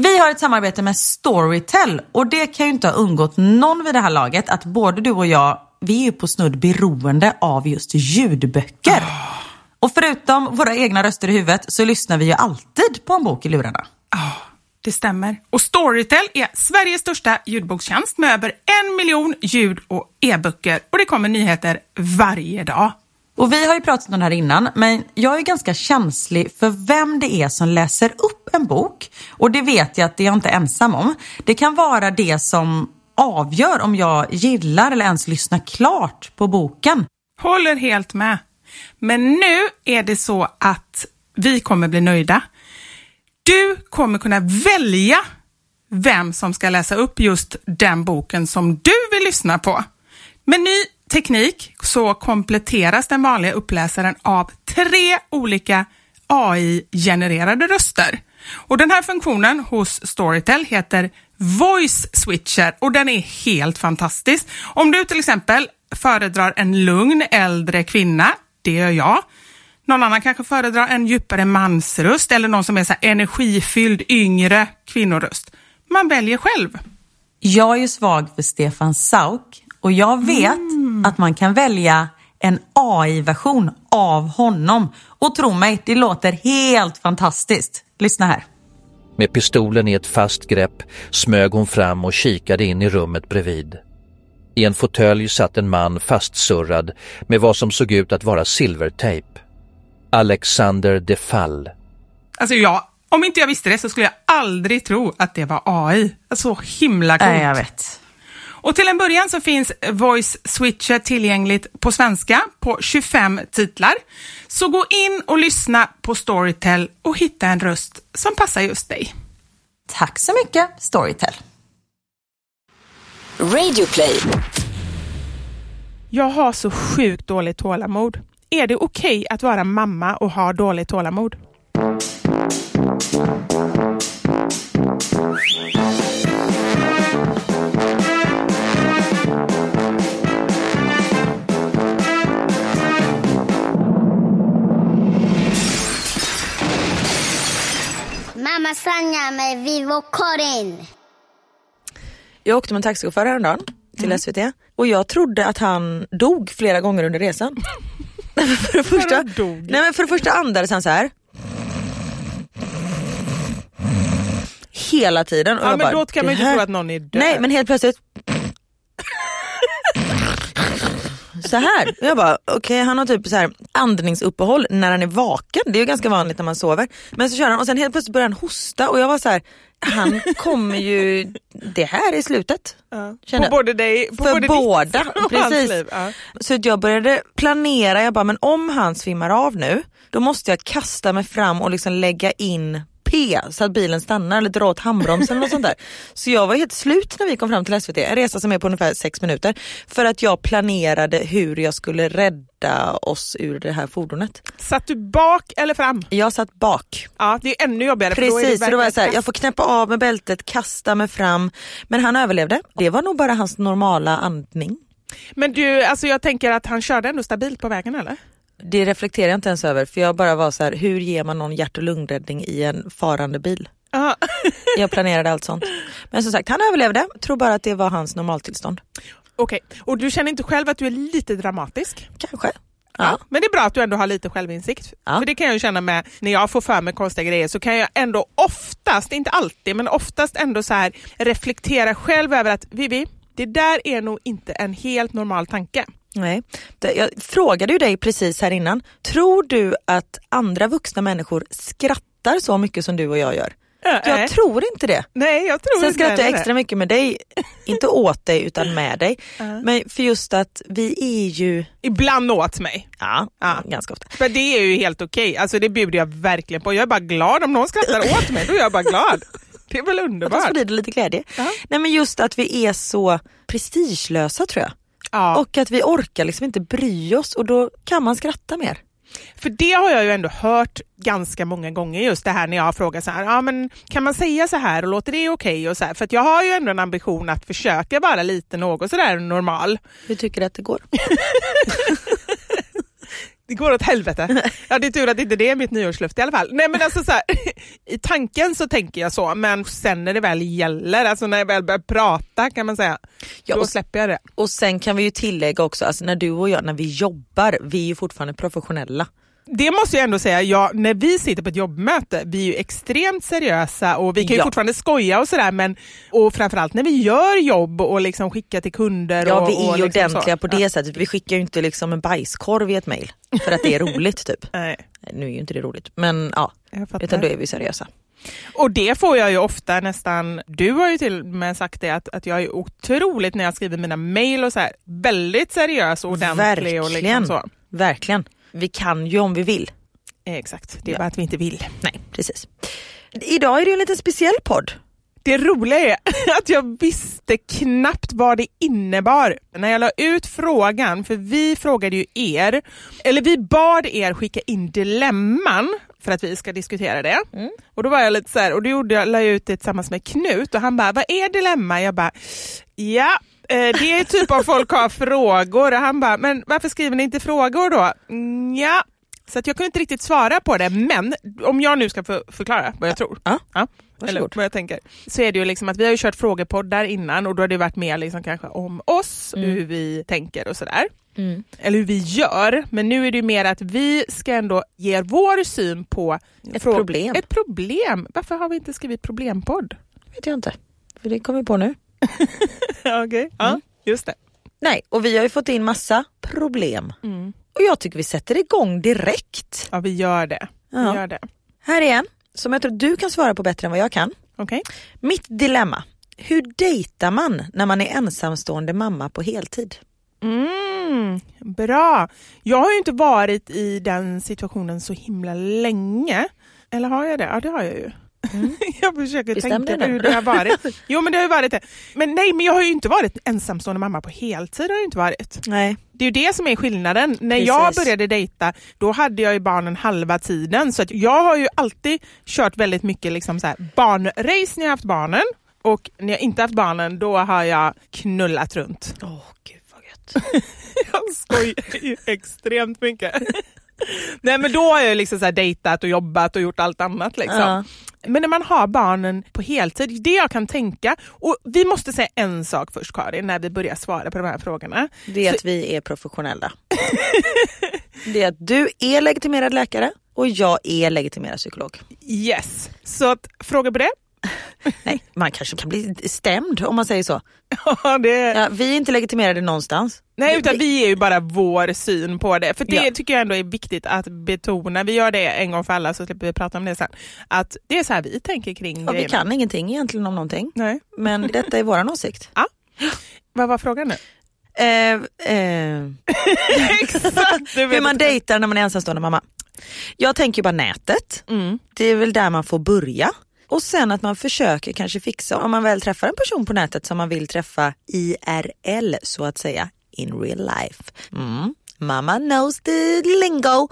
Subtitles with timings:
[0.00, 3.94] Vi har ett samarbete med Storytel och det kan ju inte ha undgått någon vid
[3.94, 7.68] det här laget att både du och jag, vi är ju på snudd beroende av
[7.68, 9.02] just ljudböcker.
[9.80, 13.46] Och förutom våra egna röster i huvudet så lyssnar vi ju alltid på en bok
[13.46, 13.86] i lurarna.
[14.10, 14.32] Ja,
[14.84, 15.36] det stämmer.
[15.50, 20.80] Och Storytel är Sveriges största ljudbokstjänst med över en miljon ljud och e-böcker.
[20.90, 21.80] Och det kommer nyheter
[22.18, 22.92] varje dag.
[23.38, 26.70] Och vi har ju pratat om det här innan, men jag är ganska känslig för
[26.70, 29.10] vem det är som läser upp en bok.
[29.30, 31.14] Och det vet jag att det är jag inte ensam om.
[31.44, 37.06] Det kan vara det som avgör om jag gillar eller ens lyssnar klart på boken.
[37.40, 38.38] Håller helt med.
[38.98, 42.42] Men nu är det så att vi kommer bli nöjda.
[43.42, 45.18] Du kommer kunna välja
[45.90, 49.84] vem som ska läsa upp just den boken som du vill lyssna på.
[50.44, 55.84] Men ni teknik så kompletteras den vanliga uppläsaren av tre olika
[56.26, 58.20] AI-genererade röster.
[58.50, 64.46] Och Den här funktionen hos Storytel heter Voice Switcher och den är helt fantastisk.
[64.74, 68.28] Om du till exempel föredrar en lugn äldre kvinna,
[68.62, 69.22] det gör jag.
[69.86, 75.52] Någon annan kanske föredrar en djupare mansröst eller någon som är så energifylld yngre kvinnoröst.
[75.90, 76.78] Man väljer själv.
[77.40, 80.58] Jag är ju svag för Stefan Sauk och jag vet
[81.04, 84.92] att man kan välja en AI-version av honom.
[85.18, 87.84] Och tro mig, det låter helt fantastiskt.
[87.98, 88.44] Lyssna här.
[89.16, 93.76] Med pistolen i ett fast grepp smög hon fram och kikade in i rummet bredvid.
[94.54, 96.90] I en fåtölj satt en man fastsurrad
[97.28, 99.26] med vad som såg ut att vara silvertejp.
[100.10, 101.70] Alexander de Fall.
[102.38, 105.62] Alltså jag, om inte jag visste det så skulle jag aldrig tro att det var
[105.64, 106.14] AI.
[106.34, 107.30] Så himla coolt.
[107.30, 108.00] Nej, jag vet.
[108.68, 113.94] Och till en början så finns Voice Switcher tillgängligt på svenska på 25 titlar.
[114.46, 119.14] Så gå in och lyssna på Storytel och hitta en röst som passar just dig.
[119.86, 121.34] Tack så mycket, Storytel.
[123.38, 124.20] Radioplay.
[126.10, 128.20] Jag har så sjukt dåligt tålamod.
[128.50, 131.36] Är det okej att vara mamma och ha dåligt tålamod?
[148.58, 150.76] Mamma Sanja med Vivo Karin.
[152.44, 153.60] Jag åkte med en taxichaufför häromdagen
[153.98, 154.38] till SVT
[154.76, 157.56] och jag trodde att han dog flera gånger under resan.
[158.34, 161.10] För, det första, nej, men för det första andades han så här.
[164.90, 165.58] Hela tiden.
[165.58, 167.10] Och Ja, jag men bara, då kan man ju inte tro att någon är död.
[167.14, 167.98] Nej men helt plötsligt
[171.48, 171.94] så här.
[172.00, 175.62] Jag bara okej han har typ så här andningsuppehåll när han är vaken.
[175.66, 176.88] Det är ju ganska vanligt när man sover.
[177.10, 179.28] Men så kör han och sen helt plötsligt börjar han hosta och jag var så
[179.28, 179.42] här
[179.80, 181.32] han kommer ju,
[181.74, 182.76] det här är slutet.
[182.90, 183.38] Ja.
[183.38, 185.70] På både dig, på För både båda, ditt precis.
[185.70, 185.88] liv.
[185.90, 186.12] Ja.
[186.40, 190.58] Så jag började planera, jag bara men om han svimmar av nu då måste jag
[190.60, 194.78] kasta mig fram och liksom lägga in P så att bilen stannar eller dra åt
[194.78, 195.74] handbromsen eller något sånt där.
[196.14, 198.58] Så jag var helt slut när vi kom fram till SVT, en resa som är
[198.58, 199.54] på ungefär sex minuter.
[199.86, 204.42] För att jag planerade hur jag skulle rädda oss ur det här fordonet.
[204.56, 206.02] Satt du bak eller fram?
[206.10, 207.08] Jag satt bak.
[207.18, 208.14] Ja, det är ännu jobbigare.
[208.14, 209.88] för då är det Precis, då var jag så här, verkligen jag får knäppa av
[209.88, 211.50] med bältet, kasta mig fram.
[211.88, 212.60] Men han överlevde.
[212.74, 214.78] Det var nog bara hans normala andning.
[215.34, 218.16] Men du, alltså jag tänker att han körde ändå stabilt på vägen eller?
[218.62, 221.38] Det reflekterar jag inte ens över för jag bara var så här, hur ger man
[221.38, 223.68] någon hjärt och lungräddning i en farande bil?
[223.90, 224.16] Ja.
[224.78, 225.64] Jag planerade allt sånt.
[226.10, 227.06] Men som sagt, han överlevde.
[227.20, 228.80] Tror bara att det var hans normaltillstånd.
[229.36, 232.08] Okej, och du känner inte själv att du är lite dramatisk?
[232.18, 232.46] Kanske.
[232.46, 233.04] Ja.
[233.04, 233.18] Ja.
[233.28, 234.94] Men det är bra att du ändå har lite självinsikt.
[235.04, 235.18] Ja.
[235.18, 237.76] För det kan jag känna med när jag får för mig konstiga grejer så kan
[237.76, 243.06] jag ändå oftast, inte alltid, men oftast ändå så här reflektera själv över att Vivi,
[243.36, 245.84] det där är nog inte en helt normal tanke.
[246.20, 246.42] Nej.
[246.80, 248.82] Jag frågade ju dig precis här innan.
[249.02, 253.52] Tror du att andra vuxna människor skrattar så mycket som du och jag gör?
[253.84, 254.02] Nej.
[254.06, 255.04] Jag tror inte det.
[255.12, 257.18] Nej, jag tror Sen skrattar jag extra mycket med dig,
[257.66, 259.18] inte åt dig utan med dig.
[259.64, 262.88] Men för just att vi är ju, Ibland åt mig.
[262.98, 263.62] ja, Ja.
[263.64, 264.06] ganska ofta.
[264.20, 265.36] Men det är ju helt okej.
[265.36, 266.74] Alltså det bjuder jag verkligen på.
[266.74, 268.44] Jag är bara glad om någon skrattar åt mig.
[268.46, 269.22] Då är jag bara glad.
[269.68, 270.48] Det är väl underbart.
[270.50, 271.22] sprida lite glädje.
[271.68, 274.72] Nej men just att vi är så prestigelösa tror jag.
[275.12, 275.38] Ja.
[275.38, 278.78] Och att vi orkar liksom inte bry oss och då kan man skratta mer.
[279.36, 282.64] För det har jag ju ändå hört ganska många gånger just det här när jag
[282.64, 285.68] har frågat så här, ja men kan man säga så här och låter det okej
[285.70, 285.94] och så här?
[285.94, 289.78] För jag har ju ändå en ambition att försöka vara lite något sådär normal.
[290.06, 290.82] Hur tycker du att det går?
[293.48, 294.42] Det går åt helvete.
[294.68, 296.48] Ja det är tur att inte det är mitt nyårslöfte i alla fall.
[296.52, 297.22] Nej men alltså så här,
[297.90, 301.46] i tanken så tänker jag så men sen när det väl gäller, alltså när jag
[301.46, 302.98] väl börjar prata kan man säga,
[303.44, 304.18] Ja, då och- släpper jag det.
[304.34, 307.58] Och sen kan vi ju tillägga också, alltså när du och jag när vi jobbar,
[307.62, 309.06] vi är ju fortfarande professionella.
[309.50, 312.54] Det måste jag ändå säga, ja, när vi sitter på ett jobbmöte, vi är ju
[312.54, 314.44] extremt seriösa och vi kan ju Ja.
[314.44, 315.76] fortfarande skoja och sådär men
[316.10, 319.26] och framförallt när vi gör jobb och liksom skickar till kunder.
[319.26, 320.40] Ja och, vi är och ju liksom ordentliga så.
[320.40, 323.12] på det sättet, vi skickar ju inte liksom en bajskorv i ett mail
[323.44, 324.46] för att det är roligt typ.
[324.52, 324.76] Nej,
[325.12, 326.52] Nu är ju inte det roligt men ja,
[327.00, 327.86] utan då är vi seriösa.
[328.54, 331.90] Och det får jag ju ofta nästan, du har ju till och med sagt det
[331.90, 336.04] att, att jag är otroligt när jag skriver mina mail och så här, väldigt seriös
[336.04, 336.82] och ordentlig.
[336.82, 337.26] Och liksom Verkligen.
[337.26, 337.42] så.
[337.70, 338.24] Verkligen.
[338.52, 339.70] Vi kan ju om vi vill.
[340.24, 340.98] Eh, Exakt, det är Ja.
[340.98, 341.64] bara att vi inte vill.
[341.82, 342.48] Nej precis.
[343.12, 344.72] Idag är det en liten speciell podd.
[345.22, 345.96] Det roliga är
[346.38, 351.96] att jag visste knappt vad det innebar när jag la ut frågan, för vi frågade
[351.96, 352.62] ju er,
[353.04, 357.18] eller vi bad er skicka in dilemman för att vi ska diskutera det.
[357.74, 359.56] Och då var jag lite så här, och då gjorde jag, la jag ut det
[359.56, 361.82] tillsammans med Knut och han bara, vad är dilemma?
[361.82, 362.10] Jag bara,
[362.74, 363.18] ja,
[363.48, 367.20] det är typ om folk har frågor och han bara, men varför skriver ni inte
[367.20, 367.92] frågor då?
[368.08, 368.84] Mm, ja,
[369.28, 372.22] så att jag kunde inte riktigt svara på det, men om jag nu ska få
[372.28, 373.18] förklara vad jag tror.
[373.24, 373.38] Ja.
[373.54, 373.66] Ja,
[374.08, 374.80] eller vad jag tänker.
[375.06, 377.48] Så är det ju liksom att vi har ju kört frågepoddar innan och då har
[377.48, 380.88] det varit mer liksom kanske om oss, hur vi tänker och sådär.
[381.16, 381.44] Mm.
[381.58, 382.64] Eller hur vi gör.
[382.70, 386.18] Men nu är det ju mer att vi ska ändå ge vår syn på
[386.54, 387.14] Ett problem.
[387.16, 388.06] Ett problem.
[388.14, 389.74] Varför har vi inte skrivit problempodd?
[390.14, 390.52] vet jag inte.
[391.02, 391.74] För det kommer vi på nu.
[393.04, 394.14] Okej, ja, just det.
[394.60, 396.92] Nej, och vi har ju fått in massa problem.
[397.54, 399.68] Och jag tycker vi sätter igång direkt.
[399.72, 400.48] Ja, vi gör det.
[400.70, 400.92] Ja.
[400.92, 401.18] Vi gör det.
[401.60, 404.10] Här är en som jag tror du kan svara på bättre än vad jag kan.
[404.36, 404.62] Okej.
[405.00, 405.82] Mitt dilemma.
[406.16, 409.74] Hur dejtar man när man är ensamstående mamma på heltid?
[410.22, 412.08] Mm, bra.
[412.42, 416.28] Jag har ju inte varit i den situationen så himla länge.
[416.70, 417.24] Eller har jag det?
[417.24, 417.90] Ja, det har jag ju.
[418.80, 419.92] jag försöker Bestäm tänka nu.
[419.92, 420.60] hur det har varit.
[420.86, 421.60] Jo, men det har ju varit det.
[421.94, 424.70] Men nej, men jag har ju inte varit ensamstående mamma på heltid.
[424.70, 425.46] Har jag inte varit.
[425.46, 425.76] Nej.
[425.92, 427.16] Det är ju det som är skillnaden.
[427.20, 427.84] När jag Precis.
[427.84, 430.72] började dejta, då hade jag ju barnen halva tiden.
[430.72, 434.70] Så att jag har ju alltid kört väldigt mycket liksom så här barnrace när jag
[434.70, 435.22] haft barnen.
[435.62, 438.94] Och när jag inte haft barnen, då har jag knullat runt.
[439.02, 440.24] Åh gud vad gött.
[440.92, 443.12] Jag skojar ju extremt mycket.
[444.22, 447.16] Nej men då har jag liksom så här dejtat och jobbat och gjort allt annat.
[447.16, 447.40] Liksom.
[447.40, 447.64] Ja.
[448.06, 452.08] Men när man har barnen på heltid, det jag kan tänka, och vi måste säga
[452.14, 454.88] en sak först Karin, när vi börjar svara på de här frågorna.
[455.06, 456.52] Det är att vi är professionella.
[458.04, 461.80] det är att du är legitimerad läkare och jag är legitimerad psykolog.
[462.00, 463.90] Yes, så att, fråga på det?
[464.82, 467.20] Nej, man kanske kan bli stämd om man säger så.
[467.84, 470.02] Ja, det Ja, vi är inte legitimerade någonstans.
[470.16, 472.54] Nej, utan vi är ju bara vår syn på det.
[472.58, 472.90] För det Ja.
[472.94, 474.84] tycker jag ändå är viktigt att betona.
[474.84, 476.88] Vi gör det en gång för alla så slipper vi prata om det sen.
[477.28, 480.52] Att det är så här vi tänker kring Ja, vi kan ingenting egentligen om någonting.
[480.54, 480.80] Nej.
[480.98, 482.30] Men detta är våran åsikt.
[482.34, 482.46] Ja.
[483.32, 483.94] Vad var frågan nu?
[484.64, 484.94] Eh,
[485.36, 485.84] eh,
[486.82, 487.56] Exakt!
[487.56, 489.20] Hur man dejtar när man är ensamstående mamma.
[489.96, 491.24] Jag tänker bara nätet.
[491.28, 491.58] Mm.
[491.74, 493.10] Det är väl där man får börja.
[493.48, 496.86] Och sen att man försöker kanske fixa, om man väl träffar en person på nätet
[496.86, 500.82] som man vill träffa IRL så att säga, in real life.
[501.12, 501.54] Mm.
[501.78, 503.68] mama knows the lingo.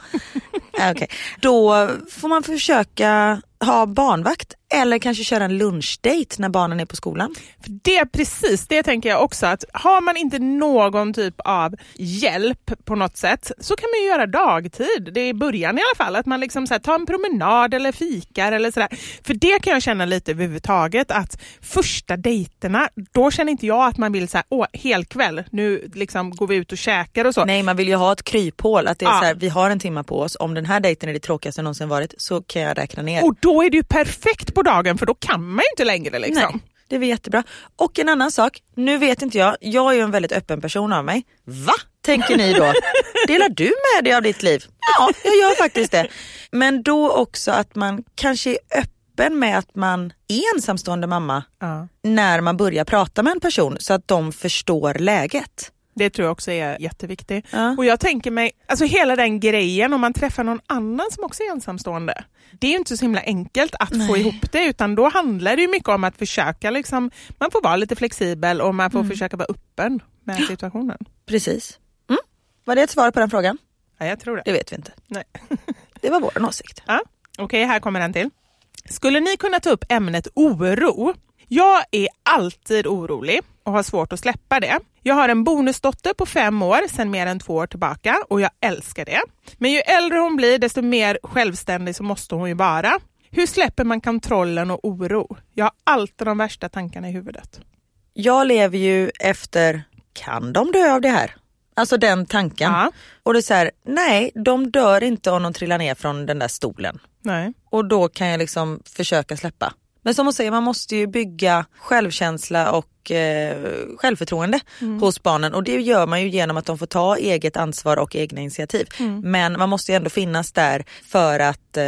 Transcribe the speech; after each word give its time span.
okay. 0.90 1.09
Då 1.40 1.88
får 2.11 2.28
man 2.28 2.42
försöka 2.42 3.42
ha 3.61 3.87
barnvakt 3.87 4.54
eller 4.75 4.99
kanske 4.99 5.25
köra 5.25 5.44
en 5.44 5.58
lunchdate 5.58 6.37
när 6.38 6.49
barnen 6.49 6.80
är 6.80 6.85
på 6.87 6.96
skolan. 6.96 7.35
För 7.62 7.70
det 7.82 7.96
är 7.99 8.04
precis, 8.04 8.66
det 8.68 8.82
tänker 8.82 9.08
jag 9.08 9.23
också 9.25 9.46
att 9.46 9.64
har 9.73 10.00
man 10.00 10.16
inte 10.16 10.38
någon 10.38 11.12
typ 11.12 11.35
av 11.44 11.75
hjälp 11.96 12.70
på 12.85 12.94
något 12.94 13.16
sätt 13.16 13.50
så 13.61 13.76
kan 13.76 13.88
man 13.94 14.00
ju 14.02 14.08
göra 14.08 14.26
dagtid. 14.26 15.11
Det 15.14 15.20
är 15.20 15.28
i 15.28 15.35
början 15.35 15.78
i 15.78 15.80
alla 15.80 16.04
fall, 16.06 16.16
att 16.16 16.26
man 16.26 16.40
liksom 16.40 16.66
så 16.66 16.75
här, 16.75 16.78
tar 16.78 16.94
en 16.94 17.06
promenad 17.06 17.75
eller 17.75 17.92
fikar 17.92 18.52
eller 18.52 18.70
sådär. 18.70 18.88
För 19.26 19.35
det 19.35 19.62
kan 19.62 19.73
jag 19.73 19.82
känna 19.82 20.04
lite 20.04 20.30
överhuvudtaget 20.30 21.11
att 21.11 21.42
första 21.62 22.16
dejterna, 22.16 22.88
då 23.12 23.30
känner 23.30 23.52
inte 23.52 23.66
jag 23.66 23.88
att 23.88 23.99
man 23.99 24.12
vill 24.12 24.28
så 24.28 24.37
här, 24.37 24.44
åh, 24.49 24.66
helkväll, 24.73 25.42
nu 25.50 25.90
liksom 25.94 26.30
går 26.30 26.46
vi 26.46 26.56
ut 26.56 26.73
och 26.73 26.78
käkar 26.78 27.25
och 27.25 27.35
så. 27.35 27.44
Nej 27.44 27.62
man 27.62 27.76
vill 27.76 27.88
ju 27.88 27.94
ha 27.94 28.12
ett 28.12 28.23
kryphål, 28.23 28.87
att 28.87 28.99
det 28.99 29.04
är 29.04 29.11
Ja. 29.11 29.18
så 29.20 29.25
här, 29.26 29.35
vi 29.35 29.49
har 29.49 29.70
en 29.70 29.78
timme 29.78 30.02
på 30.04 30.20
oss, 30.20 30.37
om 30.40 30.54
den 30.54 30.66
här 30.66 30.80
dejten 30.80 31.08
är 31.08 31.12
det 31.12 31.18
tråkigaste 31.18 31.62
någonsin 31.62 31.88
varit 31.88 32.14
så 32.18 32.42
kan 32.42 32.62
jag 32.62 32.78
räkna 32.78 33.02
ner. 33.02 33.25
Och 33.25 33.35
då 33.40 33.62
är 33.62 33.70
det 33.70 33.76
ju 33.76 33.82
perfekt 33.82 34.54
på 34.56 34.62
dagen 34.62 34.98
för 34.98 35.06
då 35.06 35.14
kan 35.14 35.46
man 35.46 35.58
ju 35.58 35.68
inte 35.72 35.84
längre 35.84 36.18
liksom. 36.18 36.50
Nej, 36.52 36.62
det 36.88 36.94
är 36.96 37.00
väl 37.00 37.08
jättebra. 37.08 37.42
Och 37.76 37.98
en 37.98 38.08
annan 38.08 38.30
sak, 38.30 38.58
nu 38.76 38.98
vet 38.98 39.22
inte 39.22 39.38
jag, 39.38 39.56
jag 39.60 39.92
är 39.92 39.96
ju 39.96 40.02
en 40.02 40.10
väldigt 40.10 40.32
öppen 40.32 40.60
person 40.60 40.92
av 40.92 41.04
mig. 41.04 41.25
Va? 41.44 41.72
Tänker 42.04 42.36
ni 42.36 42.52
då? 42.54 42.72
Delar 43.26 43.48
du 43.48 43.64
med 43.94 44.04
dig 44.04 44.14
av 44.14 44.22
ditt 44.22 44.42
liv? 44.42 44.64
Ja, 44.98 45.10
jag 45.25 45.36
gör 45.36 45.54
faktiskt 45.54 45.92
det. 45.92 46.06
Men 46.50 46.82
då 46.82 47.12
också 47.12 47.50
att 47.50 47.75
man 47.75 48.04
kanske 48.14 48.50
är 48.50 48.58
öppen 48.78 49.38
med 49.38 49.58
att 49.58 49.75
man 49.75 50.12
är 50.28 50.54
ensamstående 50.54 51.06
mamma 51.06 51.42
Ja. 51.60 51.88
när 52.02 52.40
man 52.40 52.56
börjar 52.56 52.84
prata 52.84 53.22
med 53.22 53.30
en 53.32 53.40
person 53.40 53.76
så 53.80 53.92
att 53.94 54.08
de 54.08 54.32
förstår 54.32 54.94
läget. 54.94 55.72
Det 55.98 56.10
tror 56.10 56.24
jag 56.26 56.32
också 56.32 56.50
är 56.50 56.80
jätteviktigt. 56.80 57.46
Ja. 57.50 57.74
Och 57.78 57.84
jag 57.84 58.00
tänker 58.00 58.30
mig, 58.30 58.50
alltså 58.66 58.84
hela 58.84 59.16
den 59.16 59.40
grejen 59.40 59.92
om 59.92 60.00
man 60.00 60.12
träffar 60.12 60.44
någon 60.44 60.60
annan 60.66 61.06
som 61.10 61.24
också 61.24 61.42
är 61.42 61.50
ensamstående. 61.50 62.24
Det 62.52 62.66
är 62.66 62.70
ju 62.70 62.76
inte 62.76 62.96
så 62.96 63.04
himla 63.04 63.20
enkelt 63.20 63.74
att 63.80 63.88
få 63.88 63.96
Nej. 64.12 64.20
ihop 64.20 64.52
det 64.52 64.64
utan 64.64 64.94
då 64.94 65.08
handlar 65.08 65.56
det 65.56 65.62
ju 65.62 65.68
mycket 65.68 65.88
om 65.88 66.04
att 66.04 66.16
försöka, 66.16 66.70
liksom, 66.70 67.10
man 67.38 67.50
får 67.50 67.62
vara 67.62 67.76
lite 67.76 67.96
flexibel 67.96 68.60
och 68.60 68.74
man 68.74 68.90
får 68.90 68.98
Mm. 68.98 69.10
försöka 69.10 69.36
vara 69.36 69.46
öppen 69.50 70.00
med 70.24 70.36
situationen. 70.44 70.98
Precis. 71.26 71.78
Mm. 72.08 72.18
Var 72.64 72.74
det 72.76 72.82
ett 72.82 72.90
svar 72.90 73.10
på 73.10 73.20
den 73.20 73.30
frågan? 73.30 73.58
Ja, 73.98 74.06
jag 74.06 74.20
tror 74.20 74.36
det. 74.36 74.42
Det 74.44 74.52
vet 74.52 74.72
vi 74.72 74.76
inte. 74.76 74.92
Nej. 75.06 75.24
Det 76.00 76.10
var 76.10 76.20
vår 76.20 76.44
åsikt. 76.48 76.82
Ja. 76.86 77.00
Okej, 77.38 77.64
här 77.64 77.80
kommer 77.80 78.00
en 78.00 78.12
till. 78.12 78.30
Skulle 78.90 79.20
ni 79.20 79.36
kunna 79.36 79.60
ta 79.60 79.70
upp 79.70 79.84
ämnet 79.88 80.28
oro? 80.34 81.14
Jag 81.48 81.82
är 81.90 82.08
alltid 82.22 82.86
orolig 82.86 83.40
och 83.66 83.73
har 83.73 83.82
svårt 83.82 84.12
att 84.12 84.20
släppa 84.20 84.61
det. 84.61 84.78
Jag 85.02 85.14
har 85.14 85.28
en 85.28 85.44
bonusdotter 85.44 86.14
på 86.14 86.26
fem 86.26 86.62
år 86.62 86.88
sedan 86.88 87.11
mer 87.11 87.26
än 87.26 87.38
två 87.38 87.54
år 87.54 87.66
tillbaka 87.66 88.16
och 88.28 88.40
jag 88.40 88.50
älskar 88.61 89.04
det. 89.04 89.20
Men 89.58 89.73
ju 89.73 89.78
äldre 89.78 90.18
hon 90.18 90.37
blir 90.37 90.58
desto 90.58 90.82
mer 90.82 91.18
självständig 91.23 91.96
så 91.96 92.02
måste 92.02 92.35
hon 92.35 92.49
ju 92.49 92.54
vara. 92.54 92.99
Hur 93.30 93.46
släpper 93.46 93.85
man 93.85 94.00
kontrollen 94.00 94.70
och 94.70 94.85
oro? 94.85 95.37
Jag 95.54 95.64
har 95.64 95.73
alltid 95.85 96.26
de 96.26 96.38
värsta 96.38 96.68
tankarna 96.68 97.08
i 97.08 97.12
huvudet. 97.12 97.61
Jag 98.12 98.46
lever 98.46 98.78
ju 98.78 99.11
efter, 99.20 99.82
kan 100.12 100.52
de 100.52 100.73
dö 100.73 100.94
av 100.94 101.00
det 101.00 101.08
här? 101.08 101.35
Alltså 101.76 101.96
den 101.96 102.26
tanken. 102.26 102.73
Ja. 102.73 102.92
Och 103.23 103.32
det 103.32 103.38
är 103.38 103.42
så 103.42 103.54
här, 103.54 103.70
nej 103.87 104.30
de 104.35 104.70
dör 104.70 105.02
inte 105.02 105.30
om 105.30 105.42
de 105.42 105.52
trillar 105.52 105.78
ner 105.78 105.94
från 105.94 106.26
den 106.26 106.38
där 106.38 106.49
stolen. 106.49 106.99
Nej. 107.23 107.52
Och 107.70 107.88
då 107.88 108.08
kan 108.08 108.26
jag 108.26 108.38
liksom 108.38 108.82
försöka 108.85 109.37
släppa. 109.37 109.73
Men 110.06 110.14
som 110.14 110.26
hon 110.26 110.32
säger, 110.32 110.50
man 110.50 110.62
måste 110.62 110.96
ju 110.96 111.06
bygga 111.06 111.64
självkänsla 111.78 112.72
och 112.72 113.10
eh, 113.10 113.56
självförtroende 113.96 114.60
hos 115.00 115.22
barnen 115.22 115.54
och 115.54 115.62
det 115.64 115.80
gör 115.80 116.06
man 116.06 116.22
ju 116.22 116.28
genom 116.28 116.56
att 116.56 116.66
de 116.66 116.78
får 116.78 116.86
ta 116.86 117.16
eget 117.16 117.56
ansvar 117.56 117.96
och 117.96 118.16
egna 118.16 118.40
initiativ. 118.40 118.86
Men 119.22 119.58
man 119.58 119.68
måste 119.68 119.92
ju 119.92 119.96
ändå 119.96 120.10
finnas 120.10 120.52
där 120.52 120.84
för 121.04 121.40
att 121.40 121.76
eh, 121.76 121.84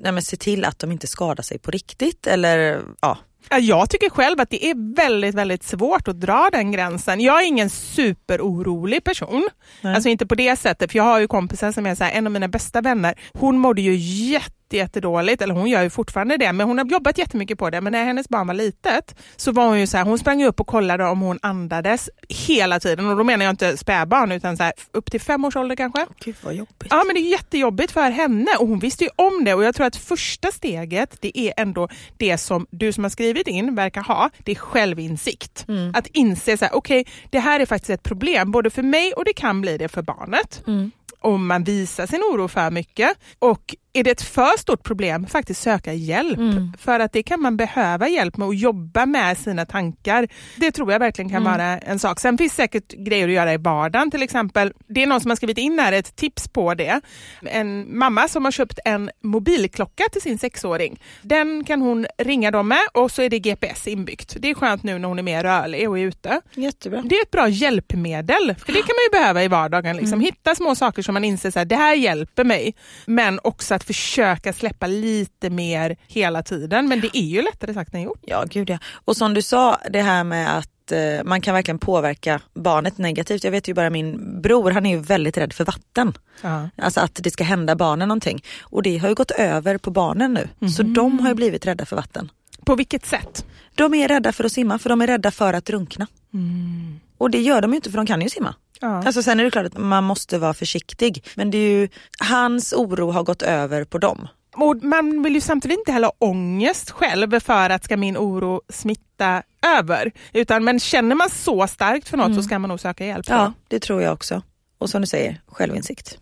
nej, 0.00 0.22
se 0.22 0.36
till 0.36 0.64
att 0.64 0.78
de 0.78 0.92
inte 0.92 1.06
skadar 1.06 1.42
sig 1.42 1.58
på 1.58 1.70
riktigt 1.70 2.26
eller 2.26 2.82
ja. 3.00 3.18
Ja, 3.50 3.58
Jag 3.58 3.90
tycker 3.90 4.10
själv 4.10 4.40
att 4.40 4.50
det 4.50 4.66
är 4.66 4.94
väldigt, 4.96 5.34
väldigt 5.34 5.62
svårt 5.64 6.08
att 6.08 6.20
dra 6.20 6.48
den 6.52 6.72
gränsen. 6.72 7.20
Jag 7.20 7.42
är 7.42 7.46
ingen 7.46 7.70
superorolig 7.70 9.04
person. 9.04 9.48
Alltså 9.82 10.08
inte 10.08 10.26
på 10.26 10.34
det 10.34 10.56
sättet, 10.56 10.92
för 10.92 10.98
jag 10.98 11.04
har 11.04 11.20
ju 11.20 11.28
kompisar 11.28 11.72
som 11.72 11.86
är 11.86 11.94
så 11.94 12.04
här, 12.04 12.12
en 12.12 12.26
av 12.26 12.32
mina 12.32 12.48
bästa 12.48 12.80
vänner, 12.80 13.14
hon 13.32 13.58
mådde 13.58 13.82
ju 13.82 13.94
jätte 14.32 14.63
jättedåligt, 14.76 15.42
eller 15.42 15.54
hon 15.54 15.68
gör 15.68 15.82
ju 15.82 15.90
fortfarande 15.90 16.36
det, 16.36 16.52
men 16.52 16.66
hon 16.66 16.78
har 16.78 16.84
jobbat 16.84 17.18
jättemycket 17.18 17.58
på 17.58 17.70
det. 17.70 17.80
Men 17.80 17.92
när 17.92 18.04
hennes 18.04 18.28
barn 18.28 18.46
var 18.46 18.54
litet 18.54 19.14
så 19.36 19.52
var 19.52 19.66
hon 19.66 19.80
ju 19.80 19.86
så 19.86 19.96
här, 19.96 20.04
hon 20.04 20.18
sprang 20.18 20.44
upp 20.44 20.60
och 20.60 20.66
kollade 20.66 21.04
om 21.04 21.20
hon 21.20 21.38
andades 21.42 22.10
hela 22.28 22.80
tiden. 22.80 23.08
Och 23.08 23.16
då 23.16 23.24
menar 23.24 23.44
jag 23.44 23.52
inte 23.52 23.76
spädbarn 23.76 24.32
utan 24.32 24.56
så 24.56 24.62
här, 24.62 24.72
upp 24.92 25.10
till 25.10 25.20
fem 25.20 25.44
års 25.44 25.56
ålder 25.56 25.76
kanske. 25.76 26.06
Gud 26.24 26.36
vad 26.42 26.54
jobbigt. 26.54 26.88
Ja 26.90 27.02
men 27.06 27.14
det 27.14 27.20
är 27.20 27.30
jättejobbigt 27.30 27.92
för 27.92 28.10
henne 28.10 28.50
och 28.60 28.68
hon 28.68 28.78
visste 28.78 29.04
ju 29.04 29.10
om 29.16 29.44
det 29.44 29.54
och 29.54 29.64
jag 29.64 29.74
tror 29.74 29.86
att 29.86 29.96
första 29.96 30.50
steget 30.50 31.16
det 31.20 31.38
är 31.38 31.52
ändå 31.56 31.88
det 32.16 32.38
som 32.38 32.66
du 32.70 32.92
som 32.92 33.04
har 33.04 33.10
skrivit 33.10 33.48
in 33.48 33.74
verkar 33.74 34.02
ha, 34.02 34.30
det 34.38 34.52
är 34.52 34.56
självinsikt. 34.56 35.66
Att 35.94 36.06
inse 36.06 36.56
så 36.56 36.64
här, 36.64 36.74
okej 36.74 37.06
det 37.30 37.38
här 37.38 37.60
är 37.60 37.66
faktiskt 37.66 37.90
ett 37.90 38.02
problem 38.02 38.50
både 38.50 38.70
för 38.70 38.82
mig 38.82 39.12
och 39.12 39.24
det 39.24 39.32
kan 39.32 39.60
bli 39.60 39.78
det 39.78 39.88
för 39.88 40.02
barnet. 40.02 40.62
Om 41.24 41.46
man 41.46 41.64
visar 41.64 42.06
sin 42.06 42.20
oro 42.20 42.48
för 42.48 42.70
mycket 42.70 43.10
och 43.38 43.74
är 43.96 44.04
det 44.04 44.10
ett 44.10 44.22
för 44.22 44.58
stort 44.58 44.82
problem, 44.82 45.26
faktiskt 45.26 45.62
söka 45.62 45.92
hjälp. 45.92 46.38
För 46.78 47.00
att 47.00 47.12
det 47.12 47.22
kan 47.22 47.40
man 47.40 47.56
behöva 47.56 48.08
hjälp 48.08 48.36
med 48.36 48.48
att 48.48 48.58
jobba 48.58 49.06
med 49.06 49.38
sina 49.38 49.66
tankar. 49.66 50.28
Det 50.56 50.72
tror 50.72 50.92
jag 50.92 50.98
verkligen 50.98 51.30
kan 51.30 51.44
vara 51.44 51.78
en 51.78 51.98
sak. 51.98 52.20
Sen 52.20 52.38
finns 52.38 52.54
säkert 52.54 52.92
grejer 52.92 53.28
att 53.28 53.34
göra 53.34 53.54
i 53.54 53.56
vardagen 53.56 54.10
till 54.10 54.22
exempel. 54.22 54.72
Det 54.86 55.02
är 55.02 55.06
någon 55.06 55.20
som 55.20 55.30
har 55.30 55.36
skrivit 55.36 55.58
in 55.58 55.78
här 55.78 55.92
ett 55.92 56.16
tips 56.16 56.48
på 56.48 56.74
det. 56.74 57.00
En 57.42 57.98
mamma 57.98 58.28
som 58.28 58.44
har 58.44 58.52
köpt 58.52 58.78
en 58.84 59.10
mobilklocka 59.22 60.04
till 60.12 60.22
sin 60.22 60.38
sexåring. 60.38 61.00
Den 61.22 61.64
kan 61.64 61.80
hon 61.82 62.06
ringa 62.18 62.50
dem 62.50 62.68
med 62.68 62.82
och 62.94 63.10
så 63.10 63.22
är 63.22 63.30
det 63.30 63.38
GPS 63.38 63.86
inbyggt. 63.86 64.36
Det 64.38 64.50
är 64.50 64.54
skönt 64.54 64.82
nu 64.82 64.98
när 64.98 65.08
hon 65.08 65.18
är 65.18 65.22
mer 65.22 65.42
rörlig 65.42 65.88
och 65.90 65.98
är 65.98 66.02
ute. 66.02 66.40
Jättebra. 66.54 67.02
Det 67.04 67.14
är 67.14 67.22
ett 67.22 67.30
bra 67.30 67.48
hjälpmedel, 67.48 68.54
för 68.66 68.72
det 68.72 68.78
kan 68.78 68.94
man 68.96 69.04
ju 69.12 69.18
behöva 69.18 69.44
i 69.44 69.48
vardagen. 69.48 69.96
Liksom. 69.96 70.20
Hitta 70.20 70.54
små 70.54 70.74
saker 70.74 71.02
som 71.02 71.13
man 71.14 71.24
inser 71.24 71.50
så 71.50 71.58
här, 71.58 71.66
det 71.66 71.76
här 71.76 71.94
hjälper 71.94 72.44
mig. 72.44 72.74
Men 73.06 73.40
också 73.42 73.74
att 73.74 73.84
försöka 73.84 74.52
släppa 74.52 74.86
lite 74.86 75.50
mer 75.50 75.96
hela 76.06 76.42
tiden. 76.42 76.88
Men 76.88 77.00
det 77.00 77.16
är 77.16 77.26
ju 77.26 77.42
lättare 77.42 77.74
sagt 77.74 77.94
än 77.94 78.02
gjort. 78.02 78.22
Ja 78.22 78.44
gud 78.50 78.70
ja. 78.70 78.78
Och 78.92 79.16
som 79.16 79.34
du 79.34 79.42
sa 79.42 79.78
det 79.90 80.02
här 80.02 80.24
med 80.24 80.58
att 80.58 80.92
eh, 80.92 81.24
man 81.24 81.40
kan 81.40 81.54
verkligen 81.54 81.78
påverka 81.78 82.40
barnet 82.54 82.98
negativt. 82.98 83.44
Jag 83.44 83.50
vet 83.50 83.68
ju 83.68 83.74
bara 83.74 83.90
min 83.90 84.40
bror, 84.42 84.70
han 84.70 84.86
är 84.86 84.90
ju 84.90 84.98
väldigt 84.98 85.38
rädd 85.38 85.52
för 85.52 85.64
vatten. 85.64 86.12
Ja. 86.42 86.68
Alltså 86.76 87.00
att 87.00 87.20
det 87.22 87.30
ska 87.30 87.44
hända 87.44 87.76
barnen 87.76 88.08
någonting. 88.08 88.42
Och 88.60 88.82
det 88.82 88.98
har 88.98 89.08
ju 89.08 89.14
gått 89.14 89.30
över 89.30 89.78
på 89.78 89.90
barnen 89.90 90.34
nu. 90.34 90.68
Så 90.68 90.82
de 90.82 91.20
har 91.20 91.28
ju 91.28 91.34
blivit 91.34 91.66
rädda 91.66 91.86
för 91.86 91.96
vatten. 91.96 92.30
På 92.64 92.74
vilket 92.74 93.06
sätt? 93.06 93.46
De 93.74 93.94
är 93.94 94.08
rädda 94.08 94.32
för 94.32 94.44
att 94.44 94.52
simma 94.52 94.78
för 94.78 94.90
de 94.90 95.02
är 95.02 95.06
rädda 95.06 95.30
för 95.30 95.52
att 95.52 95.64
drunkna. 95.64 96.06
Och 97.24 97.30
det 97.30 97.40
gör 97.40 97.60
de 97.60 97.70
ju 97.70 97.76
inte 97.76 97.90
för 97.90 97.96
de 97.96 98.06
kan 98.06 98.20
ju 98.20 98.28
simma. 98.28 98.54
Ja. 98.80 99.02
Alltså 99.06 99.22
sen 99.22 99.40
är 99.40 99.44
det 99.44 99.50
klart 99.50 99.66
att 99.66 99.78
man 99.78 100.04
måste 100.04 100.38
vara 100.38 100.54
försiktig. 100.54 101.24
Men 101.34 101.50
det 101.50 101.58
är 101.58 101.70
ju, 101.70 101.88
hans 102.18 102.72
oro 102.72 103.10
har 103.10 103.22
gått 103.22 103.42
över 103.42 103.84
på 103.84 103.98
dem. 103.98 104.28
Och 104.56 104.76
man 104.82 105.22
vill 105.22 105.34
ju 105.34 105.40
samtidigt 105.40 105.78
inte 105.78 105.92
heller 105.92 106.06
ha 106.06 106.14
ångest 106.18 106.90
själv 106.90 107.40
för 107.40 107.70
att 107.70 107.84
ska 107.84 107.96
min 107.96 108.16
oro 108.16 108.62
smitta 108.68 109.42
över. 109.78 110.12
Utan, 110.32 110.64
men 110.64 110.80
känner 110.80 111.14
man 111.14 111.30
så 111.30 111.66
starkt 111.66 112.08
för 112.08 112.16
något 112.16 112.34
så 112.34 112.42
ska 112.42 112.58
man 112.58 112.68
nog 112.68 112.80
söka 112.80 113.06
hjälp. 113.06 113.26
Ja, 113.28 113.52
det 113.68 113.78
tror 113.80 114.02
jag 114.02 114.12
också. 114.12 114.42
Och 114.78 114.90
som 114.90 115.00
du 115.00 115.06
säger, 115.06 115.40
självinsikt. 115.46 116.18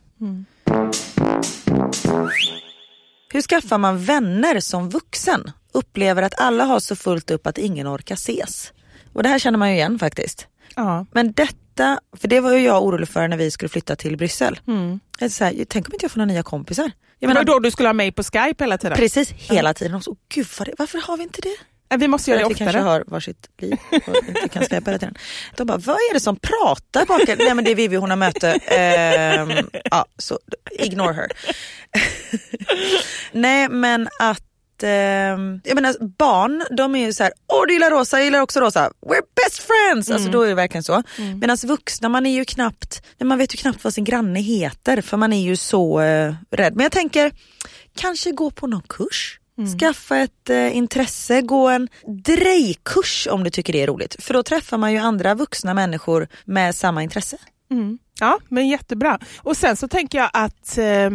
Hur 3.33 3.43
skaffar 3.43 3.79
man 3.79 4.05
vänner 4.05 4.61
som 4.61 4.89
vuxen? 4.89 5.51
Upplever 5.73 6.23
att 6.23 6.41
alla 6.41 6.65
har 6.65 6.81
så 6.81 6.97
fullt 6.97 7.31
upp 7.31 7.47
att 7.47 7.59
ingen 7.59 7.89
orkar 7.89 8.15
ses. 8.15 8.73
Och 9.13 9.23
det 9.23 9.29
här 9.29 9.39
känner 9.39 9.59
man 9.59 9.71
ju 9.71 9.75
igen 9.75 9.99
faktiskt. 9.99 10.49
Ja. 10.77 11.07
Men 11.13 11.33
detta, 11.33 12.01
för 12.17 12.29
det 12.29 12.41
var 12.41 12.53
ju 12.53 12.59
jag 12.65 12.83
orolig 12.83 13.09
för 13.09 13.29
när 13.29 13.37
vi 13.37 13.51
skulle 13.51 13.69
flytta 13.69 13.97
till 13.97 14.17
Bryssel. 14.17 14.61
Mm. 14.69 15.01
Så 15.31 15.45
här, 15.45 15.65
tänk 15.69 15.89
om 15.89 15.95
inte 15.95 16.05
jag 16.05 16.11
får 16.13 16.19
några 16.19 16.33
nya 16.33 16.43
kompisar. 16.43 16.83
Jag 17.19 17.29
Men 17.29 17.35
menar, 17.35 17.45
då 17.45 17.59
du 17.59 17.71
skulle 17.71 17.89
ha 17.89 17.93
mig 17.95 18.13
på 18.13 18.23
Skype 18.23 18.65
hela 18.65 18.79
tiden? 18.79 18.97
precis 18.97 19.31
hela 19.31 19.75
tiden. 19.75 19.95
Och 19.95 20.05
så, 20.05 20.17
Gud, 20.35 20.47
vad 20.59 20.69
det, 20.69 20.75
varför 20.79 20.99
har 20.99 21.17
vi 21.17 21.23
inte 21.23 21.41
det? 21.41 21.57
Vi 21.97 22.09
måste 22.09 22.31
göra 22.31 22.41
det 22.41 22.45
att 22.47 22.51
vi 22.51 22.55
kanske 22.55 22.79
oftare. 22.79 22.91
har 22.91 23.05
varsitt 23.07 23.49
liv 23.59 23.79
och 24.07 24.29
inte 24.29 24.49
kan 24.49 24.63
skypa 24.63 24.91
hela 24.91 24.99
tiden. 24.99 25.15
De 25.57 25.67
bara, 25.67 25.79
vad 25.79 25.97
är 25.97 26.15
det 26.15 26.21
som 26.21 26.37
pratar 26.37 27.07
bakom? 27.07 27.35
Nej 27.39 27.55
men 27.55 27.65
det 27.65 27.71
är 27.71 27.75
Vivi, 27.75 27.97
hon 27.97 28.11
har 28.11 28.17
möte. 28.17 28.51
Ehm, 28.53 29.51
ja, 29.91 30.07
så 30.19 30.39
ignore 30.71 31.13
her. 31.13 31.29
Nej 33.33 33.69
men 33.69 34.09
att 34.21 34.43
ehm, 34.83 35.61
jag 35.65 35.75
menar, 35.75 35.95
barn 36.19 36.65
de 36.77 36.95
är 36.95 37.07
ju 37.07 37.13
så 37.13 37.23
här, 37.23 37.33
åh 37.53 37.67
du 37.67 37.73
gillar 37.73 37.91
rosa, 37.91 38.17
jag 38.19 38.25
gillar 38.25 38.41
också 38.41 38.61
rosa, 38.61 38.91
we're 39.07 39.23
best 39.45 39.63
friends! 39.63 40.11
Alltså 40.11 40.29
då 40.31 40.43
är 40.43 40.49
det 40.49 40.55
verkligen 40.55 40.83
så. 40.83 41.03
Medan 41.41 41.57
vuxna, 41.65 42.09
man 42.09 42.27
är 42.27 42.31
ju 42.35 42.45
knappt, 42.45 43.03
man 43.25 43.39
vet 43.39 43.55
ju 43.55 43.57
knappt 43.57 43.85
vad 43.85 43.95
sin 43.95 44.05
granne 44.05 44.41
heter 44.41 45.01
för 45.01 45.17
man 45.17 45.33
är 45.33 45.43
ju 45.43 45.57
så 45.57 46.01
eh, 46.01 46.35
rädd. 46.51 46.77
Men 46.77 46.83
jag 46.83 46.93
tänker, 46.93 47.33
kanske 47.97 48.31
gå 48.33 48.51
på 48.51 48.67
någon 48.67 48.83
kurs? 48.89 49.39
Skaffa 49.79 50.17
ett 50.19 50.51
eh, 50.51 50.77
intresse, 50.77 51.43
gå 51.43 51.69
en 51.69 51.89
drejkurs 52.25 53.29
om 53.31 53.45
du 53.45 53.51
tycker 53.51 53.73
det 53.73 53.83
är 53.83 53.87
roligt. 53.87 54.17
För 54.19 54.35
då 54.35 54.43
träffar 54.43 54.79
man 54.79 54.93
ju 54.93 54.99
andra 54.99 55.35
vuxna 55.35 55.75
människor 55.75 56.29
med 56.45 56.75
samma 56.75 57.03
intresse. 57.03 57.37
Ja, 58.21 58.39
men 58.49 58.69
jättebra. 58.69 59.19
Och 59.39 59.57
sen 59.57 59.77
så 59.77 59.89
tänker 59.89 60.19
jag 60.19 60.31
att 60.33 60.79
eh, 60.79 61.11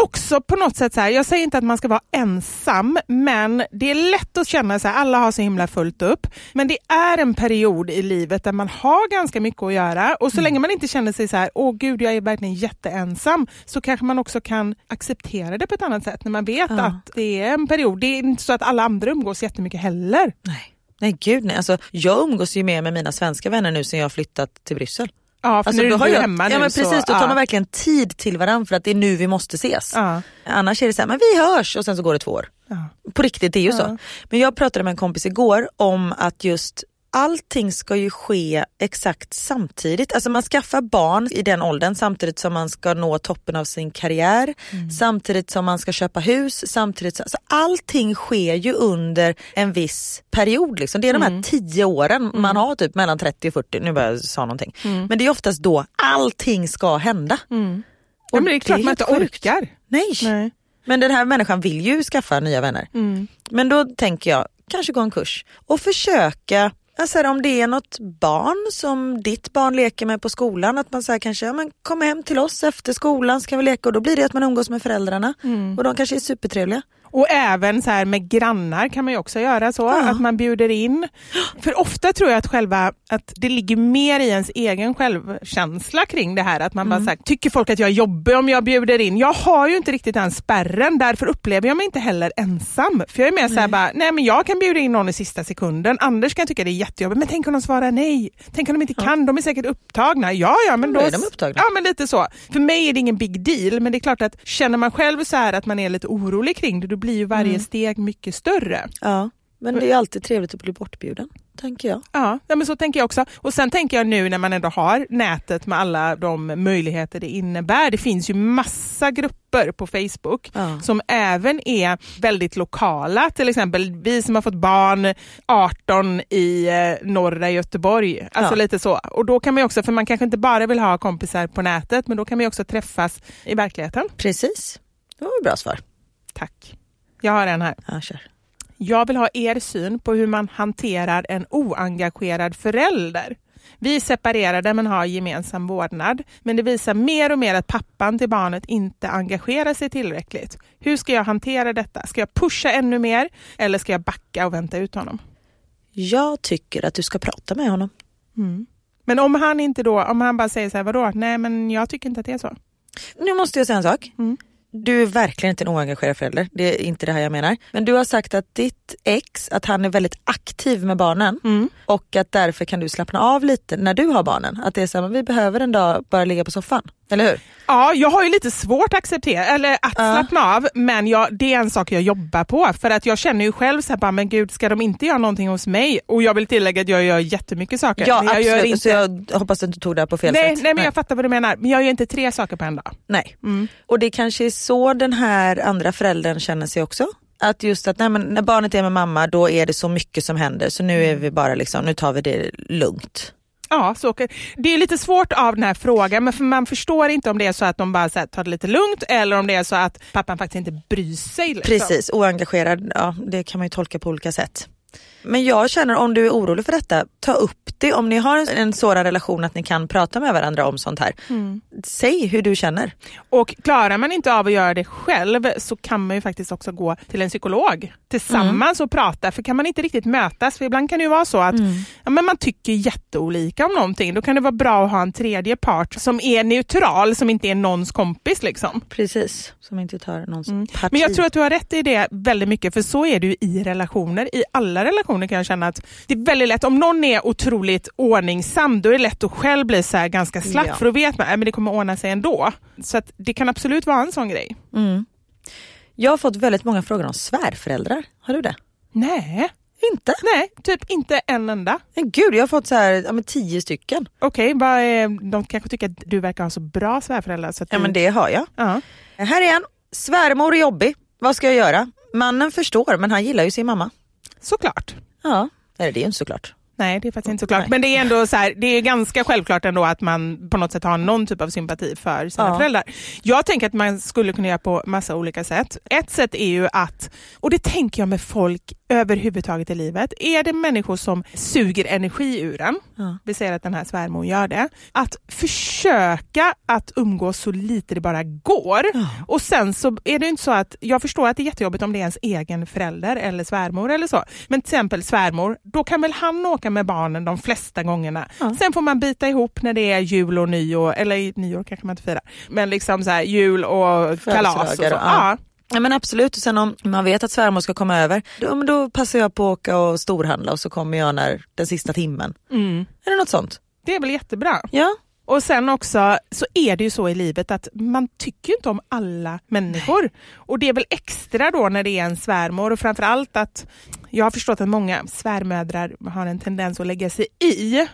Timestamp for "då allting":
55.62-56.68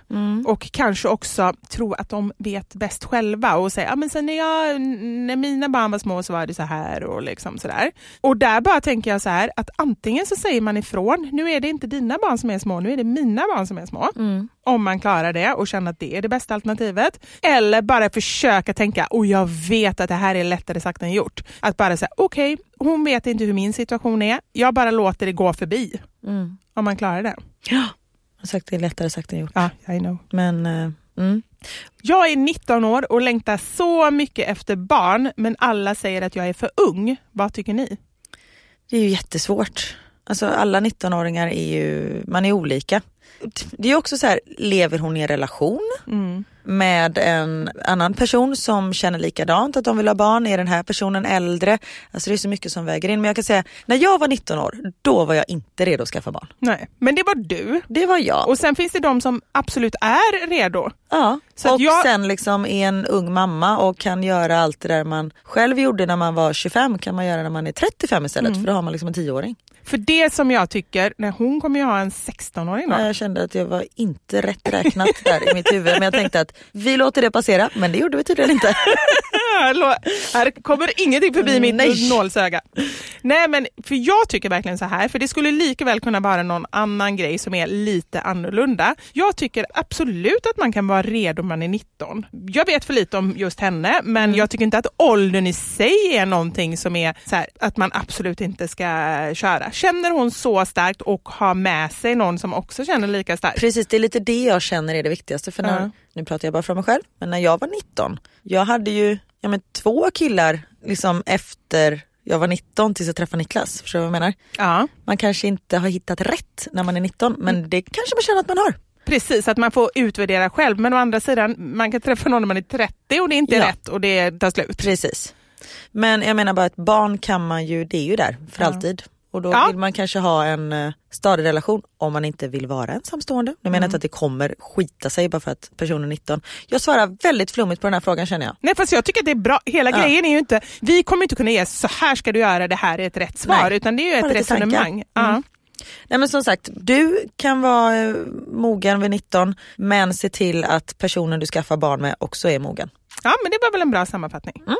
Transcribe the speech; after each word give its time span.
och 0.47 0.71
kanske 0.73 1.09
också 1.09 1.53
tro 1.69 1.93
att 1.93 2.09
de 2.09 2.33
vet 2.39 2.75
bäst 2.75 3.05
själva 3.05 3.57
och 3.57 3.73
säga, 3.73 3.89
ja 3.89 3.97
men 3.97 4.11
sen 4.11 4.27
när, 4.27 4.37
jag, 4.37 4.81
när 4.81 5.37
mina 5.37 5.69
barn 5.69 5.91
var 5.91 5.99
små 5.99 6.23
så 6.23 6.33
var 6.33 6.47
det 6.47 6.55
så 6.55 6.63
här 6.63 7.05
och 7.05 7.23
liksom 7.23 7.59
sådär. 7.59 7.91
Och 8.21 8.37
där 8.37 8.61
bara 8.61 8.81
tänker 8.81 9.11
jag 9.11 9.23
så 9.23 9.29
här 9.29 9.51
att 9.57 9.71
antingen 9.79 10.27
så 10.27 10.37
säger 10.37 10.61
man 10.61 10.77
ifrån, 10.77 11.29
nu 11.33 11.51
är 11.51 11.61
det 11.61 11.69
inte 11.69 11.87
dina 11.87 12.19
barn 12.23 12.39
som 12.39 12.51
är 12.51 12.59
små, 12.59 12.81
nu 12.81 12.93
är 12.93 12.97
det 12.97 13.05
mina 13.05 13.43
barn 13.57 13.67
som 13.67 13.79
är 13.79 13.87
små. 13.87 14.09
Om 14.65 14.83
man 14.83 15.01
klarar 15.01 15.33
det 15.33 15.53
och 15.53 15.69
känner 15.69 15.91
att 15.91 15.99
det 15.99 16.17
är 16.17 16.23
det 16.23 16.29
bästa 16.29 16.55
alternativet. 16.55 17.21
Eller 17.43 17.83
bara 17.83 18.11
försöka 18.11 18.75
tänka, 18.75 19.07
och 19.07 19.27
jag 19.27 19.47
vet 19.47 20.01
att 20.01 20.09
det 20.09 20.15
här 20.15 20.35
är 20.35 20.45
lättare 20.45 20.81
sagt 20.81 21.03
än 21.03 21.13
gjort. 21.13 21.43
Att 21.61 21.77
bara 21.77 21.97
säga, 21.97 22.09
okej, 22.17 22.57
hon 22.87 23.05
vet 23.05 23.27
inte 23.27 23.45
hur 23.45 23.53
min 23.53 23.73
situation 23.73 24.23
är, 24.23 24.41
jag 24.53 24.75
bara 24.75 24.91
låter 24.91 25.27
det 25.27 25.33
gå 25.33 25.53
förbi. 25.53 26.01
Om 26.75 26.85
man 26.85 26.97
klarar 26.97 27.23
det. 27.23 27.37
Ja. 27.69 27.85
Sagt, 28.43 28.67
det 28.67 28.77
är 28.77 28.81
lättare 28.81 29.11
sagt 29.11 29.33
än 29.33 29.39
gjort. 29.39 29.53
Ja, 29.55 29.71
I 29.95 29.99
know. 29.99 30.19
Men 30.31 30.67
eh, 30.67 30.91
mm. 31.19 31.43
Jag 32.03 32.31
är 32.31 32.37
19 32.37 32.85
år 32.85 33.13
och 33.13 33.21
längtar 33.21 33.57
så 33.57 34.11
mycket 34.11 34.49
efter 34.49 34.77
barn, 34.77 35.33
men 35.37 35.57
alla 35.59 35.95
säger 35.95 36.23
att 36.23 36.37
jag 36.37 36.49
är 36.49 36.53
för 36.53 36.71
ung. 36.77 37.17
Vad 37.33 37.53
tycker 37.55 37.75
ni? 37.75 37.97
det 38.93 38.99
är 38.99 39.01
ju 39.01 39.09
jättesvårt. 39.09 39.97
Alltså 40.25 40.47
alla 40.47 40.81
19-åringar 40.81 41.49
är 41.49 41.73
ju, 41.73 42.23
man 42.27 42.45
är 42.45 42.53
olika. 42.53 43.03
Det 43.71 43.91
är 43.91 43.97
också 43.97 44.19
så 44.19 44.27
här, 44.27 44.41
lever 44.59 44.99
hon 44.99 45.17
i 45.17 45.21
en 45.21 45.29
relation 45.29 45.91
med 46.65 47.19
en 47.19 47.71
annan 47.85 48.15
person 48.15 48.57
som 48.57 48.93
känner 48.93 49.19
likadant 49.19 49.77
att 49.77 49.85
de 49.85 49.97
vill 49.97 50.09
ha 50.09 50.15
barn? 50.15 50.47
Är 50.47 50.59
den 50.59 50.69
här 50.69 50.83
personen 50.83 51.27
äldre? 51.27 51.79
Alltså 52.11 52.31
det 52.31 52.35
är 52.35 52.39
så 52.39 52.49
mycket 52.49 52.73
som 52.73 52.85
väger 52.85 53.09
in. 53.09 53.21
Men 53.21 53.29
jag 53.29 53.37
kan 53.37 53.45
säga, 53.45 53.65
när 53.87 53.97
jag 53.97 54.19
var 54.19 54.29
19 54.29 54.59
år, 54.59 54.79
då 55.03 55.25
var 55.25 55.35
jag 55.35 55.45
inte 55.49 55.85
redo 55.85 56.03
att 56.03 56.09
skaffa 56.09 56.33
barn. 56.33 56.47
Nej, 56.59 56.89
men 56.99 57.15
det 57.15 57.23
var 57.27 57.35
du. 57.35 57.81
Det 57.89 58.07
var 58.07 58.19
jag. 58.19 58.49
Och 58.49 58.59
sen 58.59 58.75
finns 58.75 58.93
det 58.93 58.99
de 59.01 59.21
som 59.21 59.41
absolut 59.53 59.95
är 60.01 60.49
redo. 60.49 60.91
Ja, 61.11 61.41
Så 61.55 61.75
och 61.75 61.81
jag- 61.81 62.03
sen 62.03 62.29
liksom 62.29 62.67
är 62.67 62.89
en 62.89 63.07
ung 63.07 63.33
mamma 63.33 63.79
och 63.79 63.99
kan 63.99 64.23
göra 64.23 64.59
allt 64.61 64.81
det 64.81 64.89
där 64.89 65.05
man 65.05 65.31
själv 65.43 65.79
gjorde 65.79 66.07
när 66.07 66.17
man 66.17 66.35
var 66.35 66.53
25 66.53 66.99
kan 66.99 67.15
man 67.15 67.27
göra 67.27 67.43
när 67.43 67.51
man 67.51 67.67
är 67.67 67.73
35 67.73 68.25
istället 68.25 68.49
Mm. 68.51 68.61
för 68.61 68.67
då 68.67 68.73
har 68.73 68.83
man 68.83 68.93
liksom 68.93 69.09
en 69.09 69.15
10-åring. 69.15 69.57
För 69.85 69.97
det 69.97 70.33
som 70.33 70.51
jag 70.51 70.71
tycker, 70.71 71.15
när 71.19 71.31
hon 71.31 71.61
kommer 71.61 71.81
ju 71.81 71.87
ha 71.87 71.99
en 72.01 72.11
16-åring 72.11 72.89
då. 72.89 72.97
Ja, 72.99 73.07
Jag 73.07 73.15
kände 73.15 73.43
att 73.45 73.55
jag 73.55 73.65
var 73.67 73.85
inte 73.95 74.41
rätt 74.41 74.69
räknat 74.69 75.09
där 75.25 75.51
i 75.51 75.55
mitt 75.55 75.73
huvud 75.73 75.93
men 75.95 76.03
jag 76.03 76.13
tänkte 76.13 76.41
att 76.41 76.52
vi 76.73 76.97
låter 76.97 77.23
det 77.23 77.31
passera 77.31 77.71
men 77.75 77.93
det 77.93 77.99
gjorde 77.99 78.17
vi 78.17 78.25
tydligen 78.25 78.51
inte. 78.51 78.77
Här 80.35 80.63
kommer 80.63 80.91
ingenting 81.03 81.35
förbi 81.35 81.61
mitt 81.61 81.75
Nej. 81.75 82.09
nålsöga. 82.11 82.61
Nej 83.23 83.49
men 83.49 83.67
för 83.85 83.95
jag 83.95 84.29
tycker 84.29 84.49
verkligen 84.49 84.79
så 84.79 84.85
här, 84.85 85.09
för 85.09 85.19
det 85.19 85.29
skulle 85.29 85.51
lika 85.51 85.85
väl 85.85 86.01
kunna 86.01 86.21
vara 86.21 86.43
någon 86.43 86.67
annan 86.71 87.17
grej 87.17 87.39
som 87.39 87.55
är 87.55 87.67
lite 87.67 88.21
annorlunda. 88.21 88.95
Jag 89.13 89.37
tycker 89.37 89.67
absolut 89.75 90.47
att 90.47 90.57
man 90.59 90.73
kan 90.73 90.87
vara 90.87 91.03
redo 91.03 91.43
om 91.43 91.49
man 91.49 91.63
är 91.63 91.69
19. 91.69 92.27
Jag 92.49 92.67
vet 92.67 92.85
för 92.85 92.93
lite 92.95 93.17
om 93.19 93.35
just 93.37 93.61
henne, 93.61 94.01
men 94.03 94.23
Mm. 94.23 94.37
jag 94.39 94.51
tycker 94.51 94.65
inte 94.65 94.79
att 94.79 94.87
åldern 94.97 95.47
i 95.47 95.53
sig 95.53 96.17
är 96.17 96.27
någonting 96.27 96.77
som 96.77 96.97
är 96.97 97.15
så 97.27 97.37
här, 97.37 97.47
att 97.61 97.77
man 97.77 97.91
absolut 97.95 98.41
inte 98.41 98.69
ska 98.69 98.85
köra. 99.35 99.71
Känner 99.73 100.11
hon 100.11 100.31
så 100.31 100.67
starkt 100.67 101.03
och 101.03 101.29
har 101.29 101.55
med 101.55 101.93
sig 101.93 102.15
någon 102.15 102.39
som 102.39 102.55
också 102.55 102.85
känner 102.85 103.09
lika 103.09 103.37
starkt? 103.37 103.61
Precis, 103.61 103.87
det 103.87 103.97
är 103.97 104.01
lite 104.01 104.19
det 104.21 104.43
jag 104.45 104.63
känner 104.63 104.95
är 104.95 105.03
det 105.03 105.09
viktigaste. 105.09 105.51
För 105.51 105.63
när, 105.63 105.81
Ja. 105.81 105.91
Nu 106.15 106.25
pratar 106.25 106.47
jag 106.47 106.53
bara 106.53 106.63
för 106.63 106.75
mig 106.75 106.85
själv, 106.85 107.03
men 107.19 107.31
när 107.31 107.39
jag 107.39 107.61
var 107.61 107.69
19, 107.69 108.19
jag 108.43 108.65
hade 108.65 108.91
ju 108.91 109.19
ja, 109.41 109.49
men, 109.49 109.61
två 109.73 110.11
killar 110.15 110.61
liksom 110.85 111.23
efter 111.27 112.01
jag 112.25 112.39
var 112.39 112.47
19 112.49 112.95
tills 112.95 113.07
jag 113.07 113.17
träffade 113.17 113.39
Niklas. 113.39 113.83
Förstår 113.83 113.99
du 113.99 114.03
vad 114.05 114.07
jag 114.15 114.21
menar? 114.21 114.35
Ja. 114.59 114.89
Man 115.05 115.17
kanske 115.17 115.47
inte 115.49 115.79
har 115.79 115.89
hittat 115.89 116.21
rätt 116.21 116.69
när 116.73 116.83
man 116.83 116.97
är 116.97 117.01
19 117.01 117.35
men 117.39 117.71
det 117.71 117.83
kanske 117.83 118.15
man 118.17 118.23
känner 118.23 118.41
att 118.41 118.49
man 118.49 118.59
har. 118.59 118.75
Precis, 119.05 119.49
att 119.49 119.57
man 119.57 119.71
får 119.71 119.91
utvärdera 119.95 120.51
själv. 120.51 120.79
Men 120.79 120.95
å 120.95 120.97
andra 120.97 121.21
sidan, 121.21 121.55
man 121.59 121.93
kan 121.93 122.01
träffa 122.01 122.29
någon 122.29 122.43
när 122.43 122.47
man 122.47 122.57
är 122.57 122.63
30 122.63 123.21
och 123.21 123.29
det 123.29 123.35
inte 123.35 123.57
är 123.57 123.61
Ja. 123.61 123.69
rätt 123.69 123.89
och 123.89 124.01
det 124.01 124.31
tar 124.31 124.51
slut. 124.51 124.79
Precis. 124.79 125.35
Men 125.91 126.23
jag 126.23 126.37
menar 126.37 126.53
bara 126.53 126.67
att 126.67 126.77
barn 126.77 127.19
kan 127.19 127.47
man 127.47 127.67
ju, 127.67 127.85
det 127.85 127.99
är 127.99 128.05
ju 128.05 128.17
där 128.17 128.37
för 128.53 128.65
alltid. 128.65 129.03
Och 129.33 129.43
då 129.43 129.53
Ja. 129.53 129.67
vill 129.67 129.79
man 129.79 129.93
kanske 129.93 130.19
ha 130.19 130.45
en 130.45 130.73
uh, 130.73 130.93
stadig 131.11 131.45
relation 131.45 131.83
om 131.99 132.13
man 132.13 132.25
inte 132.25 132.49
vill 132.49 132.67
vara 132.67 132.93
ensamstående. 132.93 133.55
Jag 133.61 133.71
menar 133.71 133.85
inte 133.85 133.97
att 133.97 134.03
det 134.03 134.09
kommer 134.09 134.55
skita 134.59 135.11
sig 135.11 135.29
bara 135.29 135.41
för 135.41 135.51
att 135.51 135.71
personen 135.77 136.05
är 136.05 136.09
19. 136.09 136.41
Jag 136.67 136.81
svarar 136.81 137.17
väldigt 137.23 137.51
flummigt 137.51 137.81
på 137.81 137.87
den 137.87 137.95
här 137.95 138.01
frågan 138.01 138.27
känner 138.27 138.47
jag. 138.47 138.57
Nej 138.61 138.75
fast 138.77 138.93
jag 138.93 139.05
tycker 139.05 139.21
att 139.21 139.25
det 139.25 139.31
är 139.31 139.35
bra. 139.35 139.61
Hela 139.67 139.91
Ja. 139.91 139.99
grejen 140.03 140.25
är 140.25 140.31
ju 140.31 140.39
inte, 140.39 140.61
vi 140.81 141.03
kommer 141.03 141.23
inte 141.23 141.35
kunna 141.37 141.51
ge 141.51 141.67
så 141.67 141.89
här 142.01 142.15
ska 142.15 142.33
du 142.33 142.39
göra, 142.41 142.69
det 142.69 142.75
här 142.77 142.99
är 142.99 143.07
ett 143.07 143.17
rätt 143.17 143.39
svar. 143.39 143.63
Nej, 143.63 143.77
Utan 143.77 143.97
det 143.97 144.03
är 144.13 144.17
ju 144.17 144.23
bara 144.23 144.31
ett 144.31 144.37
resonemang. 144.37 145.05
Mm. 145.15 145.43
Nej 146.09 146.19
men 146.19 146.29
som 146.29 146.45
sagt, 146.45 146.71
du 146.73 147.19
kan 147.37 147.61
vara 147.61 147.97
eh, 147.97 148.15
mogen 148.47 149.01
vid 149.01 149.11
19 149.11 149.55
men 149.77 150.15
se 150.15 150.29
till 150.29 150.65
att 150.65 150.99
personen 150.99 151.41
du 151.41 151.47
skaffar 151.47 151.77
barn 151.77 152.01
med 152.01 152.15
också 152.19 152.49
är 152.51 152.59
mogen. 152.59 152.91
ja 153.25 153.33
men 153.43 153.51
det 153.51 153.59
var 153.63 153.73
väl 153.73 153.83
en 153.83 153.91
bra 153.91 154.07
sammanfattning. 154.07 154.63
Mm. 154.67 154.77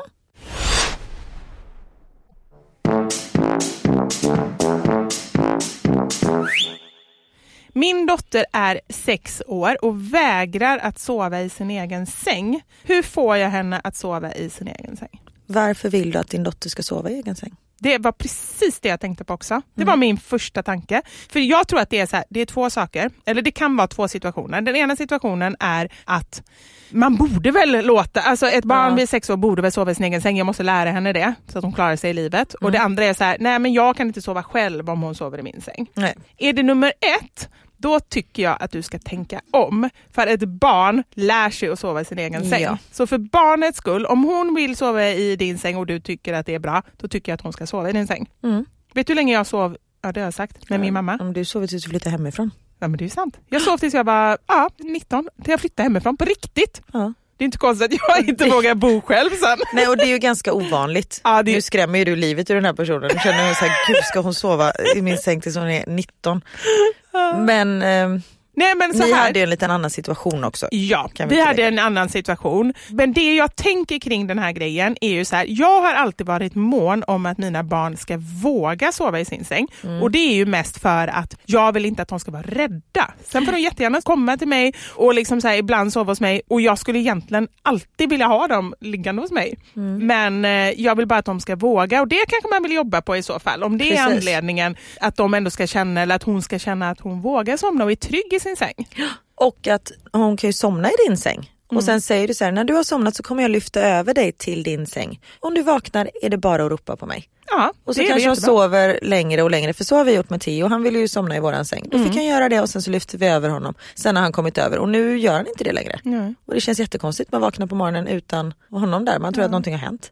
Min 7.73 8.05
dotter 8.05 8.45
är 8.53 8.81
sex 8.89 9.41
år 9.47 9.85
och 9.85 10.13
vägrar 10.13 10.77
att 10.77 10.99
sova 10.99 11.41
i 11.41 11.49
sin 11.49 11.71
egen 11.71 12.05
säng. 12.05 12.61
Hur 12.83 13.01
får 13.03 13.37
jag 13.37 13.49
henne 13.49 13.81
att 13.83 13.95
sova 13.95 14.33
i 14.33 14.49
sin 14.49 14.67
egen 14.67 14.97
säng? 14.97 15.21
Varför 15.45 15.89
vill 15.89 16.11
du 16.11 16.19
att 16.19 16.29
din 16.29 16.43
dotter 16.43 16.69
ska 16.69 16.83
sova 16.83 17.09
i 17.09 17.13
egen 17.15 17.35
säng? 17.35 17.55
Det 17.79 17.97
var 17.97 18.11
precis 18.11 18.79
det 18.79 18.89
jag 18.89 18.99
tänkte 18.99 19.23
på 19.23 19.33
också. 19.33 19.61
Det 19.75 19.81
Mm. 19.81 19.91
var 19.91 19.97
min 19.97 20.17
första 20.17 20.63
tanke. 20.63 21.01
För 21.29 21.39
jag 21.39 21.67
tror 21.67 21.79
att 21.79 21.89
det 21.89 21.99
är 21.99 22.05
så 22.05 22.15
här, 22.15 22.25
det 22.29 22.39
är 22.39 22.45
två 22.45 22.69
saker, 22.69 23.09
eller 23.25 23.41
det 23.41 23.51
kan 23.51 23.75
vara 23.75 23.87
två 23.87 24.07
situationer. 24.07 24.61
Den 24.61 24.75
ena 24.75 24.95
situationen 24.95 25.55
är 25.59 25.91
att 26.05 26.43
man 26.89 27.15
borde 27.15 27.51
väl 27.51 27.85
låta, 27.85 28.21
alltså 28.21 28.47
ett 28.47 28.65
barn 28.65 28.89
Ja. 28.89 28.95
vid 28.95 29.09
sex 29.09 29.29
år 29.29 29.37
borde 29.37 29.61
väl 29.61 29.71
sova 29.71 29.91
i 29.91 29.95
sin 29.95 30.05
egen 30.05 30.21
säng, 30.21 30.37
jag 30.37 30.45
måste 30.45 30.63
lära 30.63 30.91
henne 30.91 31.13
det 31.13 31.33
så 31.47 31.57
att 31.57 31.63
hon 31.63 31.73
klarar 31.73 31.95
sig 31.95 32.09
i 32.09 32.13
livet. 32.13 32.53
Och 32.53 32.71
det 32.71 32.77
Mm. 32.77 32.85
andra 32.85 33.05
är 33.05 33.13
så 33.13 33.23
här, 33.23 33.37
nej 33.39 33.59
men 33.59 33.73
jag 33.73 33.97
kan 33.97 34.07
inte 34.07 34.21
sova 34.21 34.43
själv 34.43 34.89
om 34.89 35.01
hon 35.01 35.15
sover 35.15 35.39
i 35.39 35.43
min 35.43 35.61
säng. 35.61 35.87
Nej. 35.93 36.15
Är 36.37 36.53
det 36.53 36.63
nummer 36.63 36.93
ett, 37.21 37.49
då 37.83 37.99
tycker 37.99 38.43
jag 38.43 38.57
att 38.59 38.71
du 38.71 38.81
ska 38.81 38.99
tänka 38.99 39.41
om. 39.51 39.89
För 40.11 40.27
ett 40.27 40.43
barn 40.43 41.03
lär 41.13 41.49
sig 41.49 41.69
att 41.69 41.79
sova 41.79 42.01
i 42.01 42.05
sin 42.05 42.19
egen 42.19 42.49
säng. 42.49 42.61
Ja. 42.61 42.77
Så 42.91 43.07
för 43.07 43.17
barnets 43.17 43.77
skull, 43.77 44.05
om 44.05 44.23
hon 44.23 44.55
vill 44.55 44.75
sova 44.75 45.09
i 45.09 45.35
din 45.35 45.57
säng 45.57 45.77
och 45.77 45.85
du 45.85 45.99
tycker 45.99 46.33
att 46.33 46.45
det 46.45 46.55
är 46.55 46.59
bra, 46.59 46.81
då 46.97 47.07
tycker 47.07 47.31
jag 47.31 47.35
att 47.35 47.41
hon 47.41 47.53
ska 47.53 47.67
sova 47.67 47.89
i 47.89 47.93
din 47.93 48.07
säng. 48.07 48.29
Mm. 48.43 48.65
Vet 48.93 49.07
du 49.07 49.11
hur 49.13 49.15
länge 49.15 49.33
jag 49.33 49.47
sov? 49.47 49.77
Ja 50.01 50.11
det 50.11 50.19
har 50.19 50.25
jag 50.25 50.33
sagt, 50.33 50.69
med 50.69 50.79
min 50.79 50.93
mamma. 50.93 51.17
Om 51.21 51.33
du 51.33 51.45
sover 51.45 51.67
tills 51.67 51.83
du 51.83 51.89
flyttar 51.89 52.11
hemifrån. 52.11 52.51
Ja 52.79 52.87
men 52.87 52.97
det 52.97 53.05
är 53.05 53.09
sant. 53.09 53.37
Jag 53.49 53.61
sov 53.61 53.77
tills 53.77 53.93
jag 53.93 54.03
var 54.03 54.37
ja, 54.47 54.69
19, 54.79 55.29
till 55.43 55.51
jag 55.51 55.59
flyttade 55.59 55.83
hemifrån 55.83 56.17
på 56.17 56.25
riktigt. 56.25 56.81
Ja. 56.93 57.13
Det 57.43 57.45
är 57.45 57.47
inte 57.47 57.57
konstigt 57.57 57.93
att 57.93 57.99
jag 58.17 58.29
inte 58.29 58.49
vågar 58.49 58.75
bo 58.75 59.01
själv 59.01 59.29
sen. 59.29 59.57
Nej 59.73 59.87
och 59.87 59.97
det 59.97 60.03
är 60.03 60.07
ju 60.07 60.17
ganska 60.17 60.53
ovanligt. 60.53 61.21
Ja, 61.23 61.43
det- 61.43 61.51
Nu 61.53 61.61
skrämmer 61.61 61.99
ju 61.99 62.05
du 62.05 62.15
livet 62.15 62.49
ur 62.49 62.55
den 62.55 62.65
här 62.65 62.73
personen. 62.73 63.09
Nu 63.13 63.19
känner 63.23 63.47
jag 63.47 63.57
så 63.57 63.65
här, 63.65 63.87
gud 63.87 64.03
ska 64.03 64.19
hon 64.19 64.33
sova 64.33 64.71
i 64.95 65.01
min 65.01 65.17
säng 65.17 65.41
tills 65.41 65.55
hon 65.55 65.69
är 65.69 65.83
19? 65.87 66.41
Men 67.37 67.81
ehm, 67.81 68.21
Nej 68.55 68.75
men 68.75 68.93
så 68.93 69.05
ni 69.05 69.13
här. 69.13 69.25
hade 69.25 69.41
en 69.41 69.49
liten 69.49 69.71
annan 69.71 69.89
situation 69.89 70.43
också. 70.43 70.67
Ja, 70.71 71.09
Kan 71.13 71.29
vi 71.29 71.35
vi 71.35 71.41
hade 71.41 71.63
en 71.63 71.79
annan 71.79 72.09
situation. 72.09 72.73
Men 72.89 73.13
det 73.13 73.35
jag 73.35 73.55
tänker 73.55 73.99
kring 73.99 74.27
den 74.27 74.39
här 74.39 74.51
grejen 74.51 74.97
är 75.01 75.09
ju 75.09 75.25
så 75.25 75.35
här, 75.35 75.45
jag 75.49 75.81
har 75.81 75.93
alltid 75.93 76.27
varit 76.27 76.55
mån 76.55 77.03
om 77.07 77.25
att 77.25 77.37
mina 77.37 77.63
barn 77.63 77.97
ska 77.97 78.17
våga 78.43 78.91
sova 78.91 79.19
i 79.19 79.25
sin 79.25 79.45
säng. 79.45 79.67
Mm. 79.83 80.01
Och 80.03 80.11
det 80.11 80.19
är 80.19 80.33
ju 80.33 80.45
mest 80.45 80.81
för 80.81 81.07
att 81.07 81.35
jag 81.45 81.71
vill 81.71 81.85
inte 81.85 82.01
att 82.01 82.07
de 82.07 82.19
ska 82.19 82.31
vara 82.31 82.41
rädda. 82.41 83.13
Sen 83.27 83.45
får 83.45 83.51
de 83.51 83.59
jättegärna 83.59 84.01
komma 84.01 84.37
till 84.37 84.47
mig 84.47 84.73
och 84.95 85.13
liksom 85.13 85.41
så 85.41 85.47
här, 85.47 85.55
ibland 85.55 85.93
sova 85.93 86.11
hos 86.11 86.21
mig 86.21 86.41
och 86.47 86.61
jag 86.61 86.77
skulle 86.77 86.99
egentligen 86.99 87.47
alltid 87.61 88.09
vilja 88.09 88.27
ha 88.27 88.47
dem 88.47 88.73
liggande 88.79 89.21
hos 89.21 89.31
mig. 89.31 89.57
Mm. 89.75 90.07
Men 90.07 90.45
eh, 90.45 90.81
jag 90.81 90.95
vill 90.95 91.07
bara 91.07 91.19
att 91.19 91.25
de 91.25 91.39
ska 91.39 91.55
våga 91.55 92.01
och 92.01 92.07
det 92.07 92.15
kanske 92.27 92.49
man 92.49 92.63
vill 92.63 92.71
jobba 92.71 93.01
på 93.01 93.17
i 93.17 93.23
så 93.23 93.39
fall. 93.39 93.63
Om 93.63 93.77
det 93.77 93.85
är 93.85 94.05
Precis. 94.05 94.27
anledningen 94.27 94.75
att 94.99 95.15
de 95.15 95.33
ändå 95.33 95.49
ska 95.49 95.67
känna 95.67 96.01
eller 96.01 96.15
att 96.15 96.23
hon 96.23 96.41
ska 96.41 96.59
känna 96.59 96.89
att 96.89 96.99
hon 96.99 97.21
vågar 97.21 97.57
somna 97.57 97.83
och 97.83 97.91
är 97.91 97.95
trygg 97.95 98.33
i 98.33 98.39
sin 98.43 98.55
säng. 98.57 98.87
Och 99.35 99.67
att 99.67 99.91
hon 100.11 100.37
kan 100.37 100.47
ju 100.47 100.53
somna 100.53 100.89
i 100.89 100.93
din 101.07 101.17
säng. 101.17 101.37
Mm. 101.71 101.77
Och 101.77 101.83
sen 101.83 102.01
säger 102.01 102.27
du 102.27 102.33
så 102.33 102.43
här, 102.45 102.51
när 102.51 102.63
du 102.63 102.73
har 102.73 102.83
somnat 102.83 103.15
så 103.15 103.23
kommer 103.23 103.41
jag 103.41 103.51
lyfta 103.51 103.81
över 103.81 104.13
dig 104.13 104.31
till 104.31 104.63
din 104.63 104.87
säng. 104.87 105.19
Om 105.39 105.53
du 105.53 105.61
vaknar 105.63 106.09
är 106.21 106.29
det 106.29 106.37
bara 106.37 106.65
att 106.65 106.71
ropa 106.71 106.95
på 106.95 107.05
mig. 107.05 107.29
Ja, 107.47 107.73
Och 107.85 107.95
så 107.95 108.03
kanske 108.07 108.27
hon 108.27 108.35
sover 108.35 108.99
längre 109.01 109.41
och 109.43 109.51
längre 109.51 109.73
för 109.73 109.83
så 109.83 109.95
har 109.95 110.03
vi 110.05 110.15
gjort 110.15 110.29
med 110.29 110.41
Theo. 110.41 110.67
Han 110.67 110.83
ville 110.83 110.99
ju 110.99 111.07
somna 111.07 111.35
i 111.37 111.39
våran 111.39 111.65
säng. 111.65 111.83
Då 111.91 111.97
Mm. 111.97 112.09
fick 112.09 112.17
han 112.17 112.25
göra 112.25 112.49
det 112.49 112.61
och 112.61 112.69
sen 112.69 112.81
så 112.81 112.91
lyfter 112.91 113.17
vi 113.17 113.27
över 113.27 113.49
honom. 113.49 113.73
Sen 113.95 114.15
har 114.15 114.23
han 114.23 114.31
kommit 114.31 114.57
över 114.57 114.77
och 114.77 114.89
nu 114.89 115.17
gör 115.19 115.33
han 115.33 115.47
inte 115.47 115.63
det 115.63 115.71
längre. 115.73 115.99
Nej. 116.03 116.33
Och 116.45 116.53
det 116.53 116.61
känns 116.61 116.79
jättekonstigt. 116.79 117.31
Man 117.31 117.41
vaknar 117.41 117.67
på 117.67 117.75
morgonen 117.75 118.07
utan 118.07 118.53
honom 118.69 119.05
där. 119.05 119.19
Man 119.19 119.33
tror 119.33 119.45
att 119.45 119.51
någonting 119.51 119.73
har 119.73 119.79
hänt. 119.81 120.11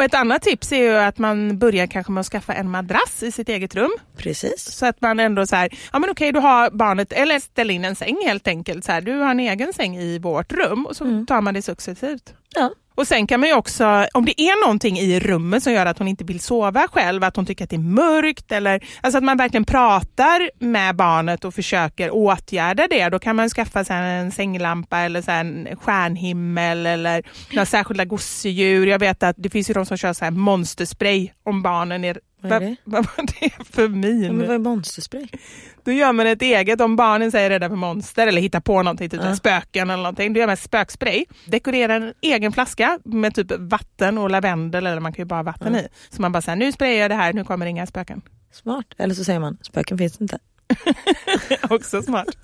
Och 0.00 0.04
ett 0.04 0.14
annat 0.14 0.42
tips 0.42 0.72
är 0.72 0.76
ju 0.76 0.96
att 0.96 1.18
man 1.18 1.58
börjar 1.58 1.86
kanske 1.86 2.12
med 2.12 2.20
att 2.20 2.26
skaffa 2.26 2.54
en 2.54 2.70
madrass 2.70 3.22
i 3.22 3.32
sitt 3.32 3.48
eget 3.48 3.74
rum. 3.74 3.90
Precis. 4.16 4.72
Så 4.72 4.86
att 4.86 5.00
man 5.00 5.20
ändå 5.20 5.46
så 5.46 5.56
här, 5.56 5.68
ja 5.92 5.98
men 5.98 6.10
okej 6.10 6.32
du 6.32 6.40
har 6.40 6.70
barnet, 6.70 7.12
eller 7.12 7.38
ställ 7.38 7.70
in 7.70 7.84
en 7.84 7.96
säng 7.96 8.16
helt 8.26 8.48
enkelt. 8.48 8.84
Så 8.84 8.92
här, 8.92 9.00
du 9.00 9.12
har 9.12 9.30
en 9.30 9.40
egen 9.40 9.72
säng 9.72 9.96
i 9.96 10.18
vårt 10.18 10.52
rum 10.52 10.86
och 10.86 10.96
så 10.96 11.24
tar 11.28 11.40
man 11.40 11.54
det 11.54 11.62
successivt. 11.62 12.34
Ja. 12.54 12.70
Och 13.00 13.06
sen 13.06 13.26
kan 13.26 13.40
man 13.40 13.48
ju 13.48 13.54
också, 13.54 14.06
om 14.14 14.24
det 14.24 14.40
är 14.40 14.64
någonting 14.64 14.98
i 14.98 15.20
rummet 15.20 15.62
som 15.62 15.72
gör 15.72 15.86
att 15.86 15.98
hon 15.98 16.08
inte 16.08 16.24
vill 16.24 16.40
sova 16.40 16.88
själv, 16.92 17.24
att 17.24 17.36
hon 17.36 17.46
tycker 17.46 17.64
att 17.64 17.70
det 17.70 17.76
är 17.76 17.78
mörkt 17.78 18.52
eller 18.52 18.84
alltså 19.00 19.18
att 19.18 19.24
man 19.24 19.36
verkligen 19.36 19.64
pratar 19.64 20.50
med 20.64 20.96
barnet 20.96 21.44
och 21.44 21.54
försöker 21.54 22.10
åtgärda 22.10 22.86
det. 22.90 23.08
Då 23.08 23.18
kan 23.18 23.36
man 23.36 23.48
skaffa 23.48 23.84
sig 23.84 23.96
en 23.96 24.32
sänglampa 24.32 24.98
eller 24.98 25.22
så 25.22 25.30
här 25.30 25.40
en 25.40 25.76
stjärnhimmel 25.76 26.86
eller 26.86 27.22
några 27.52 27.66
särskilda 27.66 28.04
gosedjur. 28.04 28.86
Jag 28.86 28.98
vet 28.98 29.22
att 29.22 29.36
det 29.38 29.50
finns 29.50 29.70
ju 29.70 29.74
de 29.74 29.86
som 29.86 29.96
kör 29.96 30.12
så 30.12 30.24
här 30.24 30.32
monsterspray 30.32 31.30
om 31.44 31.62
barnen 31.62 32.04
är 32.04 32.18
vad 32.40 32.52
är 32.52 32.60
det? 32.60 32.76
Vad 32.84 33.06
var 33.06 33.26
det 33.40 33.50
för 33.70 33.88
min? 33.88 34.22
Ja, 34.22 34.32
men 34.32 34.46
vad 34.46 34.54
är 34.54 34.58
monsterspray? 34.58 35.26
Då 35.84 35.92
gör 35.92 36.12
man 36.12 36.26
ett 36.26 36.42
eget, 36.42 36.80
om 36.80 36.96
barnen 36.96 37.30
säger 37.30 37.50
rädda 37.50 37.68
för 37.68 37.76
monster 37.76 38.26
eller 38.26 38.40
hittar 38.40 38.60
på 38.60 38.82
någonting, 38.82 39.10
typ 39.10 39.20
Ja. 39.24 39.36
spöken 39.36 39.90
eller 39.90 40.02
någonting, 40.02 40.32
då 40.32 40.40
gör 40.40 40.46
man 40.46 40.56
spökspray. 40.56 41.24
Dekorerar 41.44 42.00
en 42.00 42.14
egen 42.20 42.52
flaska 42.52 42.98
med 43.04 43.34
typ 43.34 43.52
vatten 43.58 44.18
och 44.18 44.30
lavendel, 44.30 44.86
eller 44.86 45.00
man 45.00 45.12
kan 45.12 45.22
ju 45.22 45.26
bara 45.26 45.36
ha 45.36 45.42
vatten 45.42 45.76
i. 45.76 45.88
Så 46.10 46.22
man 46.22 46.32
bara 46.32 46.42
säger 46.42 46.56
nu 46.56 46.72
sprayar 46.72 47.00
jag 47.02 47.10
det 47.10 47.14
här, 47.14 47.32
nu 47.32 47.44
kommer 47.44 47.66
inga 47.66 47.86
spöken. 47.86 48.22
Smart. 48.52 48.86
Eller 48.98 49.14
så 49.14 49.24
säger 49.24 49.40
man, 49.40 49.58
spöken 49.62 49.98
finns 49.98 50.20
inte. 50.20 50.38
Också 51.70 52.02
smart. 52.02 52.28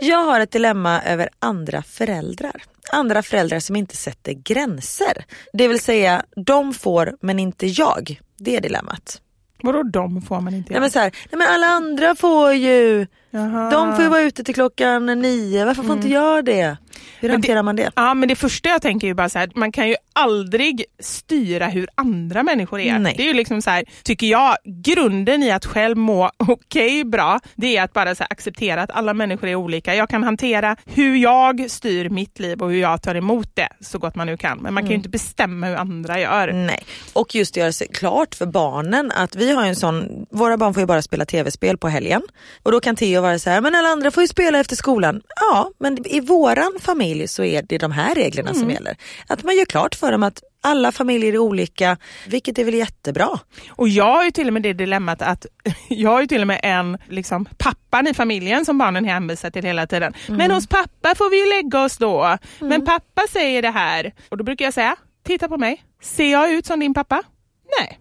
Jag 0.00 0.24
har 0.24 0.40
ett 0.40 0.50
dilemma 0.50 1.02
över 1.02 1.28
andra 1.38 1.82
föräldrar. 1.82 2.62
Andra 2.92 3.22
föräldrar 3.22 3.60
som 3.60 3.76
inte 3.76 3.96
sätter 3.96 4.32
gränser. 4.32 5.24
Det 5.52 5.68
vill 5.68 5.80
säga, 5.80 6.24
de 6.36 6.74
får 6.74 7.16
men 7.20 7.38
inte 7.38 7.66
jag. 7.66 8.20
Det 8.38 8.56
är 8.56 8.60
dilemmat. 8.60 9.20
Vadå 9.62 9.82
de 9.82 10.22
får 10.22 10.40
man 10.40 10.54
inte 10.54 10.70
Nej, 10.70 10.74
göra? 10.74 10.80
men 10.80 10.90
så 10.90 10.98
här, 10.98 11.12
nej, 11.30 11.38
men 11.38 11.48
alla 11.48 11.66
andra 11.66 12.14
får 12.14 12.52
ju. 12.52 13.06
Jaha. 13.30 13.70
De 13.70 13.94
får 13.94 14.04
ju 14.04 14.10
vara 14.10 14.20
ute 14.20 14.44
till 14.44 14.54
klockan 14.54 15.06
nio. 15.06 15.64
Varför 15.64 15.82
får 15.82 15.96
inte 15.96 16.08
jag 16.08 16.44
det? 16.44 16.76
Hur 17.20 17.28
hanterar 17.28 17.62
man 17.62 17.76
det? 17.76 17.90
Ja 17.96 18.14
men 18.14 18.28
det 18.28 18.36
första 18.36 18.68
jag 18.68 18.82
tänker 18.82 19.06
är 19.06 19.08
ju 19.08 19.14
bara 19.14 19.28
så 19.28 19.38
här, 19.38 19.50
man 19.54 19.72
kan 19.72 19.88
ju 19.88 19.96
aldrig 20.12 20.84
styra 21.00 21.66
hur 21.66 21.88
andra 21.94 22.42
människor 22.42 22.80
är. 22.80 22.98
Nej. 22.98 23.14
Det 23.16 23.22
är 23.22 23.26
ju 23.26 23.34
liksom 23.34 23.62
så 23.62 23.70
här, 23.70 23.84
tycker 24.02 24.26
jag, 24.26 24.56
grunden 24.64 25.42
i 25.42 25.50
att 25.50 25.66
själv 25.66 25.96
må 25.96 26.30
okej 26.36 27.04
bra, 27.04 27.40
det 27.54 27.76
är 27.76 27.82
att 27.82 27.92
bara 27.92 28.14
så 28.14 28.22
här, 28.22 28.32
acceptera 28.32 28.82
att 28.82 28.90
alla 28.90 29.14
människor 29.14 29.48
är 29.48 29.54
olika. 29.54 29.94
Jag 29.94 30.08
kan 30.08 30.22
hantera 30.22 30.76
hur 30.86 31.16
jag 31.16 31.70
styr 31.70 32.08
mitt 32.08 32.38
liv 32.38 32.62
och 32.62 32.70
hur 32.70 32.80
jag 32.80 33.02
tar 33.02 33.14
emot 33.14 33.50
det 33.54 33.68
så 33.80 33.98
gott 33.98 34.14
man 34.14 34.26
nu 34.26 34.36
kan. 34.36 34.58
Men 34.58 34.74
man 34.74 34.82
kan 34.82 34.90
ju 34.90 34.96
inte 34.96 35.08
bestämma 35.08 35.66
hur 35.66 35.76
andra 35.76 36.20
gör. 36.20 36.52
Nej, 36.52 36.84
och 37.12 37.34
just 37.34 37.56
göra 37.56 37.72
sig 37.72 37.88
klart 37.88 38.34
för 38.34 38.46
barnen 38.46 39.12
att 39.12 39.36
vi 39.36 39.52
har 39.52 39.64
en 39.64 39.76
sån, 39.76 40.26
våra 40.30 40.56
barn 40.56 40.74
får 40.74 40.80
ju 40.80 40.86
bara 40.86 41.02
spela 41.02 41.24
tv-spel 41.24 41.78
på 41.78 41.88
helgen. 41.88 42.22
Och 42.62 42.72
då 42.72 42.80
kan 42.80 42.96
Theo 42.96 43.22
vara 43.22 43.38
så 43.38 43.50
här, 43.50 43.60
men 43.60 43.74
alla 43.74 43.88
andra 43.88 44.10
får 44.10 44.22
ju 44.22 44.28
spela 44.28 44.58
efter 44.58 44.76
skolan. 44.76 45.22
Ja, 45.52 45.70
men 45.78 46.06
i 46.06 46.20
våran 46.20 46.78
familj 46.80 46.97
så 47.28 47.44
är 47.44 47.62
det 47.62 47.78
de 47.78 47.92
här 47.92 48.14
reglerna 48.14 48.54
som 48.54 48.70
gäller. 48.70 48.96
Att 49.26 49.44
man 49.44 49.56
gör 49.56 49.64
klart 49.64 49.94
för 49.94 50.12
dem 50.12 50.22
att 50.22 50.42
alla 50.60 50.92
familjer 50.92 51.32
är 51.32 51.38
olika, 51.38 51.96
vilket 52.26 52.58
är 52.58 52.64
väl 52.64 52.74
jättebra. 52.74 53.28
Och 53.70 53.88
jag 53.88 54.14
har 54.14 54.24
ju 54.24 54.30
till 54.30 54.46
och 54.46 54.52
med 54.52 54.62
det 54.62 54.72
dilemmat 54.72 55.22
att 55.22 55.46
jag 55.88 56.10
har 56.10 56.20
ju 56.20 56.26
till 56.26 56.40
och 56.40 56.46
med 56.46 56.60
en 56.62 56.98
liksom, 57.08 57.44
pappan 57.58 58.06
i 58.06 58.14
familjen 58.14 58.64
som 58.64 58.78
barnen 58.78 59.04
hänvisar 59.04 59.50
till 59.50 59.64
hela 59.64 59.86
tiden. 59.86 60.14
Men 60.28 60.50
hos 60.50 60.66
pappa 60.66 61.14
får 61.14 61.30
vi 61.30 61.40
ju 61.44 61.48
lägga 61.48 61.84
oss 61.84 61.98
då. 61.98 62.38
Men 62.58 62.84
pappa 62.86 63.22
säger 63.32 63.62
det 63.62 63.70
här. 63.70 64.14
Och 64.28 64.36
då 64.36 64.44
brukar 64.44 64.64
jag 64.64 64.74
säga, 64.74 64.96
titta 65.26 65.48
på 65.48 65.56
mig. 65.58 65.84
Ser 66.02 66.32
jag 66.32 66.52
ut 66.52 66.66
som 66.66 66.80
din 66.80 66.94
pappa? 66.94 67.22
Nej. 67.78 67.98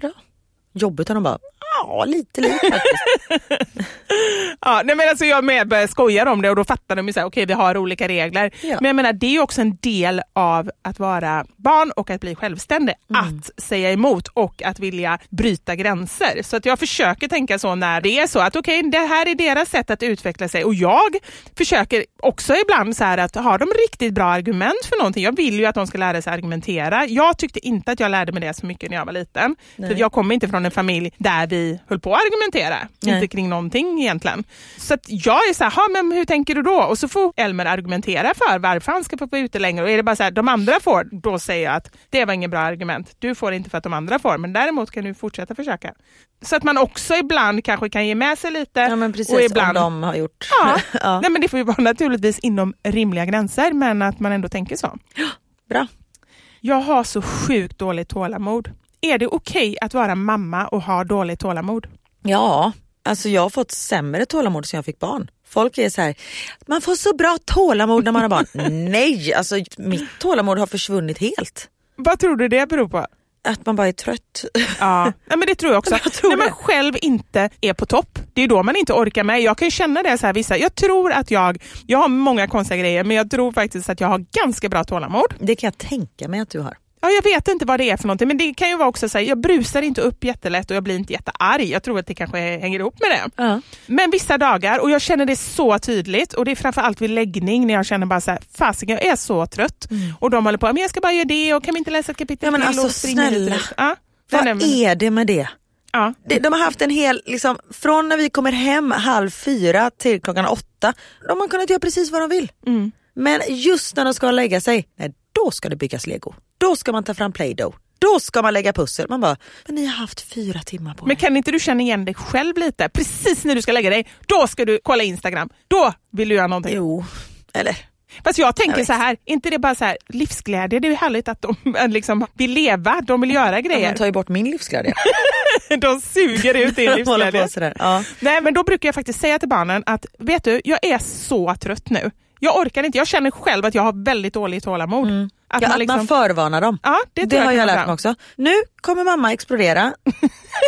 Bra. 0.00 0.10
Jobbigt 0.72 1.10
om 1.10 1.14
de 1.14 1.22
bara, 1.22 1.38
ja 1.82 2.04
lite 2.04 2.40
lik 2.40 2.60
faktiskt. 2.60 3.90
Ja, 4.60 4.82
nej 4.84 4.96
men 4.96 5.08
alltså 5.08 5.24
jag 5.24 5.44
med 5.44 5.68
började 5.68 5.88
skoja 5.88 6.32
om 6.32 6.42
det 6.42 6.50
och 6.50 6.56
då 6.56 6.64
fattar 6.64 6.96
de 6.96 7.08
ju 7.08 7.24
okej 7.24 7.46
vi 7.46 7.52
har 7.52 7.76
olika 7.76 8.08
regler. 8.08 8.50
Ja. 8.62 8.76
Men 8.80 8.88
jag 8.88 8.96
menar 8.96 9.12
det 9.12 9.26
är 9.26 9.30
ju 9.30 9.40
också 9.40 9.60
en 9.60 9.76
del 9.80 10.22
av 10.32 10.70
att 10.82 10.98
vara 10.98 11.46
barn 11.56 11.90
och 11.90 12.10
att 12.10 12.20
bli 12.20 12.34
självständig. 12.34 12.94
Att 13.08 13.62
säga 13.62 13.92
emot 13.92 14.28
och 14.28 14.62
att 14.62 14.80
vilja 14.80 15.18
bryta 15.30 15.76
gränser. 15.76 16.42
Så 16.42 16.56
att 16.56 16.66
jag 16.66 16.78
försöker 16.78 17.28
tänka 17.28 17.58
så 17.58 17.74
när 17.74 18.00
det 18.00 18.18
är 18.18 18.26
så 18.26 18.38
att 18.38 18.56
okej 18.56 18.82
det 18.82 18.98
här 18.98 19.28
är 19.28 19.34
deras 19.34 19.68
sätt 19.70 19.90
att 19.90 20.02
utveckla 20.02 20.48
sig 20.48 20.64
och 20.64 20.74
jag 20.74 21.16
försöker 21.58 22.04
också 22.22 22.54
ibland 22.54 22.96
så 22.96 23.04
här 23.04 23.18
att 23.18 23.34
har 23.36 23.58
de 23.58 23.68
riktigt 23.88 24.14
bra 24.14 24.24
argument 24.24 24.84
för 24.88 24.96
någonting. 24.98 25.24
Jag 25.24 25.36
vill 25.36 25.58
ju 25.58 25.66
att 25.66 25.74
de 25.74 25.86
ska 25.86 25.98
lära 25.98 26.22
sig 26.22 26.32
argumentera. 26.32 27.06
Jag 27.06 27.38
tyckte 27.38 27.66
inte 27.66 27.92
att 27.92 28.00
jag 28.00 28.10
lärde 28.10 28.32
mig 28.32 28.40
det 28.40 28.54
så 28.54 28.66
mycket 28.66 28.90
när 28.90 28.96
jag 28.96 29.04
var 29.04 29.12
liten. 29.12 29.56
För 29.76 29.94
jag 30.00 30.12
kommer 30.12 30.34
inte 30.34 30.48
från 30.48 30.64
en 30.64 30.70
familj 30.70 31.12
där 31.18 31.46
vi 31.46 31.63
höll 31.88 32.00
på 32.00 32.14
att 32.14 32.20
argumentera. 32.22 32.76
Nej. 33.02 33.14
Inte 33.14 33.28
kring 33.28 33.48
någonting 33.48 34.00
egentligen. 34.00 34.44
Så 34.76 34.94
att 34.94 35.04
jag 35.06 35.48
är 35.48 35.54
så 35.54 35.64
här, 35.64 35.70
"Ha, 35.70 35.88
men 35.92 36.12
hur 36.12 36.24
tänker 36.24 36.54
du 36.54 36.62
då? 36.62 36.82
Och 36.82 36.98
så 36.98 37.08
får 37.08 37.32
Elmer 37.36 37.66
argumentera 37.66 38.32
för 38.34 38.58
varför 38.58 38.92
han 38.92 39.04
ska 39.04 39.16
få 39.18 39.26
vara 39.26 39.40
ute 39.40 39.58
längre. 39.58 39.84
Och 39.84 39.90
är 39.90 39.96
det 39.96 40.02
bara 40.02 40.16
så 40.16 40.22
här, 40.22 40.30
de 40.30 40.48
andra 40.48 40.80
får, 40.80 41.08
då 41.22 41.38
säger 41.38 41.64
jag 41.64 41.74
att 41.74 41.96
det 42.10 42.24
var 42.24 42.34
ingen 42.34 42.50
bra 42.50 42.60
argument. 42.60 43.16
Du 43.18 43.34
får 43.34 43.52
inte 43.52 43.70
för 43.70 43.78
att 43.78 43.84
de 43.84 43.92
andra 43.92 44.18
får, 44.18 44.38
men 44.38 44.52
däremot 44.52 44.90
kan 44.90 45.04
du 45.04 45.14
fortsätta 45.14 45.54
försöka. 45.54 45.92
Så 46.42 46.56
att 46.56 46.62
man 46.62 46.78
också 46.78 47.14
ibland 47.14 47.64
kanske 47.64 47.88
kan 47.90 48.06
ge 48.06 48.14
med 48.14 48.38
sig 48.38 48.50
lite. 48.50 48.80
Ja 48.80 48.96
men 48.96 49.12
precis, 49.12 49.34
och 49.34 49.40
ibland, 49.42 49.78
om 49.78 49.84
de 49.84 50.02
har 50.02 50.14
gjort. 50.14 50.48
Ja, 50.62 50.76
ja. 51.02 51.20
Nej, 51.20 51.30
men 51.30 51.42
det 51.42 51.48
får 51.48 51.58
ju 51.58 51.64
vara 51.64 51.82
naturligtvis 51.82 52.38
inom 52.38 52.74
rimliga 52.84 53.24
gränser, 53.26 53.72
men 53.72 54.02
att 54.02 54.20
man 54.20 54.32
ändå 54.32 54.48
tänker 54.48 54.76
så. 54.76 54.98
Bra. 55.68 55.86
Jag 56.60 56.76
har 56.80 57.04
så 57.04 57.22
sjukt 57.22 57.78
dåligt 57.78 58.08
tålamod. 58.08 58.70
Är 59.04 59.18
det 59.18 59.26
okej 59.26 59.76
att 59.80 59.94
vara 59.94 60.14
mamma 60.14 60.66
och 60.66 60.82
ha 60.82 61.04
dåligt 61.04 61.40
tålamod? 61.40 61.86
Ja, 62.22 62.72
alltså 63.04 63.28
jag 63.28 63.42
har 63.42 63.50
fått 63.50 63.70
sämre 63.70 64.26
tålamod 64.26 64.66
sen 64.66 64.78
jag 64.78 64.84
fick 64.84 64.98
barn. 64.98 65.30
Folk 65.46 65.78
är 65.78 65.90
så 65.90 66.00
här, 66.02 66.14
man 66.66 66.80
får 66.80 66.94
så 66.94 67.14
bra 67.16 67.38
tålamod 67.44 68.04
när 68.04 68.12
man 68.12 68.22
har 68.22 68.28
barn. 68.28 68.46
Nej, 68.90 69.34
alltså 69.34 69.56
mitt 69.78 70.08
tålamod 70.20 70.58
har 70.58 70.66
försvunnit 70.66 71.18
helt. 71.18 71.68
Vad 71.96 72.18
tror 72.18 72.36
du 72.36 72.48
det 72.48 72.68
beror 72.68 72.88
på? 72.88 73.06
Att 73.48 73.66
man 73.66 73.76
bara 73.76 73.88
är 73.88 73.92
trött. 73.92 74.44
Ja, 74.80 75.04
Nej, 75.04 75.38
men 75.38 75.40
det 75.48 75.54
tror 75.54 75.72
jag 75.72 75.78
också. 75.78 75.90
Jag 76.04 76.12
tror 76.12 76.30
När 76.30 76.36
man 76.36 76.46
det. 76.46 76.52
själv 76.52 76.94
inte 77.02 77.50
är 77.60 77.72
på 77.74 77.86
topp, 77.86 78.18
det 78.34 78.42
är 78.42 78.48
då 78.48 78.62
man 78.62 78.76
inte 78.76 78.92
orkar 78.92 79.24
med. 79.24 79.40
Jag 79.42 79.58
kan 79.58 79.66
ju 79.66 79.70
känna 79.70 80.02
det 80.02 80.18
så 80.18 80.26
här 80.26 80.34
vissa. 80.34 80.56
Jag 80.56 80.74
tror 80.74 81.12
att 81.12 81.30
jag, 81.30 81.62
jag 81.86 81.98
har 81.98 82.08
många 82.08 82.48
konstiga 82.48 82.78
grejer, 82.80 83.04
men 83.04 83.16
jag 83.16 83.30
tror 83.30 83.52
faktiskt 83.52 83.88
att 83.88 84.00
jag 84.00 84.08
har 84.08 84.24
ganska 84.42 84.68
bra 84.68 84.84
tålamod. 84.84 85.34
Det 85.38 85.56
kan 85.56 85.66
jag 85.68 85.78
tänka 85.90 86.28
mig 86.28 86.40
att 86.40 86.50
du 86.50 86.60
har. 86.60 86.76
Ja, 87.04 87.10
jag 87.10 87.22
vet 87.22 87.48
inte 87.48 87.64
vad 87.64 87.80
det 87.80 87.90
är 87.90 87.96
för 87.96 88.06
någonting, 88.06 88.28
men 88.28 88.36
det 88.36 88.54
kan 88.54 88.68
ju 88.68 88.76
vara 88.76 88.88
också 88.88 89.08
så 89.08 89.18
här, 89.18 89.24
jag 89.24 89.40
brusar 89.40 89.82
inte 89.82 90.00
upp 90.00 90.24
jättelätt 90.24 90.70
och 90.70 90.76
jag 90.76 90.82
blir 90.82 90.96
inte 90.96 91.12
jättearg. 91.12 91.64
Jag 91.64 91.82
tror 91.82 91.98
att 91.98 92.06
det 92.06 92.14
kanske 92.14 92.38
hänger 92.38 92.78
ihop 92.78 92.94
med 93.00 93.10
det. 93.10 93.42
Ja. 93.44 93.60
Men 93.86 94.10
vissa 94.10 94.38
dagar, 94.38 94.78
och 94.78 94.90
jag 94.90 95.00
känner 95.00 95.26
det 95.26 95.36
så 95.36 95.78
tydligt, 95.78 96.32
och 96.32 96.44
det 96.44 96.50
är 96.50 96.56
framförallt 96.56 97.00
vid 97.00 97.10
läggning 97.10 97.66
när 97.66 97.74
jag 97.74 97.86
känner 97.86 98.06
bara 98.06 98.20
så 98.20 98.30
här, 98.30 98.40
fasiken 98.58 98.96
jag 98.96 99.04
är 99.06 99.16
så 99.16 99.46
trött. 99.46 99.86
Och 100.20 100.30
de 100.30 100.44
håller 100.44 100.58
på, 100.58 100.66
men 100.66 100.76
jag 100.76 100.90
ska 100.90 101.00
bara 101.00 101.12
göra 101.12 101.24
det 101.24 101.54
och 101.54 101.64
kan 101.64 101.74
vi 101.74 101.78
inte 101.78 101.90
läsa 101.90 102.12
ett 102.12 102.18
kapitel 102.18 102.48
Mm. 102.48 102.60
Ja, 102.60 102.66
men 102.66 102.74
till 102.74 102.84
alltså, 102.84 103.08
och 103.08 103.10
snälla. 103.12 103.56
Ja. 103.76 103.96
Vad 104.30 104.44
men- 104.44 104.62
är 104.62 104.94
det 104.94 105.10
med 105.10 105.26
det? 105.26 105.48
Ja. 105.92 106.14
De 106.40 106.52
har 106.52 106.60
haft 106.60 106.82
en 106.82 106.90
hel, 106.90 107.22
liksom, 107.26 107.58
från 107.70 108.08
när 108.08 108.16
vi 108.16 108.30
kommer 108.30 108.52
hem 108.52 108.90
halv 108.90 109.30
fyra 109.30 109.90
till 109.90 110.20
klockan 110.20 110.46
åtta, 110.46 110.94
de 111.28 111.40
har 111.40 111.48
kunnat 111.48 111.70
göra 111.70 111.80
precis 111.80 112.10
vad 112.10 112.22
de 112.22 112.28
vill. 112.28 112.52
Mm. 112.66 112.92
Men 113.14 113.40
just 113.48 113.96
när 113.96 114.04
de 114.04 114.14
ska 114.14 114.30
lägga 114.30 114.60
sig, 114.60 114.88
nej, 114.98 115.12
då 115.32 115.50
ska 115.50 115.68
det 115.68 115.76
byggas 115.76 116.06
lego. 116.06 116.34
Då 116.58 116.76
ska 116.76 116.92
man 116.92 117.04
ta 117.04 117.14
fram 117.14 117.32
play-doh. 117.32 117.74
Då 117.98 118.20
ska 118.20 118.42
man 118.42 118.54
lägga 118.54 118.72
pussel. 118.72 119.06
Man 119.08 119.20
bara, 119.20 119.36
men 119.66 119.74
ni 119.74 119.86
har 119.86 119.94
haft 119.96 120.20
fyra 120.20 120.60
timmar 120.60 120.94
på 120.94 121.06
Men 121.06 121.16
er. 121.16 121.20
kan 121.20 121.36
inte 121.36 121.50
du 121.50 121.60
känna 121.60 121.82
igen 121.82 122.04
dig 122.04 122.14
själv 122.14 122.58
lite? 122.58 122.88
Precis 122.88 123.44
när 123.44 123.54
du 123.54 123.62
ska 123.62 123.72
lägga 123.72 123.90
dig, 123.90 124.06
då 124.26 124.46
ska 124.46 124.64
du 124.64 124.80
kolla 124.82 125.02
Instagram. 125.02 125.48
Då 125.68 125.92
vill 126.12 126.28
du 126.28 126.34
göra 126.34 126.46
någonting. 126.46 126.76
Jo, 126.76 127.04
eller 127.54 127.76
Fast 128.24 128.38
jag 128.38 128.56
tänker 128.56 128.78
Jag 128.78 128.86
så 128.86 128.92
här, 128.92 129.16
inte 129.24 129.50
det 129.50 129.58
bara 129.58 129.74
så 129.74 129.84
här, 129.84 129.98
livsglädje, 130.08 130.80
det 130.80 130.88
är 130.88 130.90
ju 130.90 130.96
härligt 130.96 131.28
att 131.28 131.42
de 131.42 131.56
liksom 131.88 132.26
vill 132.34 132.50
leva, 132.50 133.00
de 133.00 133.20
vill 133.20 133.30
göra 133.30 133.54
ja, 133.54 133.60
grejer. 133.60 133.88
man 133.88 133.96
tar 133.96 134.06
ju 134.06 134.12
bort 134.12 134.28
min 134.28 134.50
livsglädje. 134.50 134.94
de 135.78 136.00
suger 136.00 136.54
ut 136.54 136.76
din 136.76 136.90
De 136.90 136.96
livsglädje. 136.96 137.74
Ja. 137.78 138.04
Nej 138.20 138.40
men 138.40 138.54
då 138.54 138.62
brukar 138.62 138.88
jag 138.88 138.94
faktiskt 138.94 139.20
säga 139.20 139.38
till 139.38 139.48
barnen 139.48 139.82
att, 139.86 140.06
vet 140.18 140.44
du, 140.44 140.60
jag 140.64 140.78
är 140.84 140.98
så 140.98 141.54
trött 141.54 141.90
nu. 141.90 142.10
Jag 142.40 142.56
orkar 142.56 142.84
inte, 142.84 142.98
jag 142.98 143.06
känner 143.06 143.30
själv 143.30 143.64
att 143.64 143.74
jag 143.74 143.82
har 143.82 144.04
väldigt 144.04 144.34
dåligt 144.34 144.64
tålamod. 144.64 145.30
Att. 145.54 145.62
Ja, 145.62 145.68
man 145.68 145.72
att 145.74 145.78
liksom, 145.78 145.96
man 145.96 146.06
förvarnar 146.06 146.60
dem. 146.60 146.78
ja, 146.82 146.98
det, 147.12 147.22
Det, 147.22 147.36
tror 147.36 147.40
har 147.44 147.52
jag 147.52 147.66
lärt 147.66 147.86
mig 147.86 147.94
också. 147.94 148.14
Nu 148.36 148.52
kommer 148.80 149.04
mamma 149.04 149.32
explodera. 149.32 149.94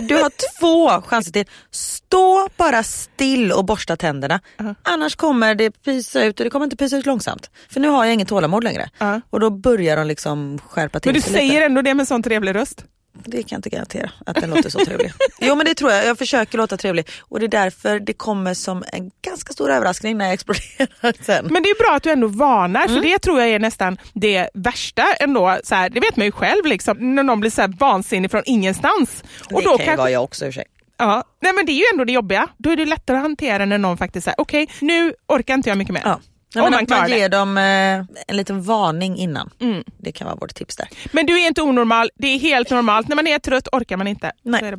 Du 0.02 0.14
har 0.14 0.30
två 0.60 1.02
chanser 1.08 1.32
till. 1.32 1.44
Stå 1.70 2.48
bara 2.56 2.82
still 2.82 3.52
och 3.52 3.64
borsta 3.64 3.96
tänderna. 3.96 4.40
Annars 4.82 5.16
kommer 5.16 5.54
det 5.54 5.70
pysa 5.70 6.24
ut 6.24 6.40
och 6.40 6.44
det 6.44 6.50
kommer 6.50 6.64
inte 6.64 6.76
pysa 6.76 6.96
ut 6.96 7.06
långsamt. 7.06 7.50
För 7.70 7.80
nu 7.80 7.88
har 7.88 8.04
jag 8.04 8.14
inget 8.14 8.28
tålamod 8.28 8.64
längre. 8.64 8.90
Ja. 8.98 9.20
Och 9.30 9.40
då 9.40 9.50
börjar 9.50 9.96
de 9.96 10.06
liksom 10.06 10.58
skärpa 10.68 11.00
till 11.00 11.08
Men 11.08 11.14
du 11.14 11.20
sig 11.20 11.32
säger 11.32 11.52
lite. 11.52 11.64
ändå 11.64 11.82
det 11.82 11.94
med 11.94 12.08
sån 12.08 12.22
trevlig 12.22 12.54
röst. 12.54 12.84
Det 13.24 13.36
kan 13.42 13.46
jag 13.50 13.58
inte 13.58 13.68
garantera 13.70 14.10
att 14.26 14.36
den 14.36 14.50
låter 14.50 14.70
så 14.70 14.84
trevlig. 14.84 15.12
Jo 15.40 15.54
men 15.54 15.66
det 15.66 15.74
tror 15.74 15.90
jag, 15.92 16.06
jag 16.06 16.18
försöker 16.18 16.58
låta 16.58 16.76
trevlig. 16.76 17.08
Och 17.20 17.40
det 17.40 17.46
är 17.46 17.48
därför 17.48 18.00
det 18.00 18.12
kommer 18.12 18.54
som 18.54 18.84
en 18.92 19.10
ganska 19.22 19.52
stor 19.52 19.70
överraskning 19.70 20.18
när 20.18 20.24
jag 20.24 20.34
exploderar 20.34 21.22
sen. 21.24 21.46
Men 21.50 21.62
det 21.62 21.68
är 21.68 21.78
bra 21.86 21.96
att 21.96 22.02
du 22.02 22.10
ändå 22.10 22.26
varnar, 22.26 22.86
Mm. 22.86 22.94
för 23.02 23.08
det 23.08 23.18
tror 23.18 23.40
jag 23.40 23.48
är 23.50 23.58
nästan 23.58 23.96
det 24.12 24.48
värsta 24.54 25.02
ändå. 25.20 25.58
Så 25.64 25.74
här, 25.74 25.90
det 25.90 26.00
vet 26.00 26.16
man 26.16 26.26
ju 26.26 26.32
själv, 26.32 26.66
liksom, 26.66 27.14
när 27.14 27.22
någon 27.22 27.40
blir 27.40 27.50
så 27.50 27.60
här 27.60 27.68
vansinnig 27.78 28.30
från 28.30 28.42
ingenstans. 28.46 29.24
Och 29.52 29.60
det 29.62 29.68
då 29.68 29.78
kan 29.78 29.86
ju 29.86 29.96
vara 29.96 30.10
jag 30.10 30.24
också 30.24 30.44
i 30.46 30.48
och 30.48 30.54
för 30.54 30.60
sig. 30.60 30.64
Ja, 30.98 31.24
nej 31.42 31.52
men 31.52 31.66
det 31.66 31.72
är 31.72 31.76
ju 31.76 31.84
ändå 31.92 32.04
det 32.04 32.12
jobbiga. 32.12 32.48
Då 32.58 32.70
är 32.70 32.76
det 32.76 32.84
lättare 32.84 33.16
att 33.16 33.22
hantera 33.22 33.64
när 33.64 33.78
någon 33.78 33.96
faktiskt 33.98 34.24
säger 34.24 34.40
okej, 34.40 34.68
nu 34.80 35.14
orkar 35.28 35.54
inte 35.54 35.68
jag 35.68 35.78
mycket 35.78 35.94
mer. 35.94 36.02
Ja. 36.04 36.20
Nej, 36.54 36.64
Om 36.64 36.70
man 36.70 36.82
att 36.82 36.88
man 36.88 37.10
ger 37.10 37.28
dem 37.28 37.58
eh, 37.58 38.22
en 38.26 38.36
liten 38.36 38.62
varning 38.62 39.16
innan. 39.16 39.50
Mm. 39.60 39.84
Det 39.98 40.12
kan 40.12 40.26
vara 40.26 40.36
vårt 40.36 40.54
tips 40.54 40.76
där. 40.76 40.88
Men 41.12 41.26
du 41.26 41.40
är 41.40 41.46
inte 41.46 41.62
onormal, 41.62 42.10
det 42.14 42.26
är 42.26 42.38
helt 42.38 42.70
normalt. 42.70 43.08
När 43.08 43.16
man 43.16 43.26
är 43.26 43.38
trött 43.38 43.68
orkar 43.72 43.96
man 43.96 44.06
inte. 44.06 44.32
Nej. 44.42 44.74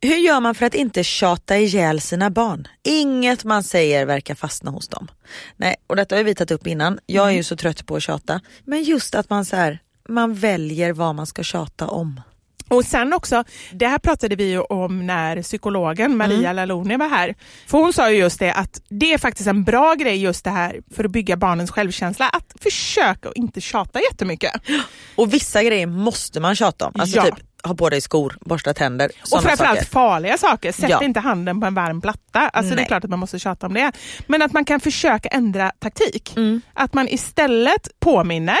Hur 0.00 0.16
gör 0.16 0.40
man 0.40 0.54
för 0.54 0.66
att 0.66 0.74
inte 0.74 1.04
tjata 1.04 1.56
ihjäl 1.56 2.00
sina 2.00 2.30
barn? 2.30 2.68
Inget 2.82 3.44
man 3.44 3.62
säger 3.62 4.06
verkar 4.06 4.34
fastna 4.34 4.70
hos 4.70 4.88
dem. 4.88 5.08
Nej, 5.56 5.76
och 5.86 5.96
detta 5.96 6.16
har 6.16 6.24
vi 6.24 6.34
tagit 6.34 6.50
upp 6.50 6.66
innan. 6.66 6.98
Jag 7.06 7.28
är 7.28 7.32
ju 7.32 7.42
så 7.42 7.56
trött 7.56 7.86
på 7.86 7.96
att 7.96 8.02
tjata. 8.02 8.40
Men 8.64 8.82
just 8.82 9.14
att 9.14 9.30
man 9.30 9.44
så 9.44 9.56
här, 9.56 9.78
man 10.08 10.34
väljer 10.34 10.92
vad 10.92 11.14
man 11.14 11.26
ska 11.26 11.42
tjata 11.42 11.88
om. 11.88 12.20
Och 12.68 12.84
sen 12.84 13.12
också, 13.12 13.44
det 13.72 13.86
här 13.86 13.98
pratade 13.98 14.36
vi 14.36 14.44
ju 14.50 14.60
om 14.60 15.06
när 15.06 15.42
psykologen 15.42 16.16
Maria 16.16 16.52
Laloni 16.52 16.96
var 16.96 17.08
här. 17.08 17.34
För 17.66 17.78
hon 17.78 17.92
sa 17.92 18.10
ju 18.10 18.16
just 18.18 18.38
det 18.38 18.52
att 18.52 18.80
det 18.88 19.12
är 19.12 19.18
faktiskt 19.18 19.48
en 19.48 19.64
bra 19.64 19.94
grej 19.94 20.16
just 20.22 20.44
det 20.44 20.50
här 20.50 20.80
för 20.94 21.04
att 21.04 21.10
bygga 21.10 21.36
barnens 21.36 21.70
självkänsla. 21.70 22.28
Att 22.28 22.54
försöka 22.60 23.28
och 23.28 23.36
inte 23.36 23.60
tjata 23.60 24.00
jättemycket. 24.00 24.52
Och 25.16 25.34
vissa 25.34 25.62
grejer 25.62 25.86
måste 25.86 26.40
man 26.40 26.56
tjata 26.56 26.86
om. 26.86 26.92
Alltså 27.00 27.16
Ja. 27.16 27.22
typ 27.24 27.34
ha 27.64 27.74
på 27.74 27.90
dig 27.90 28.00
skor, 28.00 28.36
borsta 28.40 28.74
tänder, 28.74 29.10
Och 29.32 29.42
framförallt 29.42 29.78
saker. 29.78 29.90
farliga 29.90 30.38
saker. 30.38 30.72
Sätt 30.72 30.90
Ja. 30.90 31.04
inte 31.04 31.20
handen 31.20 31.60
på 31.60 31.66
en 31.66 31.74
varm 31.74 32.00
platta. 32.00 32.40
Alltså 32.40 32.70
det 32.70 32.74
är 32.74 32.76
Nej. 32.76 32.86
klart 32.86 33.04
att 33.04 33.10
man 33.10 33.18
måste 33.18 33.38
tjata 33.38 33.66
om 33.66 33.74
det. 33.74 33.92
Men 34.26 34.42
att 34.42 34.52
man 34.52 34.64
kan 34.64 34.80
försöka 34.80 35.28
ändra 35.28 35.72
taktik. 35.78 36.36
Mm. 36.36 36.60
Att 36.74 36.94
man 36.94 37.08
istället 37.08 37.88
påminner. 38.00 38.58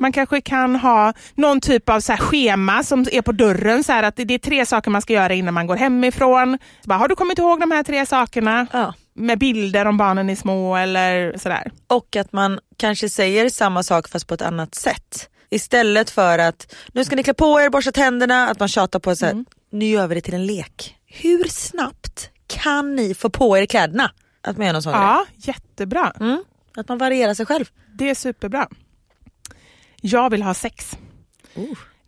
Man 0.00 0.12
kanske 0.12 0.40
kan 0.40 0.76
ha 0.76 1.12
någon 1.34 1.60
typ 1.60 1.88
av 1.88 2.00
så 2.00 2.12
schema 2.12 2.82
som 2.82 3.06
är 3.12 3.22
på 3.22 3.32
dörren. 3.32 3.84
Så 3.84 3.92
att 3.92 4.16
det 4.16 4.34
är 4.34 4.38
tre 4.38 4.66
saker 4.66 4.90
man 4.90 5.02
ska 5.02 5.12
göra 5.12 5.34
innan 5.34 5.54
man 5.54 5.66
går 5.66 5.76
hemifrån. 5.76 6.58
Så 6.82 6.88
bara, 6.88 6.98
har 6.98 7.08
du 7.08 7.14
kommit 7.14 7.38
ihåg 7.38 7.60
de 7.60 7.70
här 7.70 7.82
tre 7.82 8.06
sakerna? 8.06 8.66
Ja. 8.72 8.94
Med 9.14 9.38
bilder 9.38 9.86
om 9.86 9.96
barnen 9.96 10.30
är 10.30 10.36
små 10.36 10.76
eller 10.76 11.38
sådär. 11.38 11.72
Och 11.86 12.16
att 12.16 12.32
man 12.32 12.60
kanske 12.76 13.08
säger 13.08 13.48
samma 13.48 13.82
sak 13.82 14.08
fast 14.08 14.26
på 14.26 14.34
ett 14.34 14.42
annat 14.42 14.74
sätt. 14.74 15.28
Istället 15.50 16.10
för 16.10 16.38
att 16.38 16.74
nu 16.92 17.04
ska 17.04 17.16
ni 17.16 17.22
klä 17.22 17.34
på 17.34 17.60
er, 17.60 17.70
borsta 17.70 17.92
tänderna, 17.92 18.48
att 18.48 18.60
man 18.60 18.68
tjatar 18.68 18.98
på 18.98 19.16
så 19.16 19.26
här, 19.26 19.44
nu 19.72 19.86
gör 19.86 20.06
vi 20.06 20.14
det 20.14 20.20
till 20.20 20.34
en 20.34 20.46
lek. 20.46 20.96
Hur 21.06 21.44
snabbt 21.48 22.30
kan 22.46 22.96
ni 22.96 23.14
få 23.14 23.30
på 23.30 23.58
er 23.58 23.66
kläderna? 23.66 24.10
Att 24.42 24.56
man 24.56 24.66
gör 24.66 24.72
någon 24.72 24.82
sån 24.82 24.92
grej. 24.92 25.02
Ja, 25.02 25.26
jättebra. 25.36 26.12
Mm. 26.20 26.44
Att 26.76 26.88
man 26.88 26.98
varierar 26.98 27.34
sig 27.34 27.46
själv. 27.46 27.64
Det 27.98 28.10
är 28.10 28.14
superbra. 28.14 28.68
Jag 30.00 30.30
vill 30.30 30.42
ha 30.42 30.54
sex. 30.54 30.96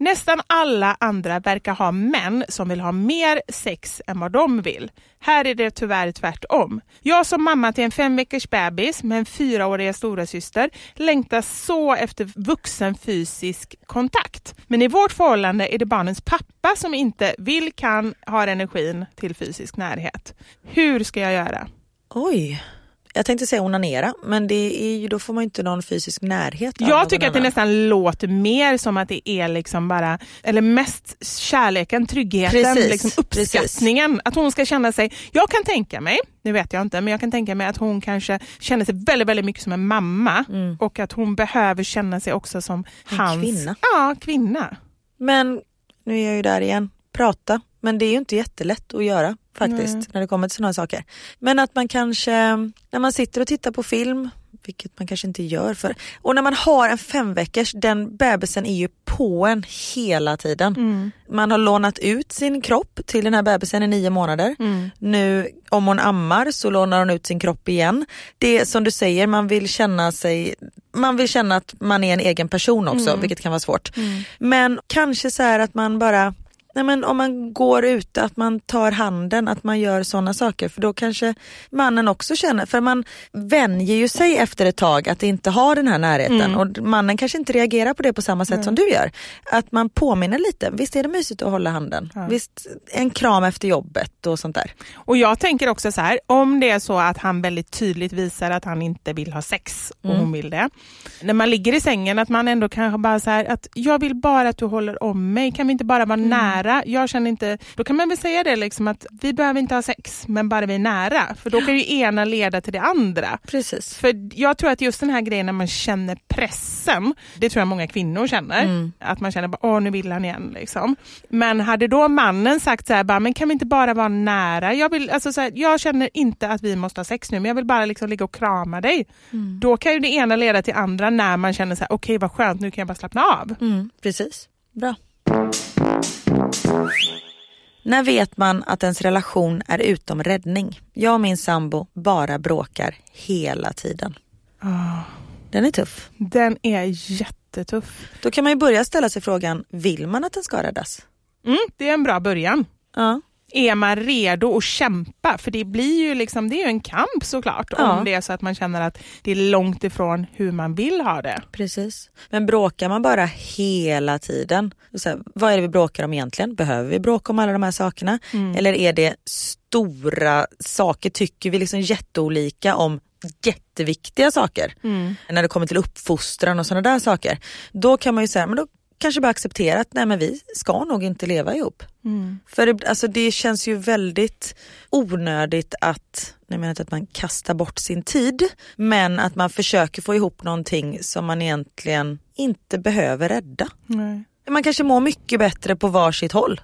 Nästan 0.00 0.40
alla 0.46 0.96
andra 1.00 1.40
verkar 1.40 1.74
ha 1.74 1.92
män 1.92 2.44
som 2.48 2.68
vill 2.68 2.80
ha 2.80 2.92
mer 2.92 3.42
sex 3.48 4.02
än 4.06 4.20
vad 4.20 4.32
de 4.32 4.62
vill. 4.62 4.90
Här 5.20 5.44
är 5.44 5.54
det 5.54 5.70
tyvärr 5.70 6.12
tvärtom. 6.12 6.80
Jag 7.00 7.26
som 7.26 7.44
mamma 7.44 7.72
till 7.72 7.84
en 7.84 7.90
fem 7.90 8.16
veckors 8.16 8.50
bebis 8.50 9.02
med 9.02 9.18
en 9.18 9.24
fyraåriga 9.24 9.92
stora 9.92 10.26
syster 10.26 10.70
längtar 10.94 11.42
så 11.42 11.94
efter 11.94 12.32
vuxen 12.34 12.94
fysisk 12.94 13.74
kontakt. 13.86 14.54
Men 14.66 14.82
i 14.82 14.88
vårt 14.88 15.12
förhållande 15.12 15.74
är 15.74 15.78
det 15.78 15.86
barnens 15.86 16.20
pappa 16.20 16.76
som 16.76 16.94
inte 16.94 17.34
vill, 17.38 17.72
kan, 17.72 18.14
har 18.26 18.46
energin 18.46 19.06
till 19.14 19.34
fysisk 19.34 19.76
närhet. 19.76 20.34
Hur 20.62 21.04
ska 21.04 21.20
jag 21.20 21.32
göra? 21.32 21.68
Oj. 22.14 22.62
Jag 23.18 23.26
tänkte 23.26 23.46
säga 23.46 23.62
onanera 23.62 24.14
men 24.22 24.46
det 24.46 24.82
är 24.82 24.96
ju, 24.96 25.08
då 25.08 25.18
får 25.18 25.34
man 25.34 25.42
ju 25.42 25.44
inte 25.44 25.62
någon 25.62 25.82
fysisk 25.82 26.22
närhet. 26.22 26.74
Jag 26.78 27.08
tycker 27.08 27.26
att 27.26 27.32
det 27.32 27.38
annan. 27.38 27.42
nästan 27.42 27.88
låter 27.88 28.28
mer 28.28 28.76
som 28.76 28.96
att 28.96 29.08
det 29.08 29.28
är 29.28 29.48
liksom 29.48 29.88
bara, 29.88 30.18
eller 30.42 30.60
mest 30.60 31.24
kärleken, 31.24 32.06
tryggheten, 32.06 32.62
Precis, 32.74 32.90
liksom 32.90 33.10
uppskattningen. 33.16 34.20
Att 34.24 34.34
hon 34.34 34.52
ska 34.52 34.64
känna 34.64 34.92
sig, 34.92 35.12
jag 35.32 35.50
kan 35.50 35.64
tänka 35.64 36.00
mig, 36.00 36.18
nu 36.42 36.52
vet 36.52 36.72
jag 36.72 36.82
inte, 36.82 37.00
men 37.00 37.10
jag 37.10 37.20
kan 37.20 37.30
tänka 37.30 37.54
mig 37.54 37.66
att 37.66 37.76
hon 37.76 38.00
kanske 38.00 38.38
känner 38.58 38.84
sig 38.84 38.94
väldigt, 39.06 39.28
väldigt 39.28 39.46
mycket 39.46 39.62
som 39.62 39.72
en 39.72 39.86
mamma 39.86 40.44
och 40.78 40.98
att 40.98 41.12
hon 41.12 41.34
behöver 41.34 41.82
känna 41.82 42.20
sig 42.20 42.32
också 42.32 42.62
som 42.62 42.84
En 43.10 43.18
hans... 43.18 43.42
kvinna. 43.42 43.76
Ja, 43.80 44.14
kvinna. 44.20 44.76
Men 45.16 45.60
nu 46.04 46.20
är 46.20 46.26
jag 46.26 46.36
ju 46.36 46.42
där 46.42 46.60
igen, 46.60 46.90
prata. 47.12 47.60
Men 47.80 47.98
det 47.98 48.04
är 48.04 48.10
ju 48.10 48.18
inte 48.18 48.36
jättelätt 48.36 48.94
att 48.94 49.04
göra 49.04 49.36
faktiskt 49.58 50.14
när 50.14 50.20
det 50.20 50.26
kommer 50.26 50.48
till 50.48 50.56
sådana 50.56 50.72
saker. 50.72 51.04
Men 51.38 51.58
att 51.58 51.74
man 51.74 51.88
kanske, 51.88 52.56
när 52.90 52.98
man 52.98 53.12
sitter 53.12 53.40
och 53.40 53.46
tittar 53.46 53.70
på 53.70 53.82
film, 53.82 54.30
vilket 54.64 54.98
man 54.98 55.06
kanske 55.06 55.26
inte 55.26 55.42
gör 55.42 55.74
för, 55.74 55.94
och 56.22 56.34
när 56.34 56.42
man 56.42 56.54
har 56.54 56.88
en 56.88 56.98
fem 56.98 57.34
veckors, 57.34 57.72
den 57.72 58.16
bebisen 58.16 58.66
är 58.66 58.74
ju 58.74 58.88
på 59.04 59.46
en 59.46 59.64
hela 59.94 60.36
tiden. 60.36 60.74
Man 61.28 61.50
har 61.50 61.58
lånat 61.58 61.98
ut 61.98 62.32
sin 62.32 62.60
kropp 62.60 63.00
till 63.06 63.24
den 63.24 63.34
här 63.34 63.42
bebisen 63.42 63.82
i 63.82 63.86
nio 63.86 64.10
månader. 64.10 64.56
Nu 64.98 65.48
om 65.68 65.86
hon 65.86 65.98
ammar 65.98 66.50
så 66.50 66.70
lånar 66.70 66.98
hon 66.98 67.10
ut 67.10 67.26
sin 67.26 67.38
kropp 67.40 67.68
igen. 67.68 68.06
Det 68.38 68.58
är 68.58 68.64
som 68.64 68.84
du 68.84 68.90
säger, 68.90 69.26
man 69.26 69.46
vill 69.48 69.68
känna 69.68 70.12
sig 70.12 70.54
man 70.92 71.16
vill 71.16 71.28
känna 71.28 71.56
att 71.56 71.74
man 71.80 72.04
är 72.04 72.12
en 72.12 72.20
egen 72.20 72.48
person 72.48 72.88
också, 72.88 73.16
vilket 73.16 73.40
kan 73.40 73.52
vara 73.52 73.60
svårt. 73.60 73.96
Men 74.38 74.80
kanske 74.86 75.30
så 75.30 75.42
här 75.42 75.58
att 75.58 75.74
man 75.74 75.98
bara 75.98 76.34
Nej, 76.78 76.84
men 76.84 77.04
om 77.04 77.16
man 77.16 77.52
går 77.52 77.84
ute, 77.84 78.22
att 78.22 78.36
man 78.36 78.60
tar 78.60 78.92
handen, 78.92 79.48
att 79.48 79.64
man 79.64 79.80
gör 79.80 80.02
sådana 80.02 80.34
saker. 80.34 80.68
För 80.68 80.80
då 80.80 80.92
kanske 80.92 81.34
mannen 81.70 82.08
också 82.08 82.36
känner, 82.36 82.66
för 82.66 82.80
man 82.80 83.04
vänjer 83.32 83.96
ju 83.96 84.08
sig 84.08 84.36
efter 84.36 84.66
ett 84.66 84.76
tag 84.76 85.08
att 85.08 85.22
inte 85.22 85.50
ha 85.50 85.74
den 85.74 85.88
här 85.88 85.98
närheten. 85.98 86.54
Och 86.54 86.78
mannen 86.78 87.16
kanske 87.16 87.38
inte 87.38 87.52
reagerar 87.52 87.94
på 87.94 88.02
det 88.02 88.12
på 88.12 88.22
samma 88.22 88.44
sätt 88.44 88.64
som 88.64 88.74
du 88.74 88.88
gör. 88.90 89.10
Att 89.52 89.72
man 89.72 89.88
påminner 89.88 90.38
lite, 90.38 90.70
visst 90.72 90.96
är 90.96 91.02
det 91.02 91.08
mysigt 91.08 91.42
att 91.42 91.50
hålla 91.50 91.70
handen? 91.70 92.10
Visst, 92.30 92.66
en 92.92 93.10
kram 93.10 93.44
efter 93.44 93.68
jobbet 93.68 94.26
och 94.26 94.38
sånt 94.38 94.54
där. 94.54 94.72
Och 94.94 95.16
jag 95.16 95.38
tänker 95.38 95.68
också 95.68 95.92
så 95.92 96.00
här, 96.00 96.20
om 96.26 96.60
det 96.60 96.70
är 96.70 96.78
så 96.78 96.98
att 96.98 97.18
han 97.18 97.42
väldigt 97.42 97.70
tydligt 97.70 98.12
visar 98.12 98.50
att 98.50 98.64
han 98.64 98.82
inte 98.82 99.12
vill 99.12 99.32
ha 99.32 99.42
sex 99.42 99.92
och 100.02 100.14
hon 100.14 100.32
vill 100.32 100.50
det. 100.50 100.68
När 101.22 101.34
man 101.34 101.50
ligger 101.50 101.74
i 101.74 101.80
sängen 101.80 102.18
att 102.18 102.28
man 102.28 102.48
ändå 102.48 102.68
kanske 102.68 102.98
bara 102.98 103.20
så 103.20 103.30
här 103.30 103.44
att 103.44 103.68
jag 103.74 104.00
vill 104.00 104.14
bara 104.14 104.48
att 104.48 104.58
du 104.58 104.64
håller 104.64 105.02
om 105.02 105.32
mig, 105.32 105.52
kan 105.52 105.66
vi 105.66 105.72
inte 105.72 105.84
bara 105.84 106.04
vara 106.04 106.16
nära? 106.16 106.67
Jag 106.86 107.08
känner 107.08 107.30
inte, 107.30 107.58
då 107.74 107.84
kan 107.84 107.96
man 107.96 108.08
väl 108.08 108.18
säga 108.18 108.44
det 108.44 108.56
liksom 108.56 108.88
att 108.88 109.06
vi 109.22 109.32
behöver 109.32 109.60
inte 109.60 109.74
ha 109.74 109.82
sex 109.82 110.28
men 110.28 110.48
bara 110.48 110.66
vi 110.66 110.74
är 110.74 110.78
nära. 110.78 111.34
För 111.42 111.50
då 111.50 111.60
kan 111.60 111.78
ju 111.78 111.94
ena 111.98 112.24
leda 112.24 112.60
till 112.60 112.72
det 112.72 112.80
andra. 112.80 113.38
Precis. 113.46 113.94
För 113.94 114.12
jag 114.34 114.58
tror 114.58 114.70
att 114.70 114.80
just 114.80 115.00
den 115.00 115.10
här 115.10 115.20
grejen 115.20 115.46
när 115.46 115.52
man 115.52 115.66
känner 115.66 116.18
pressen, 116.28 117.14
det 117.36 117.48
tror 117.50 117.60
jag 117.60 117.68
många 117.68 117.86
kvinnor 117.86 118.26
känner. 118.26 118.90
Att 118.98 119.20
man 119.20 119.32
känner 119.32 119.48
bara, 119.48 119.58
åh 119.62 119.80
nu 119.80 119.90
vill 119.90 120.12
han 120.12 120.24
igen. 120.24 120.50
Liksom. 120.54 120.96
Men 121.28 121.60
hade 121.60 121.86
då 121.86 122.08
mannen 122.08 122.60
sagt 122.60 122.86
så 122.86 122.94
här, 122.94 123.04
bara, 123.04 123.20
men 123.20 123.34
kan 123.34 123.48
vi 123.48 123.52
inte 123.52 123.66
bara 123.66 123.94
vara 123.94 124.08
nära? 124.08 124.74
Jag, 124.74 124.90
vill, 124.90 125.10
alltså, 125.10 125.32
så 125.32 125.40
här, 125.40 125.52
jag 125.54 125.80
känner 125.80 126.10
inte 126.14 126.48
att 126.48 126.62
vi 126.62 126.76
måste 126.76 127.00
ha 127.00 127.04
sex 127.04 127.30
nu, 127.30 127.40
men 127.40 127.48
jag 127.48 127.54
vill 127.54 127.64
bara 127.64 127.84
liksom 127.84 128.08
ligga 128.08 128.24
och 128.24 128.34
krama 128.34 128.80
dig. 128.80 129.06
Då 129.60 129.76
kan 129.76 129.92
ju 129.92 129.98
det 129.98 130.08
ena 130.08 130.36
leda 130.36 130.62
till 130.62 130.74
andra 130.74 131.10
när 131.10 131.36
man 131.36 131.52
känner 131.52 131.74
så 131.74 131.80
här, 131.80 131.92
okej 131.92 132.18
vad 132.18 132.32
skönt, 132.32 132.60
nu 132.60 132.70
kan 132.70 132.82
jag 132.82 132.88
bara 132.88 132.94
slappna 132.94 133.22
av. 133.22 133.54
Mm, 133.60 133.90
precis. 134.02 134.48
Bra. 134.72 134.94
När 137.82 138.02
vet 138.02 138.36
man 138.36 138.64
att 138.66 138.82
ens 138.82 139.00
relation 139.00 139.62
är 139.66 139.78
utom 139.78 140.22
räddning? 140.22 140.80
Jag 140.92 141.14
och 141.14 141.20
min 141.20 141.36
sambo 141.36 141.86
bara 141.92 142.38
bråkar 142.38 142.94
hela 143.12 143.72
tiden. 143.72 144.14
Den 145.50 145.64
är 145.64 145.70
tuff. 145.70 146.10
Den 146.16 146.58
är 146.62 147.10
jättetuff. 147.20 148.08
Då 148.22 148.30
kan 148.30 148.44
man 148.44 148.52
ju 148.52 148.56
börja 148.56 148.84
ställa 148.84 149.08
sig 149.08 149.22
frågan, 149.22 149.64
vill 149.68 150.06
man 150.06 150.24
att 150.24 150.32
den 150.32 150.42
ska 150.42 150.62
räddas? 150.62 151.06
Mm, 151.46 151.58
det 151.76 151.88
är 151.88 151.94
en 151.94 152.02
bra 152.02 152.20
början. 152.20 152.64
Ja. 152.96 153.20
Är 153.52 153.74
man 153.74 153.96
redo 153.96 154.56
att 154.56 154.64
kämpa? 154.64 155.38
För 155.38 155.50
det 155.50 155.64
blir 155.64 156.02
ju 156.08 156.14
liksom, 156.14 156.48
det 156.48 156.56
är 156.56 156.64
ju 156.64 156.68
en 156.68 156.80
kamp 156.80 157.24
såklart 157.24 157.66
Ja. 157.70 157.92
om 157.98 158.04
det 158.04 158.14
är 158.14 158.20
så 158.20 158.32
att 158.32 158.42
man 158.42 158.54
känner 158.54 158.80
att 158.80 158.98
det 159.22 159.30
är 159.30 159.34
långt 159.34 159.84
ifrån 159.84 160.26
hur 160.32 160.52
man 160.52 160.74
vill 160.74 161.00
ha 161.00 161.22
det. 161.22 161.42
Precis. 161.52 162.10
Men 162.30 162.46
bråkar 162.46 162.88
man 162.88 163.02
bara 163.02 163.24
hela 163.26 164.18
tiden? 164.18 164.74
Så 164.94 165.08
här, 165.08 165.18
vad 165.34 165.52
är 165.52 165.56
det 165.56 165.62
vi 165.62 165.68
bråkar 165.68 166.04
om 166.04 166.12
egentligen? 166.12 166.54
Behöver 166.54 166.90
vi 166.90 166.98
bråka 166.98 167.32
om 167.32 167.38
alla 167.38 167.52
de 167.52 167.62
här 167.62 167.70
sakerna? 167.70 168.18
Eller 168.56 168.72
är 168.72 168.92
det 168.92 169.14
stora 169.26 170.46
saker, 170.58 171.10
tycker 171.10 171.50
vi 171.50 171.58
liksom 171.58 171.80
jätteolika 171.80 172.76
om 172.76 173.00
jätteviktiga 173.44 174.30
saker? 174.30 174.74
När 175.30 175.42
det 175.42 175.48
kommer 175.48 175.66
till 175.66 175.76
uppfostran 175.76 176.58
och 176.58 176.66
sådana 176.66 176.90
där 176.90 176.98
saker. 176.98 177.38
Då 177.72 177.96
kan 177.96 178.14
man 178.14 178.24
ju 178.24 178.28
säga, 178.28 178.46
men 178.46 178.56
då 178.56 178.66
kanske 178.98 179.20
bara 179.20 179.28
acceptera 179.28 179.80
att 179.80 179.94
nej 179.94 180.06
men 180.06 180.18
vi 180.18 180.40
ska 180.54 180.84
nog 180.84 181.04
inte 181.04 181.26
leva 181.26 181.54
ihop. 181.54 181.82
För 182.46 182.66
det, 182.66 182.88
alltså 182.88 183.06
det 183.08 183.30
känns 183.30 183.68
ju 183.68 183.74
väldigt 183.76 184.54
onödigt 184.90 185.74
att, 185.80 186.34
jag 186.46 186.60
menar 186.60 186.70
inte 186.70 186.82
att 186.82 186.90
man 186.90 187.06
kastar 187.06 187.54
bort 187.54 187.78
sin 187.78 188.02
tid, 188.02 188.42
men 188.76 189.18
att 189.18 189.34
man 189.34 189.50
försöker 189.50 190.02
få 190.02 190.14
ihop 190.14 190.42
någonting 190.42 190.98
som 191.02 191.24
man 191.24 191.42
egentligen 191.42 192.18
inte 192.36 192.78
behöver 192.78 193.28
rädda. 193.28 193.68
Nej. 193.86 194.24
Man 194.50 194.62
kanske 194.62 194.84
mår 194.84 195.00
mycket 195.00 195.38
bättre 195.38 195.76
på 195.76 195.88
varsitt 195.88 196.32
håll. 196.32 196.60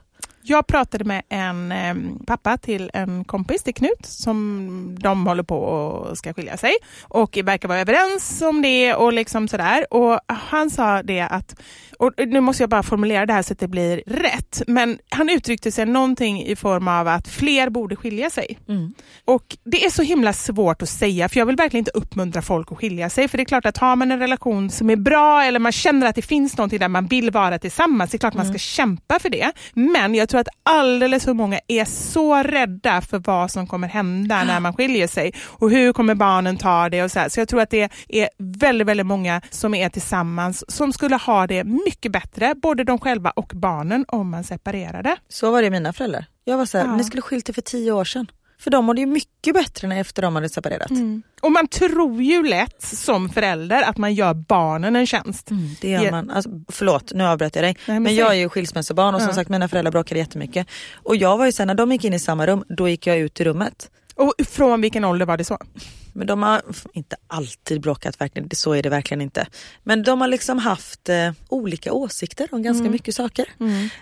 Jag 0.47 0.67
pratade 0.67 1.05
med 1.05 1.23
en 1.29 1.73
eh, 1.73 1.95
pappa 2.27 2.57
till 2.57 2.91
en 2.95 3.25
kompis 3.25 3.63
till 3.63 3.75
Knut 3.75 4.07
som 4.07 4.97
de 5.01 5.27
håller 5.27 5.43
på 5.43 5.59
och 5.59 6.19
ska 6.19 6.33
skilja 6.33 6.57
sig 6.57 6.73
och 7.03 7.39
verkar 7.45 7.69
vara 7.69 7.81
överens 7.81 8.43
om 8.43 8.63
det 8.63 8.95
och 8.95 9.13
liksom 9.13 9.49
sådär. 9.49 9.87
Och 9.91 10.21
han 10.27 10.71
sa 10.71 11.03
det 11.03 11.21
att, 11.21 11.55
och 11.99 12.13
nu 12.27 12.41
måste 12.41 12.63
jag 12.63 12.71
bara 12.71 12.83
formulera 12.83 13.27
det 13.27 13.33
här 13.33 13.43
så 13.43 13.53
att 13.53 13.59
det 13.59 13.69
blir 13.69 14.03
rätt, 14.07 14.63
men 14.67 14.99
han 15.11 15.29
uttryckte 15.29 15.73
sig 15.73 15.87
någonting 15.87 16.43
i 16.43 16.57
form 16.57 16.89
av 16.89 17.09
att 17.09 17.29
fler 17.29 17.71
borde 17.71 17.97
skilja 17.97 18.31
sig. 18.31 18.59
Och 19.25 19.57
det 19.65 19.85
är 19.85 19.91
så 19.91 20.03
himla 20.03 20.33
svårt 20.33 20.83
att 20.83 20.89
säga 20.89 21.29
för 21.29 21.39
jag 21.39 21.47
vill 21.47 21.57
verkligen 21.57 21.81
inte 21.81 21.91
uppmuntra 21.95 22.43
folk 22.43 22.73
att 22.73 22.79
skilja 22.79 23.11
sig 23.11 23.29
för 23.29 23.37
det 23.39 23.43
är 23.43 23.45
klart 23.45 23.67
att 23.67 23.79
har 23.79 23.97
man 23.97 24.13
en 24.13 24.19
relation 24.19 24.71
som 24.71 24.91
är 24.91 24.97
bra 24.97 25.43
eller 25.45 25.59
man 25.59 25.73
känner 25.73 26.07
att 26.07 26.15
det 26.15 26.23
finns 26.23 26.57
någonting 26.57 26.79
där 26.79 26.89
man 26.89 27.07
vill 27.07 27.31
vara 27.31 27.59
tillsammans, 27.59 28.11
det 28.11 28.17
är 28.17 28.19
klart 28.19 28.35
man 28.35 28.47
ska 28.47 28.59
kämpa 28.59 29.19
för 29.19 29.29
det. 29.29 29.53
Men 29.75 30.15
jag 30.15 30.29
tror 30.35 30.41
att 30.41 30.49
alldeles 30.63 31.25
för 31.25 31.33
många 31.35 31.61
är 31.69 31.85
så 31.85 32.43
rädda 32.43 33.01
för 33.01 33.19
vad 33.19 33.51
som 33.51 33.67
kommer 33.67 33.89
hända 33.89 34.45
när 34.45 34.61
man 34.61 34.75
skiljer 34.75 35.07
sig 35.07 35.33
och 35.47 35.71
hur 35.71 35.93
kommer 35.93 36.15
barnen 36.15 36.57
ta 36.57 36.89
det 36.89 37.03
och 37.03 37.11
så 37.11 37.19
här. 37.19 37.29
Så 37.29 37.41
jag 37.41 37.49
tror 37.49 37.61
att 37.61 37.71
det 37.71 37.91
är 38.09 38.29
väldigt, 38.39 38.87
väldigt 38.87 39.07
många 39.07 39.41
som 39.51 39.75
är 39.75 39.89
tillsammans 39.89 40.65
som 40.69 40.93
skulle 40.93 41.17
ha 41.17 41.47
det 41.47 41.65
mycket 41.65 42.13
bättre, 42.13 42.55
både 42.63 42.85
de 42.85 42.99
själva 42.99 43.31
och 43.31 43.53
barnen, 43.55 44.05
om 44.09 44.31
man 44.31 44.45
separerade. 44.45 45.17
Så 45.29 45.51
var 45.51 45.63
det 45.63 45.71
mina 45.71 45.93
föräldrar. 45.93 46.25
Jag 46.45 46.57
var 46.57 46.67
så 46.67 46.79
här, 46.79 46.85
Ja. 46.85 46.97
ni 46.97 47.05
skulle 47.05 47.23
skilt 47.23 47.49
er 47.49 47.53
för 47.53 47.63
tio 47.63 47.93
år 47.93 48.05
sedan. 48.05 48.27
För 48.65 48.71
de 48.71 48.85
mådde 48.85 49.01
ju 49.01 49.07
mycket 49.07 49.55
bättre 49.55 49.89
när 49.89 50.01
efter 50.01 50.23
de 50.23 50.35
hade 50.35 50.49
separerat. 50.49 50.91
Och 51.43 51.53
man 51.53 51.69
tror 51.69 52.23
ju 52.23 52.43
lätt 52.43 52.83
som 52.83 53.29
förälder 53.29 53.83
att 53.83 53.97
man 53.97 54.15
gör 54.15 54.35
barnen 54.35 54.97
en 54.97 55.07
tjänst. 55.07 55.49
Det 55.81 55.89
gör 55.89 56.11
man. 56.11 56.31
Alltså, 56.31 56.51
förlåt, 56.73 57.13
nu 57.15 57.25
avbröt 57.25 57.55
jag 57.57 57.65
dig. 57.65 57.77
men 57.87 58.03
men 58.03 58.11
säg. 58.11 58.19
jag 58.19 58.31
är 58.31 58.35
ju 58.39 58.49
skilsmässobarn 58.49 59.15
och 59.15 59.21
som 59.21 59.29
Ja. 59.29 59.35
sagt 59.35 59.51
mina 59.51 59.69
föräldrar 59.69 59.93
bråkade 59.93 60.21
jättemycket. 60.21 60.67
Och 60.95 61.17
jag 61.17 61.39
var 61.39 61.47
ju 61.47 61.53
sen 61.53 61.67
när 61.67 61.75
de 61.75 61.93
gick 61.93 62.05
in 62.05 62.15
i 62.15 62.19
samma 62.19 62.47
rum, 62.47 62.65
då 62.69 62.89
gick 62.89 63.07
jag 63.07 63.19
ut 63.19 63.41
ur 63.41 63.45
rummet. 63.45 63.91
Och 64.15 64.35
från 64.49 64.81
vilken 64.81 65.05
ålder 65.05 65.27
var 65.27 65.37
det 65.37 65.45
så? 65.45 65.59
Men 66.13 66.27
de 66.27 66.43
har 66.43 66.63
inte 66.93 67.17
alltid 67.27 67.81
bråkat, 67.81 68.21
verkligen. 68.21 68.49
Så 68.53 68.73
är 68.73 68.83
det 68.83 68.89
verkligen 68.89 69.21
inte. 69.21 69.47
Men 69.83 70.03
de 70.03 70.21
har 70.21 70.29
liksom 70.29 70.59
haft 70.59 71.09
eh, 71.09 71.33
olika 71.49 71.93
åsikter 71.93 72.49
om 72.53 72.63
ganska 72.63 72.91
mycket 72.91 73.15
saker. 73.15 73.47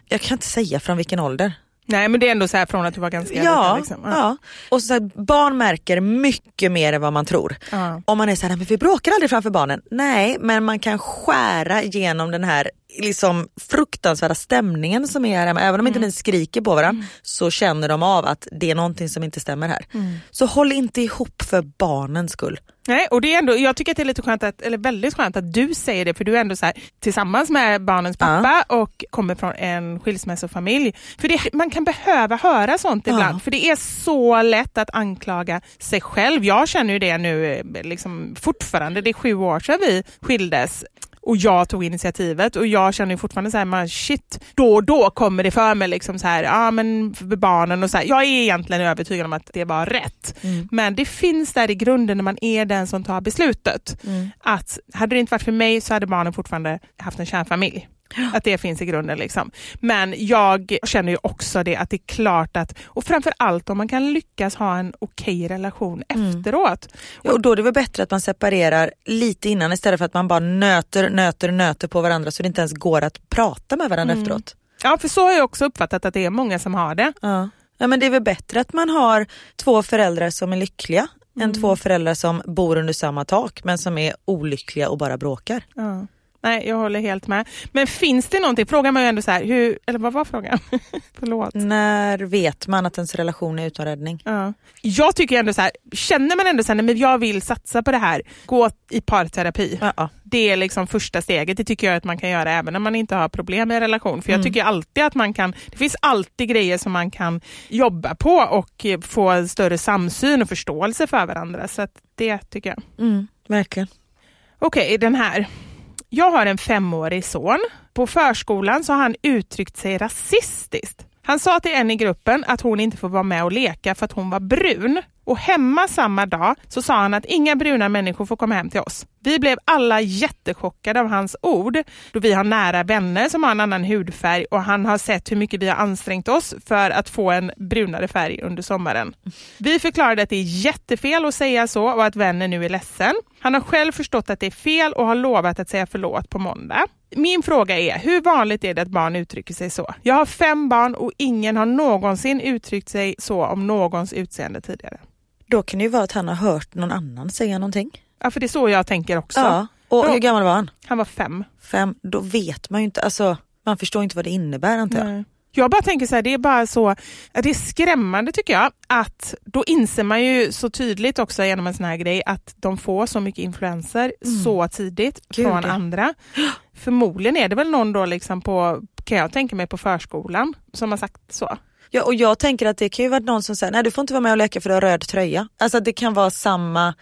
Jag 0.09 0.21
kan 0.21 0.35
inte 0.35 0.47
säga 0.47 0.81
från 0.81 0.97
vilken 0.97 1.19
ålder. 1.21 1.53
Nej 1.87 2.09
men 2.09 2.21
det 2.21 2.29
är 2.29 2.33
ändå 2.33 2.49
så 2.49 2.57
här 2.57 2.67
från 2.67 2.85
att 2.87 2.95
du 2.95 3.01
var 3.01 3.11
ganska 3.11 3.43
Ja, 3.43 3.77
liten, 3.77 3.97
liksom. 3.97 4.13
ja. 4.13 4.37
och 4.69 4.83
så 4.83 4.93
här, 4.93 5.01
barn 5.25 5.57
märker 5.59 6.01
mycket 6.01 6.73
mer 6.73 6.93
än 6.93 7.01
vad 7.01 7.13
man 7.13 7.25
tror. 7.25 7.57
Ja. 7.71 8.03
Om 8.05 8.19
man 8.19 8.29
är 8.29 8.37
så 8.37 8.47
här, 8.47 8.57
men 8.57 8.65
vi 8.67 8.77
bråkar 8.79 9.13
aldrig 9.13 9.31
framför 9.31 9.51
barnen. 9.51 9.81
Nej, 9.91 10.37
men 10.41 10.65
man 10.65 10.79
kan 10.79 10.99
skära 10.99 11.83
genom 11.83 12.31
den 12.31 12.45
här 12.45 12.71
liksom 12.99 13.49
fruktansvärda 13.61 14.35
stämningen 14.35 15.09
som 15.09 15.25
är 15.25 15.39
här 15.39 15.47
hemma. 15.47 15.61
Även 15.61 15.81
om 15.81 15.87
inte 15.87 15.99
ni 15.99 16.13
skriker 16.13 16.61
på 16.61 16.75
varandra 16.75 17.05
så 17.23 17.51
känner 17.51 17.89
de 17.89 18.03
av 18.03 18.27
att 18.27 18.49
det 18.61 18.71
är 18.71 18.75
någonting 18.75 19.09
som 19.09 19.25
inte 19.25 19.41
stämmer 19.41 19.69
här. 19.69 19.85
Så 20.31 20.47
håll 20.47 20.73
inte 20.73 21.01
ihop 21.03 21.43
för 21.43 21.63
barnens 21.63 22.33
skull. 22.33 22.61
Nej, 22.89 23.07
och 23.11 23.21
det 23.21 23.35
är 23.35 23.39
ändå, 23.39 23.57
jag 23.57 23.77
tycker 23.77 23.93
att 23.93 23.97
det 23.97 24.03
är 24.03 24.05
lite 24.05 24.23
skönt 24.23 24.43
att, 24.43 24.63
eller 24.63 24.79
väldigt 24.79 25.15
skönt 25.15 25.37
att 25.37 25.53
du 25.53 25.75
säger 25.75 26.05
det 26.05 26.15
för 26.15 26.25
du 26.25 26.37
är 26.37 26.41
ändå 26.41 26.57
så 26.57 26.67
här, 26.67 26.75
tillsammans 27.01 27.51
med 27.51 27.85
barnens 27.85 28.17
pappa 28.17 28.65
och 28.69 29.05
kommer 29.11 29.35
från 29.35 29.53
en 29.53 30.01
skilsmässofamilj. 30.01 30.95
För 31.19 31.29
det, 31.29 31.39
man 31.53 31.71
kan 31.71 31.85
behöva 31.85 32.37
höra 32.37 32.79
sånt 32.79 33.07
Ja. 33.07 33.13
ibland 33.13 33.43
för 33.43 33.51
det 33.51 33.65
är 33.71 33.77
så 33.77 34.43
lätt 34.43 34.79
att 34.79 34.91
anklaga 34.95 35.61
sig 35.79 36.01
själv. 36.01 36.45
Jag 36.45 36.69
känner 36.69 36.93
ju 36.93 36.99
det 36.99 37.19
nu 37.19 37.53
eh, 37.75 37.83
liksom, 37.83 38.37
fortfarande, 38.41 39.01
det 39.01 39.11
är 39.11 39.15
sju 39.15 39.35
år 39.35 39.61
sedan 39.61 39.79
vi 39.81 40.03
skildes. 40.21 40.85
Och 41.23 41.37
jag 41.37 41.69
tog 41.69 41.85
initiativet 41.85 42.57
och 42.57 42.67
jag 42.67 42.95
känner 42.95 43.15
ju 43.15 43.19
fortfarande 43.19 43.51
så 43.51 43.59
här, 43.59 43.65
man, 43.65 43.89
shit, 43.89 44.45
då 44.55 44.75
och 44.75 44.85
då 44.85 45.11
kommer 45.11 45.45
det 45.45 45.51
för 45.51 45.75
mig 45.75 45.89
liksom 45.89 46.19
så 46.19 46.27
här, 46.27 46.43
ja 46.45 46.71
men 46.71 47.15
för 47.15 47.37
barnen 47.37 47.83
och 47.83 47.91
så 47.91 47.97
här. 47.97 48.05
Jag 48.05 48.23
är 48.23 48.27
egentligen 48.27 48.83
övertygad 48.83 49.27
om 49.27 49.33
att 49.33 49.51
det 49.53 49.65
var 49.65 49.87
rätt. 49.87 50.39
Men 50.71 50.95
det 50.95 51.05
finns 51.05 51.53
där 51.53 51.71
i 51.71 51.75
grunden 51.75 52.17
när 52.17 52.25
man 52.25 52.39
är 52.41 52.65
den 52.65 52.87
som 52.87 53.05
tar 53.05 53.21
beslutet. 53.21 53.97
Att 54.41 54.79
hade 54.95 55.17
det 55.17 55.21
inte 55.21 55.31
varit 55.31 55.43
för 55.43 55.53
mig 55.53 55.81
så 55.81 55.95
hade 55.95 56.07
barnen 56.07 56.33
fortfarande 56.33 56.79
haft 56.99 57.19
en 57.19 57.27
kärnfamilj. 57.27 57.89
Att 58.35 58.45
det 58.45 58.59
finns 58.59 58.83
i 58.83 58.87
grunden. 58.87 59.19
Liksom. 59.19 59.51
Men 59.81 60.15
jag 60.17 60.79
känner 60.85 61.13
ju 61.13 61.19
också 61.23 61.63
det 61.63 61.77
att 61.77 61.91
det 61.91 61.97
är 61.97 62.07
klart 62.07 62.57
att, 62.57 62.79
och 62.85 63.05
framför 63.05 63.33
allt 63.37 63.71
om 63.71 63.79
man 63.79 63.89
kan 63.89 64.13
lyckas 64.13 64.55
ha 64.55 64.79
en 64.79 64.93
okej 64.99 65.49
relation 65.49 66.03
efteråt. 66.09 66.89
Ja, 67.23 67.33
och 67.33 67.41
då 67.41 67.53
är 67.53 67.57
det 67.57 67.63
väl 67.63 67.73
bättre 67.73 68.03
att 68.03 68.11
man 68.11 68.21
separerar 68.21 68.91
lite 69.05 69.49
innan 69.49 69.73
istället 69.73 69.99
för 69.99 70.05
att 70.05 70.15
man 70.15 70.29
bara 70.29 70.41
nöter, 70.41 71.11
nöter, 71.11 71.51
nöter 71.51 71.89
på 71.89 72.01
varandra 72.01 72.31
så 72.31 72.43
det 72.43 72.47
inte 72.47 72.61
ens 72.61 72.73
går 72.73 73.05
att 73.05 73.29
prata 73.29 73.77
med 73.77 73.91
varandra 73.91 74.15
efteråt. 74.15 74.57
Ja, 74.83 74.99
för 75.01 75.09
så 75.09 75.25
har 75.25 75.33
jag 75.33 75.45
också 75.45 75.65
uppfattat 75.65 76.05
att 76.05 76.15
det 76.15 76.25
är 76.25 76.31
många 76.31 76.59
som 76.59 76.75
har 76.75 76.95
det. 76.95 77.13
Ja. 77.21 77.49
ja 77.79 77.87
men 77.87 78.01
det 78.01 78.07
är 78.07 78.11
väl 78.11 78.23
bättre 78.23 78.61
att 78.61 78.73
man 78.73 78.89
har 78.89 79.27
två 79.57 79.83
föräldrar 79.83 80.31
som 80.31 80.53
är 80.53 80.57
lyckliga 80.57 81.09
än 81.41 81.61
två 81.61 81.77
föräldrar 81.77 82.15
som 82.15 82.43
bor 82.45 82.77
under 82.77 82.93
samma 82.93 83.25
tak 83.25 83.65
men 83.65 83.79
som 83.79 83.99
är 83.99 84.15
olyckliga 84.25 84.89
och 84.89 84.99
bara 84.99 85.17
bråkar. 85.17 85.65
Ja. 85.75 86.07
Nej, 86.43 86.69
jag 86.69 86.77
håller 86.77 87.01
helt 87.01 87.27
med. 87.27 87.49
Men 87.73 87.87
finns 87.87 88.29
det 88.29 88.41
någonting, 88.41 88.67
frågan 88.67 88.95
var 88.95 89.01
ju 89.01 89.07
ändå 89.07 89.23
så 89.23 89.31
här, 89.31 89.45
hur, 89.45 89.79
eller 89.87 89.99
vad 89.99 90.13
var 90.13 90.25
frågan? 90.25 90.59
Förlåt. 91.19 91.55
När 91.55 92.19
vet 92.19 92.67
man 92.67 92.87
att 92.87 92.99
ens 92.99 93.15
relation 93.15 93.59
är 93.59 93.67
utan 93.67 93.87
räddning? 93.87 94.23
Ja. 94.25 94.53
Jag 94.83 95.17
tycker 95.17 95.39
ändå 95.39 95.53
så 95.53 95.61
här, 95.61 95.71
känner 95.93 96.37
man 96.37 96.47
ändå 96.47 96.63
så 96.63 96.73
här, 96.73 96.83
men 96.83 96.99
jag 96.99 97.19
vill 97.19 97.43
satsa 97.43 97.83
på 97.83 97.91
det 97.91 97.99
här, 97.99 98.23
gå 98.47 98.71
i 98.91 99.01
parterapi. 99.01 99.79
Ja, 99.81 99.93
ja. 99.97 100.09
Det 100.23 100.51
är 100.51 100.57
liksom 100.57 100.87
första 100.87 101.23
steget, 101.23 101.57
det 101.57 101.65
tycker 101.65 101.87
jag 101.87 101.97
att 101.97 102.05
man 102.05 102.19
kan 102.19 102.31
göra 102.31 102.53
även 102.53 102.73
när 102.73 102.81
man 102.81 102.95
inte 102.95 103.15
har 103.15 103.29
problem 103.29 103.69
med 103.69 103.75
en 103.75 103.81
relation. 103.81 104.23
För 104.23 104.33
jag 104.33 104.43
tycker 104.43 104.65
alltid 104.65 105.05
att 105.05 105.15
man 105.15 105.35
kan, 105.35 105.55
det 105.67 105.77
finns 105.77 105.97
alltid 106.01 106.49
grejer 106.49 106.79
som 106.79 106.93
man 106.93 107.11
kan 107.11 107.41
jobba 107.69 108.15
på 108.15 108.35
och 108.35 108.87
eh, 108.87 109.01
få 109.01 109.49
större 109.49 109.79
samsyn 109.79 110.43
och 110.43 110.49
förståelse 110.49 111.07
för 111.07 111.27
varandra. 111.27 111.69
Så 111.69 111.83
att 111.83 111.93
det 112.15 112.39
tycker 112.39 112.71
jag. 112.71 113.07
Mm, 113.07 113.27
verkligen. 113.49 113.89
Okej, 114.59 114.99
den 114.99 115.15
här. 115.15 115.47
Jag 116.15 116.31
har 116.31 116.47
en 116.47 116.59
femårig 116.59 117.25
son. 117.25 117.59
På 117.95 118.07
förskolan 118.07 118.85
så 118.85 118.93
har 118.93 119.03
han 119.03 119.15
uttryckt 119.23 119.77
sig 119.77 119.99
rasistiskt. 119.99 121.07
Han 121.23 121.39
sa 121.39 121.61
till 121.61 121.73
en 121.75 121.91
i 121.91 121.97
gruppen 121.97 122.45
att 122.47 122.61
hon 122.61 122.81
inte 122.81 122.97
får 122.97 123.09
vara 123.09 123.23
med 123.23 123.45
och 123.45 123.53
leka 123.53 123.95
för 123.95 124.05
att 124.05 124.13
hon 124.13 124.31
var 124.31 124.41
brun. 124.41 125.03
Och 125.25 125.39
hemma 125.39 125.89
samma 125.89 126.27
dag 126.27 126.55
så 126.69 126.83
sa 126.83 126.95
han 126.95 127.15
att 127.15 127.25
inga 127.25 127.57
bruna 127.57 127.89
människor 127.89 128.27
får 128.27 128.37
komma 128.37 128.55
hem 128.55 128.71
till 128.71 128.81
oss. 128.81 129.07
Vi 129.25 129.39
blev 129.39 129.59
alla 129.65 130.01
jättechockade 130.01 131.01
av 131.01 131.07
hans 131.07 131.37
ord 131.43 131.79
då 132.13 132.21
vi 132.21 132.33
har 132.33 132.45
nära 132.45 132.83
vänner 132.83 133.29
som 133.29 133.43
har 133.43 133.51
en 133.51 133.61
annan 133.61 133.85
hudfärg 133.85 134.45
och 134.45 134.63
han 134.63 134.87
har 134.87 134.99
sett 134.99 135.33
hur 135.33 135.37
mycket 135.37 135.63
vi 135.63 135.69
har 135.69 135.77
ansträngt 135.77 136.29
oss 136.29 136.55
för 136.67 136.91
att 136.91 137.11
få 137.11 137.31
en 137.31 137.53
brunare 137.57 138.09
färg 138.09 138.41
under 138.43 138.63
sommaren. 138.63 139.15
Vi 139.59 139.79
förklarade 139.79 140.23
att 140.23 140.31
det 140.31 140.37
är 140.37 140.65
jättefel 140.65 141.25
att 141.25 141.35
säga 141.35 141.67
så 141.67 141.85
och 141.85 142.05
att 142.05 142.17
vännen 142.17 142.51
nu 142.51 142.65
är 142.65 142.69
ledsen. 142.69 143.15
Han 143.41 143.55
har 143.55 143.61
själv 143.61 143.93
förstått 143.93 144.31
att 144.31 144.41
det 144.41 144.47
är 144.47 144.51
fel 144.51 144.93
och 144.93 145.07
har 145.07 145.15
lovat 145.15 145.61
att 145.61 145.69
säga 145.69 145.87
förlåt 145.87 146.31
på 146.31 146.39
måndag. 146.39 146.87
Min 147.17 147.43
fråga 147.43 147.79
är, 147.79 147.99
hur 147.99 148.21
vanligt 148.21 148.65
är 148.65 148.75
det 148.75 148.83
att 148.83 148.89
barn 148.89 149.17
uttrycker 149.17 149.55
sig 149.55 149.71
så? 149.71 149.95
Jag 150.03 150.15
har 150.15 150.27
fem 150.27 150.69
barn 150.69 150.95
och 150.95 151.13
ingen 151.17 151.57
har 151.57 151.67
någonsin 151.67 152.41
uttryckt 152.41 152.89
sig 152.89 153.15
så 153.19 153.45
om 153.45 153.67
någons 153.67 154.13
utseende 154.13 154.61
tidigare. 154.61 154.99
Då 155.53 155.63
kan 155.63 155.79
det 155.79 155.83
ju 155.83 155.89
vara 155.89 156.03
att 156.03 156.13
han 156.13 156.29
har 156.29 156.35
hört 156.35 156.75
någon 156.75 156.93
annan 156.93 157.31
säga 157.31 157.59
någonting. 157.59 157.91
Ja, 158.23 158.31
för 158.31 158.41
det 158.41 158.47
är 158.47 158.49
så 158.49 158.69
jag 158.69 158.87
tänker 158.87 159.17
också. 159.17 159.41
Ja. 159.41 159.67
Och 159.89 160.07
hur 160.11 160.19
gammal 160.19 160.43
var 160.43 160.55
han? 160.55 160.71
Han 160.87 160.99
var 160.99 161.05
fem. 161.05 161.45
Fem. 161.61 161.95
Då 162.03 162.21
vet 162.21 162.71
man 162.71 162.81
ju 162.81 162.85
inte, 162.85 163.03
alltså 163.03 163.37
man 163.67 163.79
förstår 163.79 164.03
inte 164.03 164.17
vad 164.17 164.25
det 164.25 164.31
innebär 164.31 164.79
antar 164.79 164.99
jag. 164.99 165.07
Nej. 165.07 165.25
Jag 165.55 165.71
bara 165.71 165.83
tänker 165.83 166.07
så 166.07 166.15
här, 166.15 166.23
det 166.23 166.35
är 166.35 166.39
bara 166.39 166.67
så, 166.67 166.95
det 167.33 167.51
är 167.51 167.55
skrämmande 167.55 168.33
tycker 168.33 168.53
jag, 168.53 168.73
att 168.87 169.35
då 169.45 169.65
inser 169.67 170.03
man 170.03 170.25
ju 170.25 170.53
så 170.53 170.71
tydligt 170.71 171.19
också 171.19 171.45
genom 171.45 171.67
en 171.67 171.75
sån 171.75 171.87
här 171.87 171.97
grej 171.97 172.23
att 172.27 172.55
de 172.57 172.79
får 172.79 173.07
så 173.07 173.21
mycket 173.21 173.45
influenser 173.45 174.13
så 174.45 174.69
tidigt 174.69 175.21
Gud, 175.29 175.47
från 175.47 175.65
andra. 175.65 176.15
Förmodligen 176.75 177.37
är 177.37 177.49
det 177.49 177.57
väl 177.57 177.71
någon 177.71 177.93
då 177.93 178.05
liksom 178.05 178.41
på, 178.41 178.83
kan 179.05 179.19
jag 179.19 179.33
tänka 179.33 179.57
mig, 179.57 179.67
på 179.67 179.79
förskolan 179.79 180.55
som 180.73 180.91
har 180.91 180.99
sagt 180.99 181.33
så. 181.33 181.59
Ja, 181.95 182.03
och 182.03 182.15
jag 182.15 182.39
tänker 182.39 182.67
att 182.67 182.77
det 182.79 182.89
kan 182.89 183.03
ju 183.03 183.09
vara 183.09 183.21
någon 183.21 183.43
som 183.43 183.57
säger 183.57 183.73
nej 183.73 183.83
du 183.83 183.91
får 183.91 184.03
inte 184.03 184.13
vara 184.13 184.21
med 184.21 184.33
och 184.33 184.39
leka 184.39 184.61
för 184.61 184.69
du 184.69 184.75
har 184.75 184.81
röd 184.81 185.01
tröja. 185.09 185.49
Alltså 185.61 185.79
att 185.79 185.85
det 185.85 185.93
kan 185.93 186.15
vara 186.15 186.31
samma, 186.31 186.95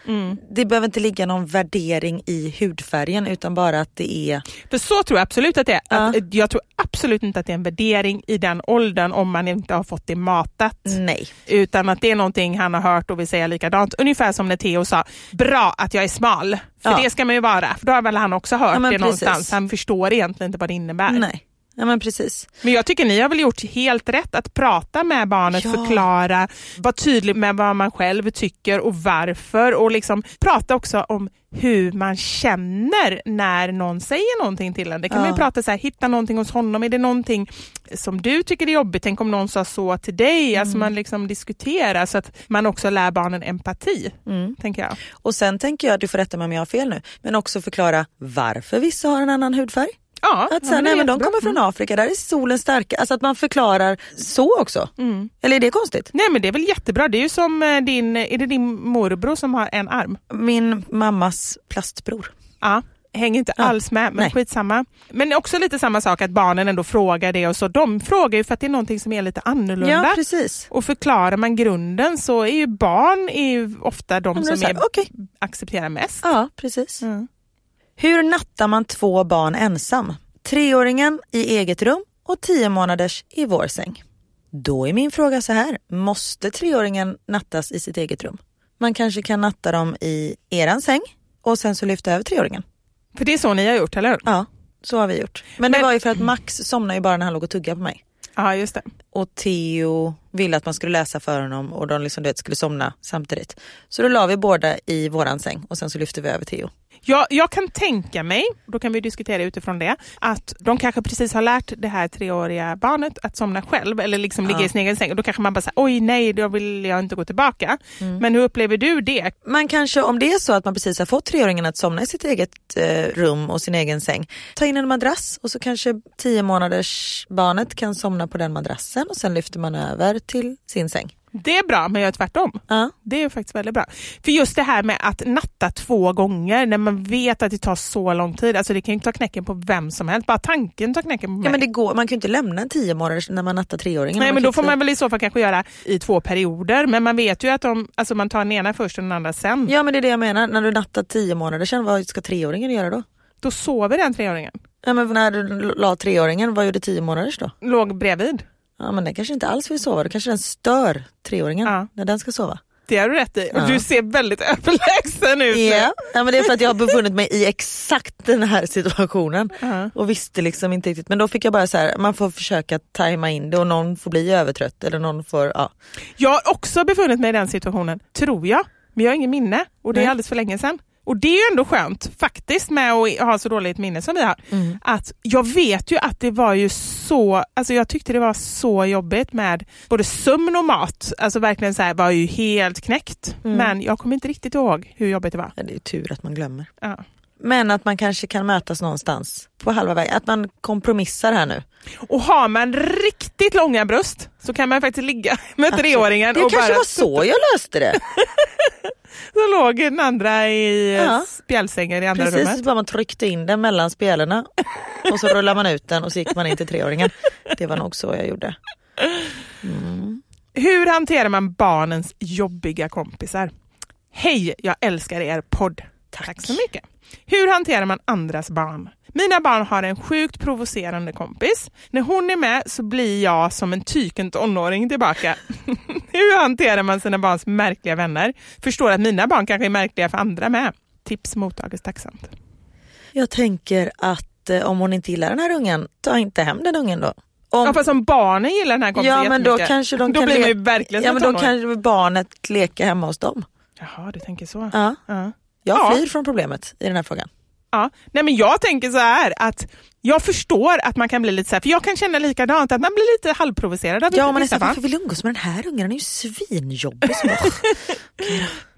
det 0.51 0.65
behöver 0.65 0.85
inte 0.85 1.01
ligga 1.01 1.27
någon 1.27 1.47
värdering 1.47 2.23
i 2.27 2.55
hudfärgen 2.61 3.27
utan 3.27 3.55
bara 3.55 3.81
att 3.81 3.97
det 3.97 4.17
är 4.31 4.43
För 4.71 4.79
så 4.79 5.03
tror 5.03 5.19
jag 5.19 5.23
absolut 5.23 5.59
att 5.59 5.67
det 5.67 5.73
är. 5.73 5.81
Att, 6.09 6.15
Ja. 6.17 6.23
Jag 6.31 6.51
tror 6.51 6.63
absolut 6.77 7.23
inte 7.23 7.41
att 7.41 7.47
det 7.47 7.53
är 7.53 7.55
en 7.55 7.63
värdering 7.63 8.23
i 8.27 8.39
den 8.39 8.63
åldern 8.67 9.13
om 9.13 9.31
man 9.31 9.49
inte 9.49 9.75
har 9.75 9.85
fått 9.85 10.07
det 10.07 10.17
matat. 10.17 10.77
nej. 10.85 11.27
Utan 11.47 11.89
att 11.89 12.01
det 12.01 12.11
är 12.11 12.17
någonting 12.17 12.59
han 12.59 12.75
har 12.75 12.81
hört 12.81 13.11
och 13.11 13.21
vill 13.21 13.29
säga 13.29 13.47
likadant. 13.47 13.95
Ungefär 13.95 14.33
som 14.33 14.49
när 14.49 14.57
Theo 14.57 14.85
sa, 14.85 15.05
bra 15.33 15.75
att 15.79 15.95
jag 15.95 16.05
är 16.05 16.09
smal. 16.09 16.57
För 16.83 16.91
Ja. 16.91 16.99
det 17.03 17.11
ska 17.11 17.25
man 17.25 17.35
ju 17.35 17.41
vara. 17.41 17.75
För 17.79 17.87
då 17.87 17.93
har 17.93 18.03
väl 18.03 18.17
han 18.17 18.33
också 18.33 18.57
hört 18.57 18.75
Ja, 18.75 18.81
det 18.81 18.89
precis. 18.89 19.01
någonstans. 19.01 19.51
Han 19.51 19.69
förstår 19.69 20.13
egentligen 20.13 20.49
inte 20.49 20.59
vad 20.59 20.69
det 20.71 20.75
innebär. 20.75 21.11
nej. 21.11 21.47
Ja 21.81 21.87
men 21.87 22.01
precis. 22.01 22.49
Men 22.63 22.73
jag 22.73 22.87
tycker 22.87 23.05
ni 23.05 23.21
har 23.21 23.29
väl 23.29 23.41
gjort 23.41 23.63
helt 23.65 24.09
rätt 24.09 24.35
att 24.35 24.55
prata 24.55 25.05
med 25.05 25.29
barnet, 25.29 25.65
Ja. 25.65 25.71
förklara, 25.73 26.49
vara 26.79 26.93
tydlig 26.93 27.37
med 27.37 27.57
vad 27.57 27.77
man 27.77 27.91
själv 27.91 28.31
tycker 28.31 28.81
och 28.81 28.95
varför 28.95 29.75
och 29.75 29.91
liksom 29.91 30.23
prata 30.41 30.75
också 30.75 31.01
om 31.09 31.29
hur 31.55 31.93
man 31.93 32.17
känner 32.17 33.23
när 33.25 33.73
någon 33.73 34.01
säger 34.01 34.43
någonting 34.43 34.75
till 34.75 34.93
en. 34.93 35.01
Det 35.01 35.09
kan 35.09 35.19
Ja. 35.19 35.23
man 35.23 35.31
ju 35.33 35.37
prata 35.37 35.63
så 35.63 35.71
här, 35.71 35.79
hitta 35.79 36.09
någonting 36.09 36.39
hos 36.39 36.51
honom, 36.51 36.83
är 36.83 36.89
det 36.89 36.99
någonting 36.99 37.51
som 37.95 38.23
du 38.23 38.43
tycker 38.43 38.67
är 38.69 38.73
jobbigt, 38.73 39.03
tänk 39.03 39.21
om 39.21 39.31
någon 39.31 39.49
sa 39.49 39.65
så 39.65 39.99
till 39.99 40.17
dig, 40.17 40.57
alltså 40.57 40.71
Mm. 40.77 40.81
man 40.81 40.95
liksom 40.95 41.29
diskuterar 41.29 42.07
så 42.07 42.19
att 42.19 42.33
man 42.49 42.67
också 42.67 42.91
lär 42.91 43.11
barnen 43.11 43.43
empati, 43.43 44.13
Mm. 44.27 44.57
tänker 44.57 44.83
jag. 44.83 44.97
Och 45.13 45.35
sen 45.35 45.59
tänker 45.59 45.89
jag, 45.89 46.01
du 46.01 46.09
får 46.09 46.19
rätta 46.19 46.37
mig 46.37 46.45
om 46.45 46.53
jag 46.53 46.61
har 46.61 46.67
fel 46.67 46.89
nu, 46.89 47.03
men 47.23 47.35
också 47.35 47.61
förklara 47.61 48.07
varför 48.19 48.81
vissa 48.81 49.09
har 49.09 49.23
en 49.23 49.31
annan 49.31 49.55
hudfärg. 49.55 49.89
Ja, 50.23 50.43
Att 50.45 50.51
ja, 50.63 50.69
sen, 50.69 50.79
är 50.79 50.83
nej, 50.83 50.97
men 50.97 51.07
de 51.07 51.21
kommer 51.21 51.41
från 51.41 51.59
Afrika, 51.59 51.97
där 51.97 52.07
är 52.07 52.15
solen 52.15 52.59
starka. 52.59 52.97
Alltså 52.97 53.15
att 53.15 53.23
man 53.23 53.37
förklarar 53.37 53.97
så 54.17 54.61
också. 54.61 54.89
Mm. 54.99 55.31
Eller 55.43 55.57
är 55.57 55.61
det 55.61 55.71
konstigt? 55.71 56.11
Nej 56.13 56.27
men 56.33 56.43
det 56.43 56.49
är 56.49 56.53
väl 56.53 56.69
jättebra, 56.69 57.09
det 57.09 57.19
är 57.19 57.23
ju 57.23 57.29
som 57.29 57.63
eh, 57.63 57.81
din, 57.81 58.17
är 58.17 58.39
det 58.39 58.47
din 58.47 58.83
morbror 58.89 59.35
som 59.37 59.55
har 59.55 59.69
en 59.73 59.89
arm? 59.89 60.19
Min 60.33 60.85
mammas 60.89 61.59
plastbror. 61.69 62.33
Ja, 62.61 62.83
hänger 63.13 63.39
inte 63.39 63.53
Ja. 63.57 63.65
alls 63.65 63.91
med, 63.91 64.13
men 64.15 64.23
Nej. 64.23 64.31
skitsamma. 64.33 64.85
Men 65.11 65.33
också 65.33 65.59
lite 65.59 65.79
samma 65.79 66.01
sak 66.01 66.23
att 66.23 66.31
barnen 66.31 66.69
ändå 66.69 66.85
frågar 66.85 67.33
det 67.33 67.47
och 67.47 67.57
så. 67.57 67.69
De 67.69 68.01
frågar 68.01 68.37
ju 68.37 68.45
för 68.45 68.55
att 68.55 68.61
det 68.61 68.67
är 68.67 68.71
någonting 68.71 69.01
som 69.01 69.13
är 69.13 69.23
lite 69.23 69.41
annorlunda. 69.45 69.91
Ja 69.93 70.13
precis. 70.15 70.67
och 70.71 70.85
förklarar 70.85 71.37
man 71.37 71.57
grunden 71.57 72.19
så 72.19 72.43
är 72.43 72.47
ju 72.55 72.67
barn 72.67 73.29
är 73.29 73.51
ju 73.51 73.75
ofta 73.83 74.21
de 74.21 74.29
Ja, 74.29 74.35
men 74.35 74.45
som 74.45 74.57
så 74.57 74.67
här, 74.67 74.75
är, 74.75 74.79
okej. 74.87 75.09
accepterar 75.39 75.89
mest. 75.89 76.21
Ja 76.23 76.49
precis. 76.57 77.03
Mm. 77.03 77.29
Hur 78.03 78.23
nattar 78.23 78.69
man 78.69 78.85
två 78.85 79.25
barn 79.25 79.55
ensam? 79.55 80.15
Treåringen 80.43 81.21
i 81.33 81.57
eget 81.57 81.83
rum 81.83 82.05
och 82.23 82.41
tio 82.41 82.69
månaders 82.69 83.25
i 83.31 83.45
vår 83.47 83.67
säng. 83.67 84.03
Då 84.51 84.89
är 84.89 84.93
min 84.93 85.11
fråga 85.11 85.43
så 85.43 85.53
här, 85.53 85.79
måste 85.93 86.51
treåringen 86.51 87.17
nattas 87.29 87.73
i 87.73 87.81
sitt 87.81 87.97
eget 87.97 88.25
rum? 88.25 88.39
Man 88.79 88.95
kanske 88.95 89.23
kan 89.23 89.41
natta 89.41 89.73
dem 89.73 89.97
i 90.01 90.37
eran 90.51 90.83
säng 90.83 91.01
och 91.43 91.59
sen 91.59 91.77
så 91.77 91.87
lyfta 91.87 92.13
över 92.13 92.25
treåringen. 92.25 92.63
För 93.19 93.25
det 93.25 93.35
är 93.35 93.39
så 93.39 93.55
ni 93.55 93.67
har 93.67 93.75
gjort, 93.75 93.97
eller 93.97 94.09
hur? 94.09 94.19
Ja, 94.25 94.45
så 94.83 94.99
har 94.99 95.07
vi 95.07 95.21
gjort. 95.21 95.45
Men, 95.59 95.73
det 95.73 95.79
Men- 95.79 95.85
var 95.87 95.93
ju 95.93 96.01
för 96.01 96.11
att 96.11 96.21
Max 96.21 96.57
somnade 96.57 96.95
ju 96.95 97.01
bara 97.01 97.17
när 97.17 97.25
han 97.27 97.33
låg 97.33 97.43
och 97.43 97.51
tuggade 97.51 97.77
på 97.77 97.83
mig. 97.83 98.05
Ja, 98.37 98.57
just 98.57 98.75
det. 98.75 98.83
Och 99.11 99.35
Theo 99.35 100.15
ville 100.31 100.57
att 100.57 100.65
man 100.65 100.75
skulle 100.75 100.93
läsa 100.93 101.21
för 101.21 101.41
honom 101.41 101.73
och 101.73 101.87
de 101.87 102.03
liksom, 102.03 102.23
vet, 102.23 102.39
skulle 102.39 102.57
somna 102.57 102.95
samtidigt. 103.01 103.61
Så 103.89 104.03
då 104.03 104.09
la 104.09 104.27
vi 104.27 104.37
båda 104.37 104.77
i 104.87 105.09
våran 105.09 105.39
säng 105.39 105.67
och 105.69 105.79
sen 105.79 105.91
så 105.91 105.99
lyfte 105.99 106.21
vi 106.21 106.29
över 106.29 106.45
Theo. 106.45 106.71
Jag, 107.05 107.27
jag 107.31 107.51
kan 107.51 107.69
tänka 107.69 108.23
mig, 108.23 108.45
då 108.67 108.79
kan 108.79 108.93
vi 108.93 109.01
diskutera 109.01 109.43
utifrån 109.43 109.79
det, 109.79 109.97
att 110.21 110.55
de 110.59 110.79
kanske 110.79 111.03
precis 111.03 111.33
har 111.35 111.43
lärt 111.43 111.73
det 111.77 111.89
här 111.89 112.09
treåriga 112.09 112.77
barnet 112.77 113.19
att 113.23 113.37
somna 113.37 113.63
själv 113.63 114.01
eller 114.01 114.19
liksom 114.19 114.47
ligga 114.47 114.61
Ja. 114.61 114.67
i 114.67 114.69
sin 114.69 114.81
egen 114.81 114.97
säng. 114.97 115.11
Och 115.11 115.17
då 115.17 115.23
kanske 115.23 115.43
man 115.43 115.53
bara 115.53 115.61
säger 115.61 115.73
oj 115.77 116.01
nej, 116.01 116.33
då 116.33 116.49
vill 116.49 116.85
jag 116.85 116.99
inte 117.01 117.15
gå 117.15 117.25
tillbaka. 117.25 117.79
Mm. 118.01 118.19
Men 118.19 118.35
hur 118.35 118.43
upplever 118.43 118.77
du 118.77 119.01
det? 119.01 119.31
Man 119.47 119.69
kanske, 119.69 120.03
om 120.03 120.19
det 120.19 120.33
är 120.33 120.39
så 120.39 120.53
att 120.53 120.65
man 120.65 120.75
precis 120.75 120.99
har 120.99 121.07
fått 121.07 121.25
treåringen 121.25 121.67
att 121.67 121.77
somna 121.77 122.03
i 122.03 122.07
sitt 122.07 122.25
eget 122.25 122.51
eh, 122.77 123.05
rum 123.15 123.51
och 123.51 123.63
sin 123.63 123.75
egen 123.75 124.01
säng, 124.01 124.29
ta 124.55 124.67
in 124.67 124.77
en 124.77 124.89
madrass 124.89 125.39
och 125.43 125.51
så 125.51 125.59
kanske 125.59 125.95
tio 126.17 126.43
månaders 126.43 127.27
barnet 127.31 127.75
kan 127.75 127.95
somna 127.95 128.29
på 128.29 128.39
den 128.39 128.53
madrassen 128.53 129.07
och 129.09 129.17
sen 129.17 129.35
lyfter 129.35 129.59
man 129.59 129.75
över 129.75 130.19
till 130.19 130.57
sin 130.67 130.89
säng. 130.89 131.17
Det 131.33 131.59
är 131.59 131.67
bra, 131.67 131.89
men 131.89 132.03
jag 132.03 132.07
gör 132.09 132.13
tvärtom. 132.13 132.61
Ja. 132.69 132.91
Det 133.03 133.23
är 133.23 133.29
faktiskt 133.29 133.55
väldigt 133.55 133.75
bra. 133.75 133.85
För 134.25 134.33
just 134.33 134.57
det 134.57 134.63
här 134.63 134.83
med 134.83 134.97
att 135.01 135.23
natta 135.27 135.71
två 135.71 136.13
gånger 136.13 136.67
när 136.67 136.79
man 136.79 137.03
vet 137.03 137.43
att 137.43 137.51
det 137.51 137.59
tar 137.59 137.75
så 137.75 138.15
lång 138.15 138.35
tid, 138.35 138.57
alltså 138.57 138.75
det 138.75 138.81
kan 138.81 138.95
ju 138.95 139.01
ta 139.01 139.13
knäcken 139.13 139.45
på 139.45 139.55
vem 139.67 139.91
som 139.91 140.09
helst. 140.09 140.27
Bara 140.27 140.39
tanken 140.39 140.95
tar 140.95 141.03
knäcken 141.03 141.29
på 141.29 141.33
mig. 141.33 141.45
Ja 141.45 141.51
men 141.51 141.61
det 141.61 141.67
går, 141.67 141.95
man 141.95 142.07
kan 142.07 142.15
ju 142.15 142.17
inte 142.17 142.29
lämna 142.29 142.63
en 142.63 142.69
tio 142.69 142.95
månaders 142.95 143.31
när 143.31 143.43
man 143.43 143.57
nattar 143.57 143.79
treåringen. 143.79 144.19
Nej 144.19 144.33
men 144.33 144.43
då 144.43 144.53
får 144.53 144.63
man 144.63 144.79
väl 144.79 144.89
i 144.89 144.97
så 144.97 145.11
fall 145.11 145.19
kanske 145.19 145.41
göra 145.41 145.65
i 145.85 145.99
två 145.99 146.21
perioder. 146.21 146.87
Men 146.87 147.03
man 147.03 147.17
vet 147.17 147.45
ju 147.45 147.49
att 147.49 147.61
de, 147.61 147.89
alltså 147.95 148.15
man 148.15 148.29
tar 148.29 148.39
den 148.39 148.53
ena 148.53 148.75
först 148.75 148.99
och 148.99 149.05
den 149.05 149.13
andra 149.13 149.33
sen. 149.33 149.67
Ja 149.71 149.83
men 149.83 149.93
det 149.93 149.99
är 149.99 150.03
det 150.03 150.09
jag 150.09 150.21
menar, 150.21 150.47
när 150.47 150.63
du 150.63 150.71
nattar 150.71 151.03
tio 151.03 151.35
månader 151.35 151.65
sedan, 151.65 151.85
vad 151.85 152.07
ska 152.07 152.21
treåringen 152.21 152.71
göra 152.71 152.91
då? 152.91 153.03
Då 153.41 153.51
sover 153.51 153.99
den 153.99 154.15
treåringen. 154.15 154.53
Ja 154.87 154.93
men 154.93 155.09
när 155.09 155.31
du 155.31 155.75
la 155.75 155.97
treåringen, 155.97 156.55
vad 156.55 156.67
gjorde 156.67 156.81
tio 156.81 157.01
månaders 157.01 157.39
då? 157.39 157.51
Låg 157.61 157.99
bredvid. 157.99 158.43
Ja 158.81 158.93
men 158.93 159.05
den 159.05 159.15
kanske 159.15 159.35
inte 159.35 159.49
alls 159.49 159.71
vill 159.71 159.81
sova, 159.81 160.03
då 160.05 160.09
kanske 160.11 160.31
den 160.31 160.39
stör 160.39 161.05
treåringen 161.29 161.67
Ja. 161.69 161.87
när 161.95 162.05
den 162.05 162.19
ska 162.19 162.33
sova. 162.33 162.59
Det 162.87 162.97
har 162.99 163.09
du 163.09 163.15
rätt 163.15 163.37
i. 163.37 163.51
Ja. 163.55 163.67
du 163.67 163.81
ser 163.81 164.03
väldigt 164.03 164.41
överlägsen 164.41 165.43
ut 165.43 165.57
nu. 165.57 165.63
Ja. 165.65 165.93
men 166.15 166.27
det 166.27 166.39
är 166.39 166.43
för 166.43 166.53
att 166.53 166.61
jag 166.61 166.69
har 166.69 166.75
befunnit 166.75 167.13
mig 167.13 167.29
i 167.31 167.47
exakt 167.47 168.15
den 168.27 168.43
här 168.43 168.67
situationen 168.67 169.51
Ja. 169.61 169.91
och 169.95 170.11
visste 170.11 170.43
liksom 170.43 170.73
inte 170.73 170.91
riktigt. 170.91 171.09
Men 171.09 171.19
då 171.19 171.29
fick 171.29 171.45
jag 171.45 171.53
bara 171.53 171.67
så 171.67 171.79
här, 171.79 171.97
man 171.99 172.15
får 172.15 172.31
försöka 172.31 172.79
tajma 172.93 173.31
in 173.31 173.51
det 173.51 173.59
och 173.59 173.67
någon 173.67 173.97
får 173.97 174.11
bli 174.11 174.31
övertrött 174.33 174.85
eller 174.85 174.99
någon 174.99 175.25
får, 175.25 175.53
ja. 175.55 175.73
Jag 176.17 176.31
har 176.31 176.51
också 176.51 176.85
befunnit 176.85 177.21
mig 177.21 177.29
i 177.29 177.33
den 177.33 177.49
situationen, 177.49 178.01
tror 178.13 178.47
jag. 178.47 178.67
Men 178.95 179.05
jag 179.05 179.11
har 179.13 179.17
ingen 179.17 179.31
minne 179.31 179.65
och 179.83 179.95
det 179.95 180.01
är 180.01 180.03
Nej. 180.03 180.11
alldeles 180.11 180.29
för 180.29 180.37
länge 180.37 180.59
sedan. 180.59 180.79
Och 181.05 181.17
det 181.17 181.29
är 181.29 181.37
ju 181.37 181.51
ändå 181.51 181.65
skönt 181.65 182.11
faktiskt 182.19 182.71
med 182.71 182.93
att 182.93 183.19
ha 183.19 183.39
så 183.39 183.49
dåligt 183.49 183.79
minne 183.79 184.03
som 184.03 184.15
vi 184.15 184.23
har. 184.23 184.37
Mm. 184.51 184.79
Att 184.83 185.13
jag 185.23 185.47
vet 185.47 185.91
ju 185.91 185.99
att 185.99 186.21
det 186.21 186.31
var 186.31 186.55
ju 186.55 186.69
så, 186.69 187.45
alltså 187.55 187.75
jag 187.75 187.89
tyckte 187.89 188.13
det 188.13 188.19
var 188.19 188.35
så 188.35 188.85
jobbigt 188.85 189.33
med 189.33 189.65
både 189.89 190.05
sömn 190.05 190.57
och 190.57 190.65
mat. 190.65 191.13
Alltså 191.19 191.39
verkligen 191.39 191.75
så 191.75 191.83
här 191.83 191.95
var 191.95 192.11
ju 192.11 192.27
helt 192.27 192.81
knäckt. 192.81 193.37
Mm. 193.45 193.57
Men 193.57 193.83
jag 193.83 193.99
kommer 193.99 194.15
inte 194.15 194.29
riktigt 194.29 194.55
ihåg 194.55 194.93
hur 194.97 195.09
jobbigt 195.09 195.33
det 195.33 195.39
var. 195.39 195.53
ja 195.57 195.63
det 195.63 195.75
är 195.75 195.79
tur 195.79 196.13
att 196.13 196.23
man 196.23 196.35
glömmer. 196.35 196.67
Ja. 196.81 196.97
Men 197.43 197.71
att 197.71 197.85
man 197.85 197.97
kanske 197.97 198.27
kan 198.27 198.47
mötas 198.47 198.83
någonstans 198.83 199.49
på 199.65 199.73
halva 199.73 199.95
vägen, 199.95 200.17
att 200.17 200.27
man 200.27 200.49
kompromissar 200.61 201.33
här 201.33 201.47
nu. 201.47 201.63
Och 202.09 202.21
har 202.21 202.49
man 202.49 202.73
riktigt 202.73 203.55
långa 203.55 203.85
bröst 203.85 204.29
så 204.43 204.55
kan 204.55 204.69
man 204.69 204.81
faktiskt 204.81 205.07
ligga 205.07 205.39
med 205.57 205.77
treåringen 205.77 206.35
Det 206.35 206.43
och 206.45 206.51
kanske 206.51 206.73
bara 206.73 206.79
var 206.79 206.85
så 206.85 207.25
jag 207.25 207.37
löste 207.55 207.79
det. 207.81 208.01
så 209.33 209.51
låg 209.61 209.77
den 209.77 210.01
andra 210.01 210.49
i 210.49 210.95
Ja. 210.97 211.03
ja. 211.05 211.25
spjälsängen 211.29 212.03
i 212.03 212.07
andra 212.07 212.25
Precis, 212.25 212.49
rummet. 212.49 212.65
bara 212.65 212.75
man 212.75 212.85
tryckte 212.85 213.27
in 213.27 213.47
den 213.47 213.61
mellan 213.61 213.91
spelarna 213.91 214.45
och 215.13 215.21
så 215.21 215.29
rullade 215.29 215.55
man 215.55 215.67
ut 215.67 215.89
den 215.89 216.05
och 216.05 216.13
så 216.13 216.19
gick 216.19 216.35
man 216.35 216.47
in 216.47 216.57
till 216.57 216.67
treåringen. 216.67 217.11
Det 217.59 217.67
var 217.67 217.77
nog 217.77 217.97
så 217.97 218.07
jag 218.07 218.27
gjorde. 218.29 218.57
Hur 220.55 220.87
hanterar 220.87 221.29
man 221.29 221.53
barnens 221.53 222.15
jobbiga 222.19 222.89
kompisar? 222.89 223.51
Hej, 224.13 224.55
jag 224.59 224.77
älskar 224.81 225.21
er 225.21 225.43
podd. 225.51 225.83
Tack. 226.11 226.41
så 226.47 226.53
mycket. 226.53 226.85
Hur 227.27 227.53
hanterar 227.53 227.85
man 227.85 227.99
andras 228.05 228.51
barn? 228.51 228.89
Mina 229.15 229.41
barn 229.41 229.67
har 229.67 229.83
en 229.83 229.97
sjukt 229.97 230.41
provocerande 230.41 231.13
kompis. 231.13 231.71
När 231.91 232.01
hon 232.01 232.31
är 232.31 232.37
med 232.37 232.63
så 232.67 232.83
blir 232.83 233.23
jag 233.23 233.53
som 233.53 233.73
en 233.73 233.81
tyken 233.81 234.31
tonåring 234.31 234.89
tillbaka. 234.89 235.37
Hur 236.13 236.41
hanterar 236.43 236.83
man 236.83 237.01
sina 237.01 237.19
barns 237.19 237.47
märkliga 237.47 237.95
vänner? 237.97 238.33
Förstår 238.63 238.91
att 238.91 239.01
mina 239.01 239.27
barn 239.27 239.47
kanske 239.47 239.65
är 239.67 239.71
märkliga 239.71 240.09
för 240.09 240.19
andra 240.19 240.49
med. 240.49 240.73
Tips 241.05 241.37
mottages 241.37 241.83
tacksamt. 241.83 242.29
Jag 243.13 243.31
tänker 243.31 243.91
att 243.99 244.51
eh, 244.51 244.63
om 244.63 244.79
hon 244.79 244.93
inte 244.93 245.11
gillar 245.11 245.31
den 245.31 245.39
här 245.39 245.51
ungen, 245.57 245.89
ta 246.01 246.19
inte 246.19 246.43
hem 246.43 246.63
den 246.65 246.77
ungen 246.77 247.01
då. 247.01 247.13
Om, 247.53 247.67
Ja, 247.67 247.73
fast 247.73 247.89
om 247.89 248.05
barnen 248.05 248.51
gillar 248.51 248.75
den 248.75 248.83
här 248.83 248.93
kompisen 248.93 249.23
ja 249.23 249.29
men 249.29 249.43
då 249.43 249.59
kanske 249.59 249.97
de 249.97 250.13
då 250.13 250.21
kan 250.21 250.27
blir 250.27 250.41
man 250.41 250.49
ju 250.49 250.55
verkligen 250.55 251.05
ja, 251.05 251.13
men 251.13 251.23
då 251.23 251.33
tonåring. 251.33 251.75
kan 251.75 251.83
barnet 251.83 252.51
leka 252.51 252.85
hemma 252.85 253.07
hos 253.07 253.19
dem. 253.19 253.45
Jaha, 253.81 254.13
du 254.13 254.21
tänker 254.21 254.47
så. 254.47 254.71
Ja. 254.73 254.95
Ja. 255.07 255.33
Jag 255.65 255.79
Ja. 255.79 255.93
flyr 255.97 256.07
från 256.07 256.25
problemet 256.25 256.75
i 256.79 256.85
den 256.87 256.97
här 256.97 257.03
frågan. 257.03 257.29
Ja. 257.73 257.91
Nej, 258.13 258.25
men 258.25 258.37
jag 258.37 258.61
tänker 258.61 258.91
så 258.91 258.99
här 258.99 259.33
att 259.37 259.67
jag 260.03 260.23
förstår 260.23 260.79
att 260.85 260.97
man 260.97 261.09
kan 261.09 261.23
bli 261.23 261.31
lite 261.33 261.51
så 261.51 261.57
här, 261.57 261.61
för 261.61 261.69
jag 261.69 261.85
kan 261.85 261.97
känna 261.97 262.19
likadant, 262.19 262.73
att 262.73 262.81
man 262.81 262.91
blir 262.95 263.19
lite 263.19 263.39
halvprovocerad 263.39 264.05
av 264.05 264.11
Ja 264.17 264.33
men 264.33 264.43
vissa 264.43 264.55
nästan, 264.55 264.59
barn. 264.61 264.69
varför 264.69 264.81
vill 264.83 264.91
du 264.91 264.97
umgås 264.97 265.25
med 265.25 265.35
den 265.35 265.43
här 265.43 265.67
ungen? 265.67 265.79
Den 265.79 265.91
är 265.91 265.95
ju 265.95 266.01
svinjobbig. 266.01 267.17
Så 267.17 267.27
bara, 267.29 267.39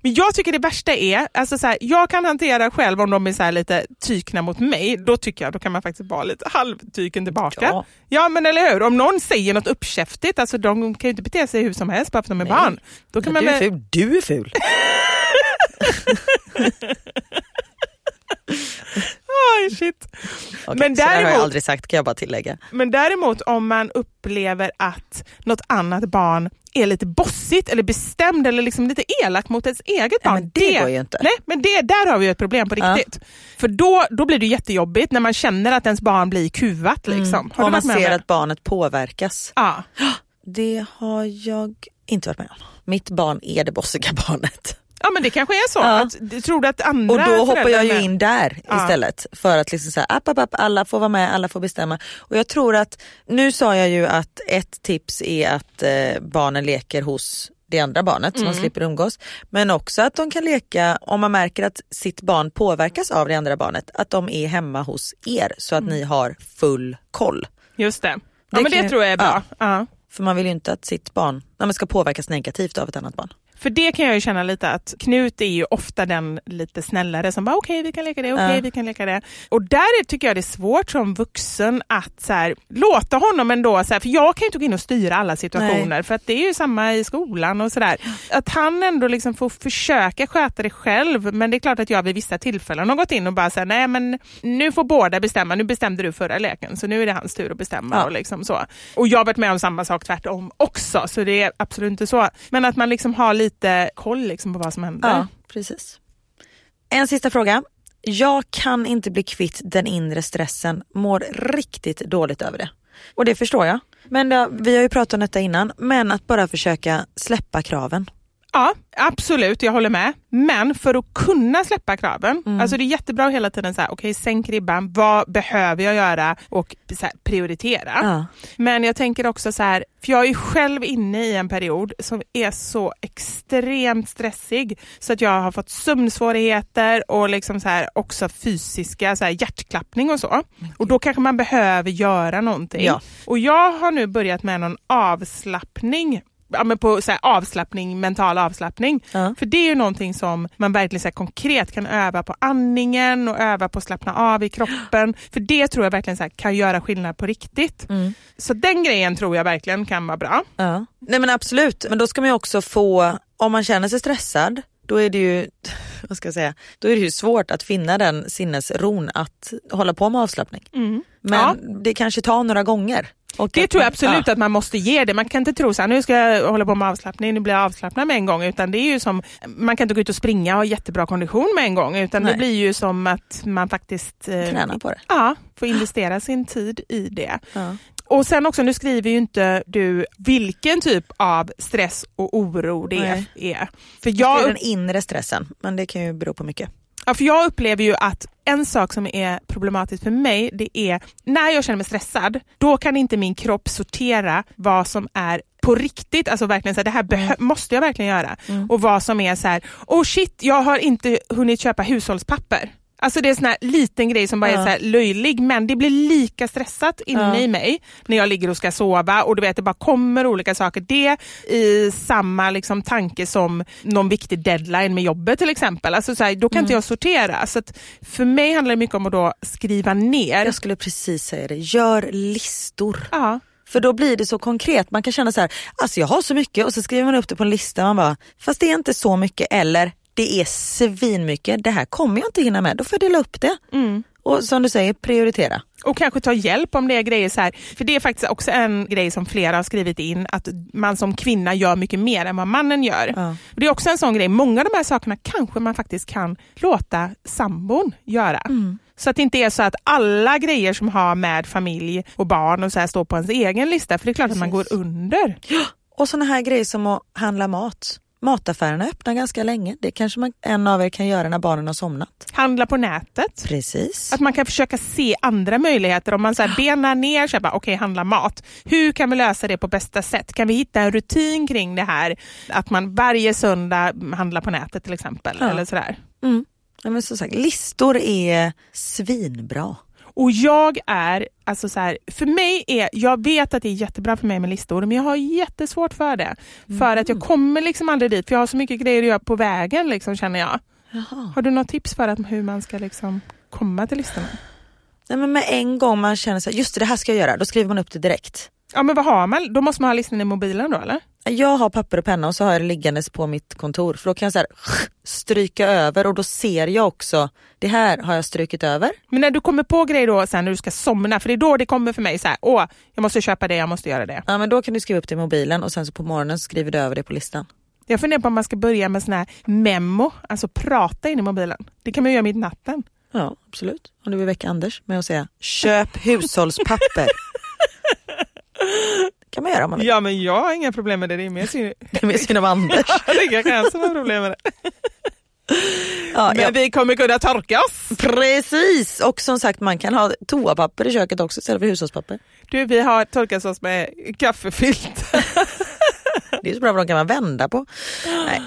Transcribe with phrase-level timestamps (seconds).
[0.02, 3.26] Men jag tycker det värsta är, alltså så här, jag kan hantera själv om de
[3.26, 6.24] är så här lite tykna mot mig, då tycker jag då kan man faktiskt vara
[6.24, 7.64] lite halvtyken tillbaka.
[7.66, 7.84] Ja.
[8.08, 8.28] Ja.
[8.28, 11.62] men eller hur, om någon säger något uppkäftigt, alltså de kan ju inte bete sig
[11.62, 12.52] hur som helst bara för att de är Nej.
[12.54, 12.80] barn.
[13.12, 13.80] Då kan man du är väl, ful.
[13.90, 14.52] Du är ful.
[19.60, 20.08] Oj, shit.
[20.66, 22.58] Okej, Men så där har jag däremot- aldrig sagt kan jag bara tillägga.
[22.70, 28.62] Men däremot om man upplever att något annat barn är lite bossigt eller bestämd eller
[28.62, 30.34] liksom lite elak mot ens eget Ja, barn.
[30.40, 31.18] men det går ju inte.
[31.22, 32.94] Nej, men det, där har vi ett problem på Ja.
[32.96, 33.18] riktigt.
[33.58, 37.06] För då, då blir det jättejobbigt när man känner att ens barn blir kuvat.
[37.06, 37.50] Liksom.
[37.54, 37.72] Har Om du Mm.
[37.72, 38.14] man varit med om ser det?
[38.14, 39.52] att barnet påverkas.
[39.56, 39.82] Ja.
[40.46, 41.74] Det har jag
[42.06, 42.56] inte varit med om.
[42.84, 44.78] Mitt barn är det bossiga barnet.
[45.02, 45.78] Ja men det kanske är så.
[45.78, 46.00] Ja.
[46.00, 48.82] Att, tror du att andra Och då hoppar jag ju in där Ja.
[48.82, 51.98] istället för att liksom säga app, app, app, alla får vara med, alla får bestämma.
[52.18, 56.64] Och jag tror att, nu sa jag ju att ett tips är att eh, barnen
[56.64, 59.18] leker hos det andra barnet så man slipper umgås.
[59.50, 63.34] Men också att de kan leka, om man märker att sitt barn påverkas av det
[63.34, 67.46] andra barnet, att de är hemma hos er så att ni har full koll.
[67.76, 68.08] Just det.
[68.08, 68.18] Ja
[68.58, 69.42] Det men kan- det tror jag är bra.
[69.48, 69.56] ja.
[69.78, 69.86] Ja.
[70.12, 72.96] För man vill ju inte att sitt barn nej, men ska påverkas negativt av ett
[72.96, 73.32] annat barn.
[73.62, 77.32] För det kan jag ju känna lite att Knut är ju ofta den lite snällare
[77.32, 78.60] som bara okej vi kan leka det, okej Ja.
[78.62, 79.20] vi kan leka det.
[79.48, 83.50] Och där är- tycker jag det är svårt som vuxen att så här, låta honom
[83.50, 86.14] ändå, så här, för jag kan ju inte gå in och styra alla situationer för
[86.14, 87.96] att det är ju samma i skolan och sådär.
[88.30, 92.02] Att han ändå liksom får försöka sköta det själv men det är klart att jag
[92.02, 95.54] vid vissa tillfällen har gått in och bara säga nej men nu får båda bestämma,
[95.54, 97.96] nu bestämde du förra leken så nu är det hans tur att bestämma.
[97.96, 98.04] Ja.
[98.04, 98.60] Och, liksom så.
[98.94, 102.06] och jag har varit med om samma sak tvärtom också så det är absolut inte
[102.06, 102.28] så.
[102.50, 105.08] Men att man liksom har lite lite koll liksom på vad som händer.
[105.08, 106.00] Ja, precis.
[106.88, 107.62] En sista fråga.
[108.00, 112.70] Jag kan inte bli kvitt den inre stressen, mår riktigt dåligt över det.
[113.14, 113.80] Och det förstår jag.
[114.04, 118.10] Men det, vi har ju pratat om detta innan, men att bara försöka släppa kraven.
[118.52, 120.12] Ja, absolut, jag håller med.
[120.28, 122.60] Men för att kunna släppa kraven, Mm.
[122.60, 126.36] alltså det är jättebra att hela tiden säga, okej sänk ribban, vad behöver jag göra
[126.48, 127.92] och här, prioritera.
[128.02, 128.26] Ja.
[128.56, 132.22] Men jag tänker också så här, för jag är själv inne i en period som
[132.32, 138.28] är så extremt stressig så att jag har fått sömnsvårigheter och liksom så här, också
[138.28, 140.42] fysiska så här, hjärtklappning och så.
[140.76, 142.84] Och då kanske man behöver göra någonting.
[142.84, 143.00] Ja.
[143.26, 146.22] Och jag har nu börjat med någon avslappning
[146.52, 149.04] Ja, men på så här, avslappning, mental avslappning.
[149.12, 149.34] Ja.
[149.38, 153.28] För det är ju någonting som man verkligen så här, konkret kan öva på andningen
[153.28, 155.14] och öva på att slappna av i kroppen.
[155.32, 157.88] För det tror jag verkligen så här, kan göra skillnad på riktigt.
[157.88, 158.14] Mm.
[158.36, 160.42] Så den grejen tror jag verkligen kan vara bra.
[160.56, 160.86] Ja.
[161.00, 164.62] Nej men absolut, men då ska man ju också få, om man känner sig stressad,
[164.86, 165.46] då är det ju,
[166.08, 169.94] vad ska jag säga, då är det ju svårt att finna den sinnesron att hålla
[169.94, 170.62] på med avslappning.
[171.20, 171.56] Men Ja.
[171.84, 173.08] det kanske tar några gånger.
[173.38, 174.32] Och Det att tror jag absolut ja.
[174.32, 175.14] att man måste ge det.
[175.14, 177.54] Man kan inte tro så här, nu ska jag hålla på med avslappning, nu blir
[177.54, 178.44] jag avslappnad med en gång.
[178.44, 181.06] Utan det är ju som, man kan inte gå ut och springa och ha jättebra
[181.06, 181.96] kondition med en gång.
[181.96, 182.38] Utan det Nej.
[182.38, 185.00] blir ju som att man faktiskt eh, Träna på det.
[185.08, 187.38] Ja, får investera sin tid i det.
[187.52, 187.76] Ja.
[188.04, 192.96] Och sen också, nu skriver ju inte du vilken typ av stress och oro det
[192.96, 193.00] är.
[193.00, 193.52] Nej.
[193.52, 193.68] är.
[194.02, 196.70] För Det är jag, den inre stressen, men det kan ju bero på mycket.
[197.06, 201.00] Ja, för jag upplever ju att en sak som är problematiskt för mig, det är
[201.24, 205.74] när jag känner mig stressad, då kan inte min kropp sortera vad som är på
[205.74, 208.36] riktigt, alltså verkligen så här, det här behö- måste jag verkligen göra.
[208.68, 212.70] Och vad som är så här, oh shit, jag har inte hunnit köpa hushållspapper.
[213.02, 214.62] Alltså det är en sån här liten grej som bara är Ja.
[214.64, 217.36] så här löjlig men det blir lika stressat inne Ja.
[217.36, 220.54] i mig när jag ligger och ska sova och du vet det bara kommer olika
[220.54, 220.80] saker.
[220.80, 221.16] Det
[221.54, 225.94] i samma liksom tanke som någon viktig deadline med jobbet till exempel.
[225.94, 226.64] Alltså så här, då kan Mm.
[226.64, 227.46] inte jag sortera.
[227.46, 227.62] Så
[228.02, 230.44] för mig handlar det mycket om att då skriva ner.
[230.44, 233.08] Jag skulle precis säga det, gör listor.
[233.12, 233.40] Ja.
[233.68, 236.34] För då blir det så konkret, man kan känna så här, alltså jag har så
[236.34, 238.74] mycket och så skriver man upp det på en lista man bara, fast det är
[238.74, 242.84] inte så mycket eller det är svinmycket, det här kommer jag inte hinna med, då
[242.84, 243.56] får jag dela upp det.
[243.72, 244.02] Mm.
[244.24, 245.62] Och som du säger, prioritera.
[245.84, 247.52] Och kanske ta hjälp om det är grejer så här.
[247.76, 251.16] För det är faktiskt också en grej som flera har skrivit in, att man som
[251.16, 253.12] kvinna gör mycket mer än vad mannen gör.
[253.16, 253.36] Ja.
[253.56, 256.36] Det är också en sån grej, många av de här sakerna kanske man faktiskt kan
[256.54, 258.38] låta sambon göra.
[258.38, 258.78] Mm.
[258.96, 262.62] Så att det inte är så att alla grejer som har med familj och barn
[262.62, 264.66] och så här står på ens egen lista, för det är klart att man går
[264.70, 265.38] under.
[265.96, 267.98] Och såna här grejer som att handla mat.
[268.22, 271.74] Mataffärerna öppnar ganska länge, det kanske man, en av er kan göra när barnen har
[271.74, 272.26] somnat.
[272.32, 273.44] Handla på nätet.
[273.48, 274.12] Precis.
[274.12, 276.14] Att man kan försöka se andra möjligheter.
[276.14, 278.44] Om man så här benar ner, bara, okej handla mat.
[278.64, 280.32] Hur kan vi lösa det på bästa sätt?
[280.32, 282.16] Kan vi hitta en rutin kring det här?
[282.48, 285.36] Att man varje söndag handlar på nätet till exempel.
[285.40, 285.50] Ja.
[285.50, 285.96] Eller sådär.
[286.22, 286.44] Mm.
[286.82, 289.76] Ja, men som sagt, listor är svinbra.
[290.14, 294.16] Och jag är, alltså så här, för mig är, jag vet att det är jättebra
[294.16, 296.36] för mig med listor, men jag har jättesvårt för det.
[296.78, 299.18] För att jag kommer liksom aldrig dit, för jag har så mycket grejer att göra
[299.18, 300.60] på vägen liksom, känner jag.
[300.90, 301.32] Jaha.
[301.34, 304.26] Har du något tips för att, hur man ska liksom komma till listorna?
[305.08, 307.28] Nej, men med en gång man känner så här, just det, det här ska jag
[307.28, 308.50] göra, då skriver man upp det direkt.
[308.74, 309.52] Ja men vad har man?
[309.52, 311.00] Då måste man ha listan i mobilen då eller?
[311.24, 314.10] Jag har papper och penna och så har jag det liggandes på mitt kontor för
[314.10, 314.46] då kan jag så här,
[315.04, 318.90] stryka över och då ser jag också, det här har jag strukit över.
[319.08, 321.36] Men när du kommer på grejer då sen när du ska somna, för det är
[321.36, 322.64] då det kommer för mig så här, åh,
[322.94, 324.22] jag måste köpa det, jag måste göra det.
[324.26, 326.38] Ja men då kan du skriva upp det i mobilen och sen så på morgonen
[326.38, 327.46] så skriver du över det på listan.
[327.86, 331.22] Jag funderar på om man ska börja med sån här memo, alltså prata in i
[331.22, 331.58] mobilen.
[331.82, 332.82] Det kan man göra mitt i natten.
[333.12, 333.92] Ja absolut.
[334.06, 337.06] Om du vill väcka Anders med att säga köp hushållspapper.
[339.32, 339.88] det kan man göra om man vill.
[339.88, 342.18] Ja men jag har inga problem med det, det är mer synd, Det är mer
[342.18, 342.86] synd om Anders.
[343.06, 344.36] det är kanske som har problem med det.
[346.14, 347.98] Ja, Men ja, vi kommer kunna torka oss.
[347.98, 352.18] precis, och som sagt man kan ha toapapper i köket också istället för hushållspapper.
[352.50, 355.04] Du, vi har torkat oss med kaffefilt.
[356.42, 357.66] Det är så bra för de kan man vända på.
[358.06, 358.42] Nej.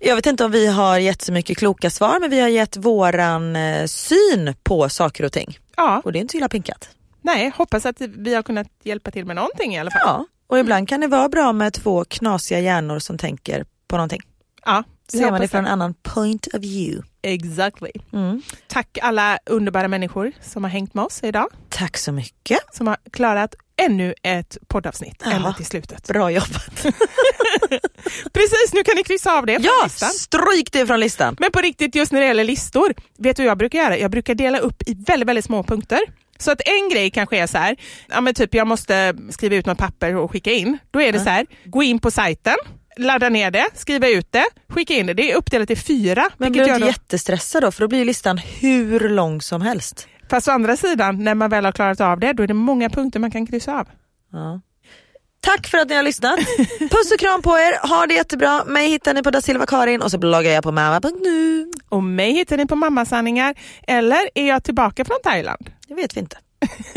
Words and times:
Jag 0.00 0.16
vet 0.16 0.26
inte 0.26 0.44
om 0.44 0.50
vi 0.50 0.66
har 0.66 0.98
gett 0.98 1.22
så 1.22 1.32
mycket 1.32 1.58
kloka 1.58 1.90
svar 1.90 2.20
men 2.20 2.30
vi 2.30 2.40
har 2.40 2.48
gett 2.48 2.76
våran 2.76 3.56
eh, 3.56 3.86
syn 3.86 4.54
på 4.62 4.88
saker 4.88 5.24
och 5.24 5.32
ting. 5.32 5.58
ja, 5.76 6.00
Och 6.04 6.12
det 6.12 6.18
är 6.18 6.20
inte 6.20 6.32
så 6.32 6.38
illa 6.38 6.48
pinkat. 6.48 6.88
Nej, 7.24 7.52
hoppas 7.56 7.86
att 7.86 8.00
vi 8.00 8.34
har 8.34 8.42
kunnat 8.42 8.66
hjälpa 8.82 9.10
till 9.10 9.24
med 9.26 9.36
någonting 9.36 9.74
i 9.74 9.78
alla 9.80 9.90
fall. 9.90 10.00
Ja, 10.04 10.26
och 10.46 10.58
ibland 10.58 10.88
kan 10.88 11.00
det 11.00 11.06
vara 11.06 11.28
bra 11.28 11.52
med 11.52 11.72
två 11.72 12.04
knasiga 12.04 12.60
hjärnor 12.60 12.98
som 12.98 13.18
tänker 13.18 13.64
på 13.88 13.96
någonting. 13.96 14.22
Ja, 14.64 14.84
Ser 15.08 15.30
man 15.30 15.40
det 15.40 15.48
från 15.48 15.60
en 15.60 15.72
annan 15.72 15.94
point 15.94 16.46
of 16.46 16.60
view. 16.62 17.08
Exactly. 17.22 17.90
Mm. 18.12 18.42
Tack 18.68 18.98
alla 19.02 19.38
underbara 19.46 19.88
människor 19.88 20.32
som 20.42 20.64
har 20.64 20.70
hängt 20.70 20.94
med 20.94 21.04
oss 21.04 21.20
idag. 21.22 21.48
Tack 21.68 21.96
så 21.98 22.12
mycket. 22.12 22.58
Som 22.72 22.86
har 22.86 22.96
klarat 23.12 23.54
ännu 23.76 24.14
ett 24.22 24.58
poddavsnitt 24.68 25.22
Ja. 25.24 25.30
ända 25.32 25.52
till 25.52 25.66
slutet. 25.66 26.08
Bra 26.08 26.30
jobbat. 26.30 26.86
Precis, 28.32 28.72
nu 28.72 28.84
kan 28.84 28.96
ni 28.96 29.02
kryssa 29.02 29.32
av 29.38 29.46
det 29.46 29.54
från 29.54 29.64
Ja, 29.64 29.84
listan. 29.84 30.10
stryk 30.10 30.72
det 30.72 30.86
från 30.86 31.00
listan. 31.00 31.36
Men 31.40 31.50
på 31.52 31.60
riktigt, 31.60 31.94
just 31.94 32.12
när 32.12 32.20
det 32.20 32.26
gäller 32.26 32.44
listor, 32.44 32.94
vet 33.18 33.36
du 33.36 33.42
vad 33.42 33.50
jag 33.50 33.58
brukar 33.58 33.78
göra? 33.78 33.98
Jag 33.98 34.10
brukar 34.10 34.34
dela 34.34 34.58
upp 34.58 34.82
i 34.86 34.94
väldigt, 35.06 35.28
väldigt 35.28 35.44
små 35.44 35.62
punkter. 35.62 35.98
Så 36.38 36.50
att 36.50 36.60
en 36.64 36.88
grej 36.88 37.10
kanske 37.10 37.38
är 37.38 37.46
så 37.46 37.58
här, 37.58 37.76
ja 38.08 38.20
men 38.20 38.34
typ 38.34 38.54
jag 38.54 38.66
måste 38.66 39.14
skriva 39.30 39.56
ut 39.56 39.66
något 39.66 39.78
papper 39.78 40.16
och 40.16 40.30
skicka 40.30 40.50
in. 40.50 40.78
Då 40.90 41.02
är 41.02 41.12
det 41.12 41.20
så 41.20 41.30
här, 41.30 41.46
gå 41.64 41.82
in 41.82 41.98
på 41.98 42.10
sajten, 42.10 42.56
ladda 42.96 43.28
ner 43.28 43.50
det, 43.50 43.66
skriva 43.74 44.08
ut 44.08 44.32
det, 44.32 44.44
skicka 44.68 44.94
in 44.94 45.06
det. 45.06 45.14
Det 45.14 45.32
är 45.32 45.36
uppdelat 45.36 45.70
i 45.70 45.76
fyra. 45.76 46.28
Men 46.36 46.52
blir 46.52 46.64
du 46.64 46.68
inte 46.68 46.80
då- 46.80 46.86
jättestressad 46.86 47.62
då? 47.62 47.70
För 47.72 47.80
då 47.80 47.88
blir 47.88 48.04
listan 48.04 48.38
hur 48.38 49.08
lång 49.08 49.40
som 49.40 49.62
helst. 49.62 50.08
Fast 50.30 50.48
å 50.48 50.50
andra 50.50 50.76
sidan, 50.76 51.24
när 51.24 51.34
man 51.34 51.50
väl 51.50 51.64
har 51.64 51.72
klarat 51.72 52.00
av 52.00 52.20
det, 52.20 52.32
då 52.32 52.42
är 52.42 52.46
det 52.46 52.54
många 52.54 52.90
punkter 52.90 53.20
man 53.20 53.30
kan 53.30 53.46
kryssa 53.46 53.78
av. 53.80 53.88
Ja. 54.32 54.60
Tack 55.40 55.66
för 55.66 55.78
att 55.78 55.88
ni 55.88 55.94
har 55.94 56.02
lyssnat. 56.02 56.38
Puss 56.78 57.12
och 57.14 57.20
kram 57.20 57.42
på 57.42 57.50
er. 57.50 57.88
Ha 57.88 58.06
det 58.06 58.14
jättebra. 58.14 58.64
Mig 58.64 58.88
hittar 58.88 59.14
ni 59.14 59.22
på 59.22 59.30
Da 59.30 59.40
Silva 59.42 59.66
Karin 59.66 60.02
och 60.02 60.10
så 60.10 60.18
bloggar 60.18 60.50
jag 60.52 60.64
på 60.64 60.72
mamma.nu. 60.72 61.70
Och 61.88 62.02
mig 62.02 62.32
hittar 62.32 62.56
ni 62.56 62.66
på 62.66 62.76
Mammasanningar, 62.76 63.54
eller 63.86 64.20
är 64.34 64.48
jag 64.48 64.64
tillbaka 64.64 65.04
från 65.04 65.16
Thailand? 65.24 65.70
Det 65.94 66.02
vet 66.02 66.16
vi 66.16 66.20
inte. 66.20 66.36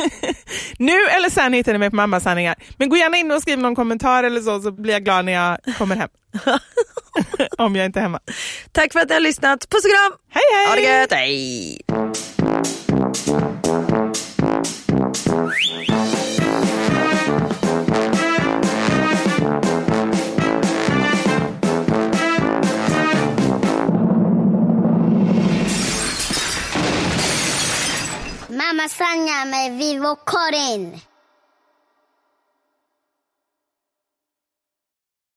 Nu 0.80 1.06
eller 1.06 1.30
sen 1.30 1.54
hittar 1.54 1.74
ni 1.74 1.80
mig 1.80 1.90
på 1.90 1.96
Mammasanningar. 1.96 2.56
Men 2.78 2.90
gå 2.90 2.98
gärna 2.98 3.18
in 3.18 3.32
och 3.32 3.42
skriv 3.42 3.60
någon 3.60 3.76
kommentar 3.76 4.24
eller 4.24 4.42
så, 4.42 4.62
så 4.62 4.72
blir 4.72 4.94
jag 4.94 5.04
glad 5.04 5.26
när 5.26 5.34
jag 5.34 5.58
kommer 5.78 5.96
hem. 5.96 6.10
Om 7.58 7.76
jag 7.76 7.86
inte 7.86 8.00
är 8.00 8.02
hemma. 8.02 8.20
Tack 8.72 8.94
för 8.94 9.00
att 9.00 9.10
ni 9.10 9.14
har 9.14 9.22
lyssnat. 9.22 9.70
Puss 9.70 9.86
och 9.86 9.92
kram. 9.92 10.14
Hej 10.30 10.44
hej! 10.54 10.68
Ha 10.68 10.76
det 10.76 11.00
gött. 11.00 11.12
Hej. 11.12 11.82
Mamma 28.78 28.90
Sanja 28.90 29.46
med 29.46 29.78
Vivo 29.78 30.16
Karin. 30.16 31.07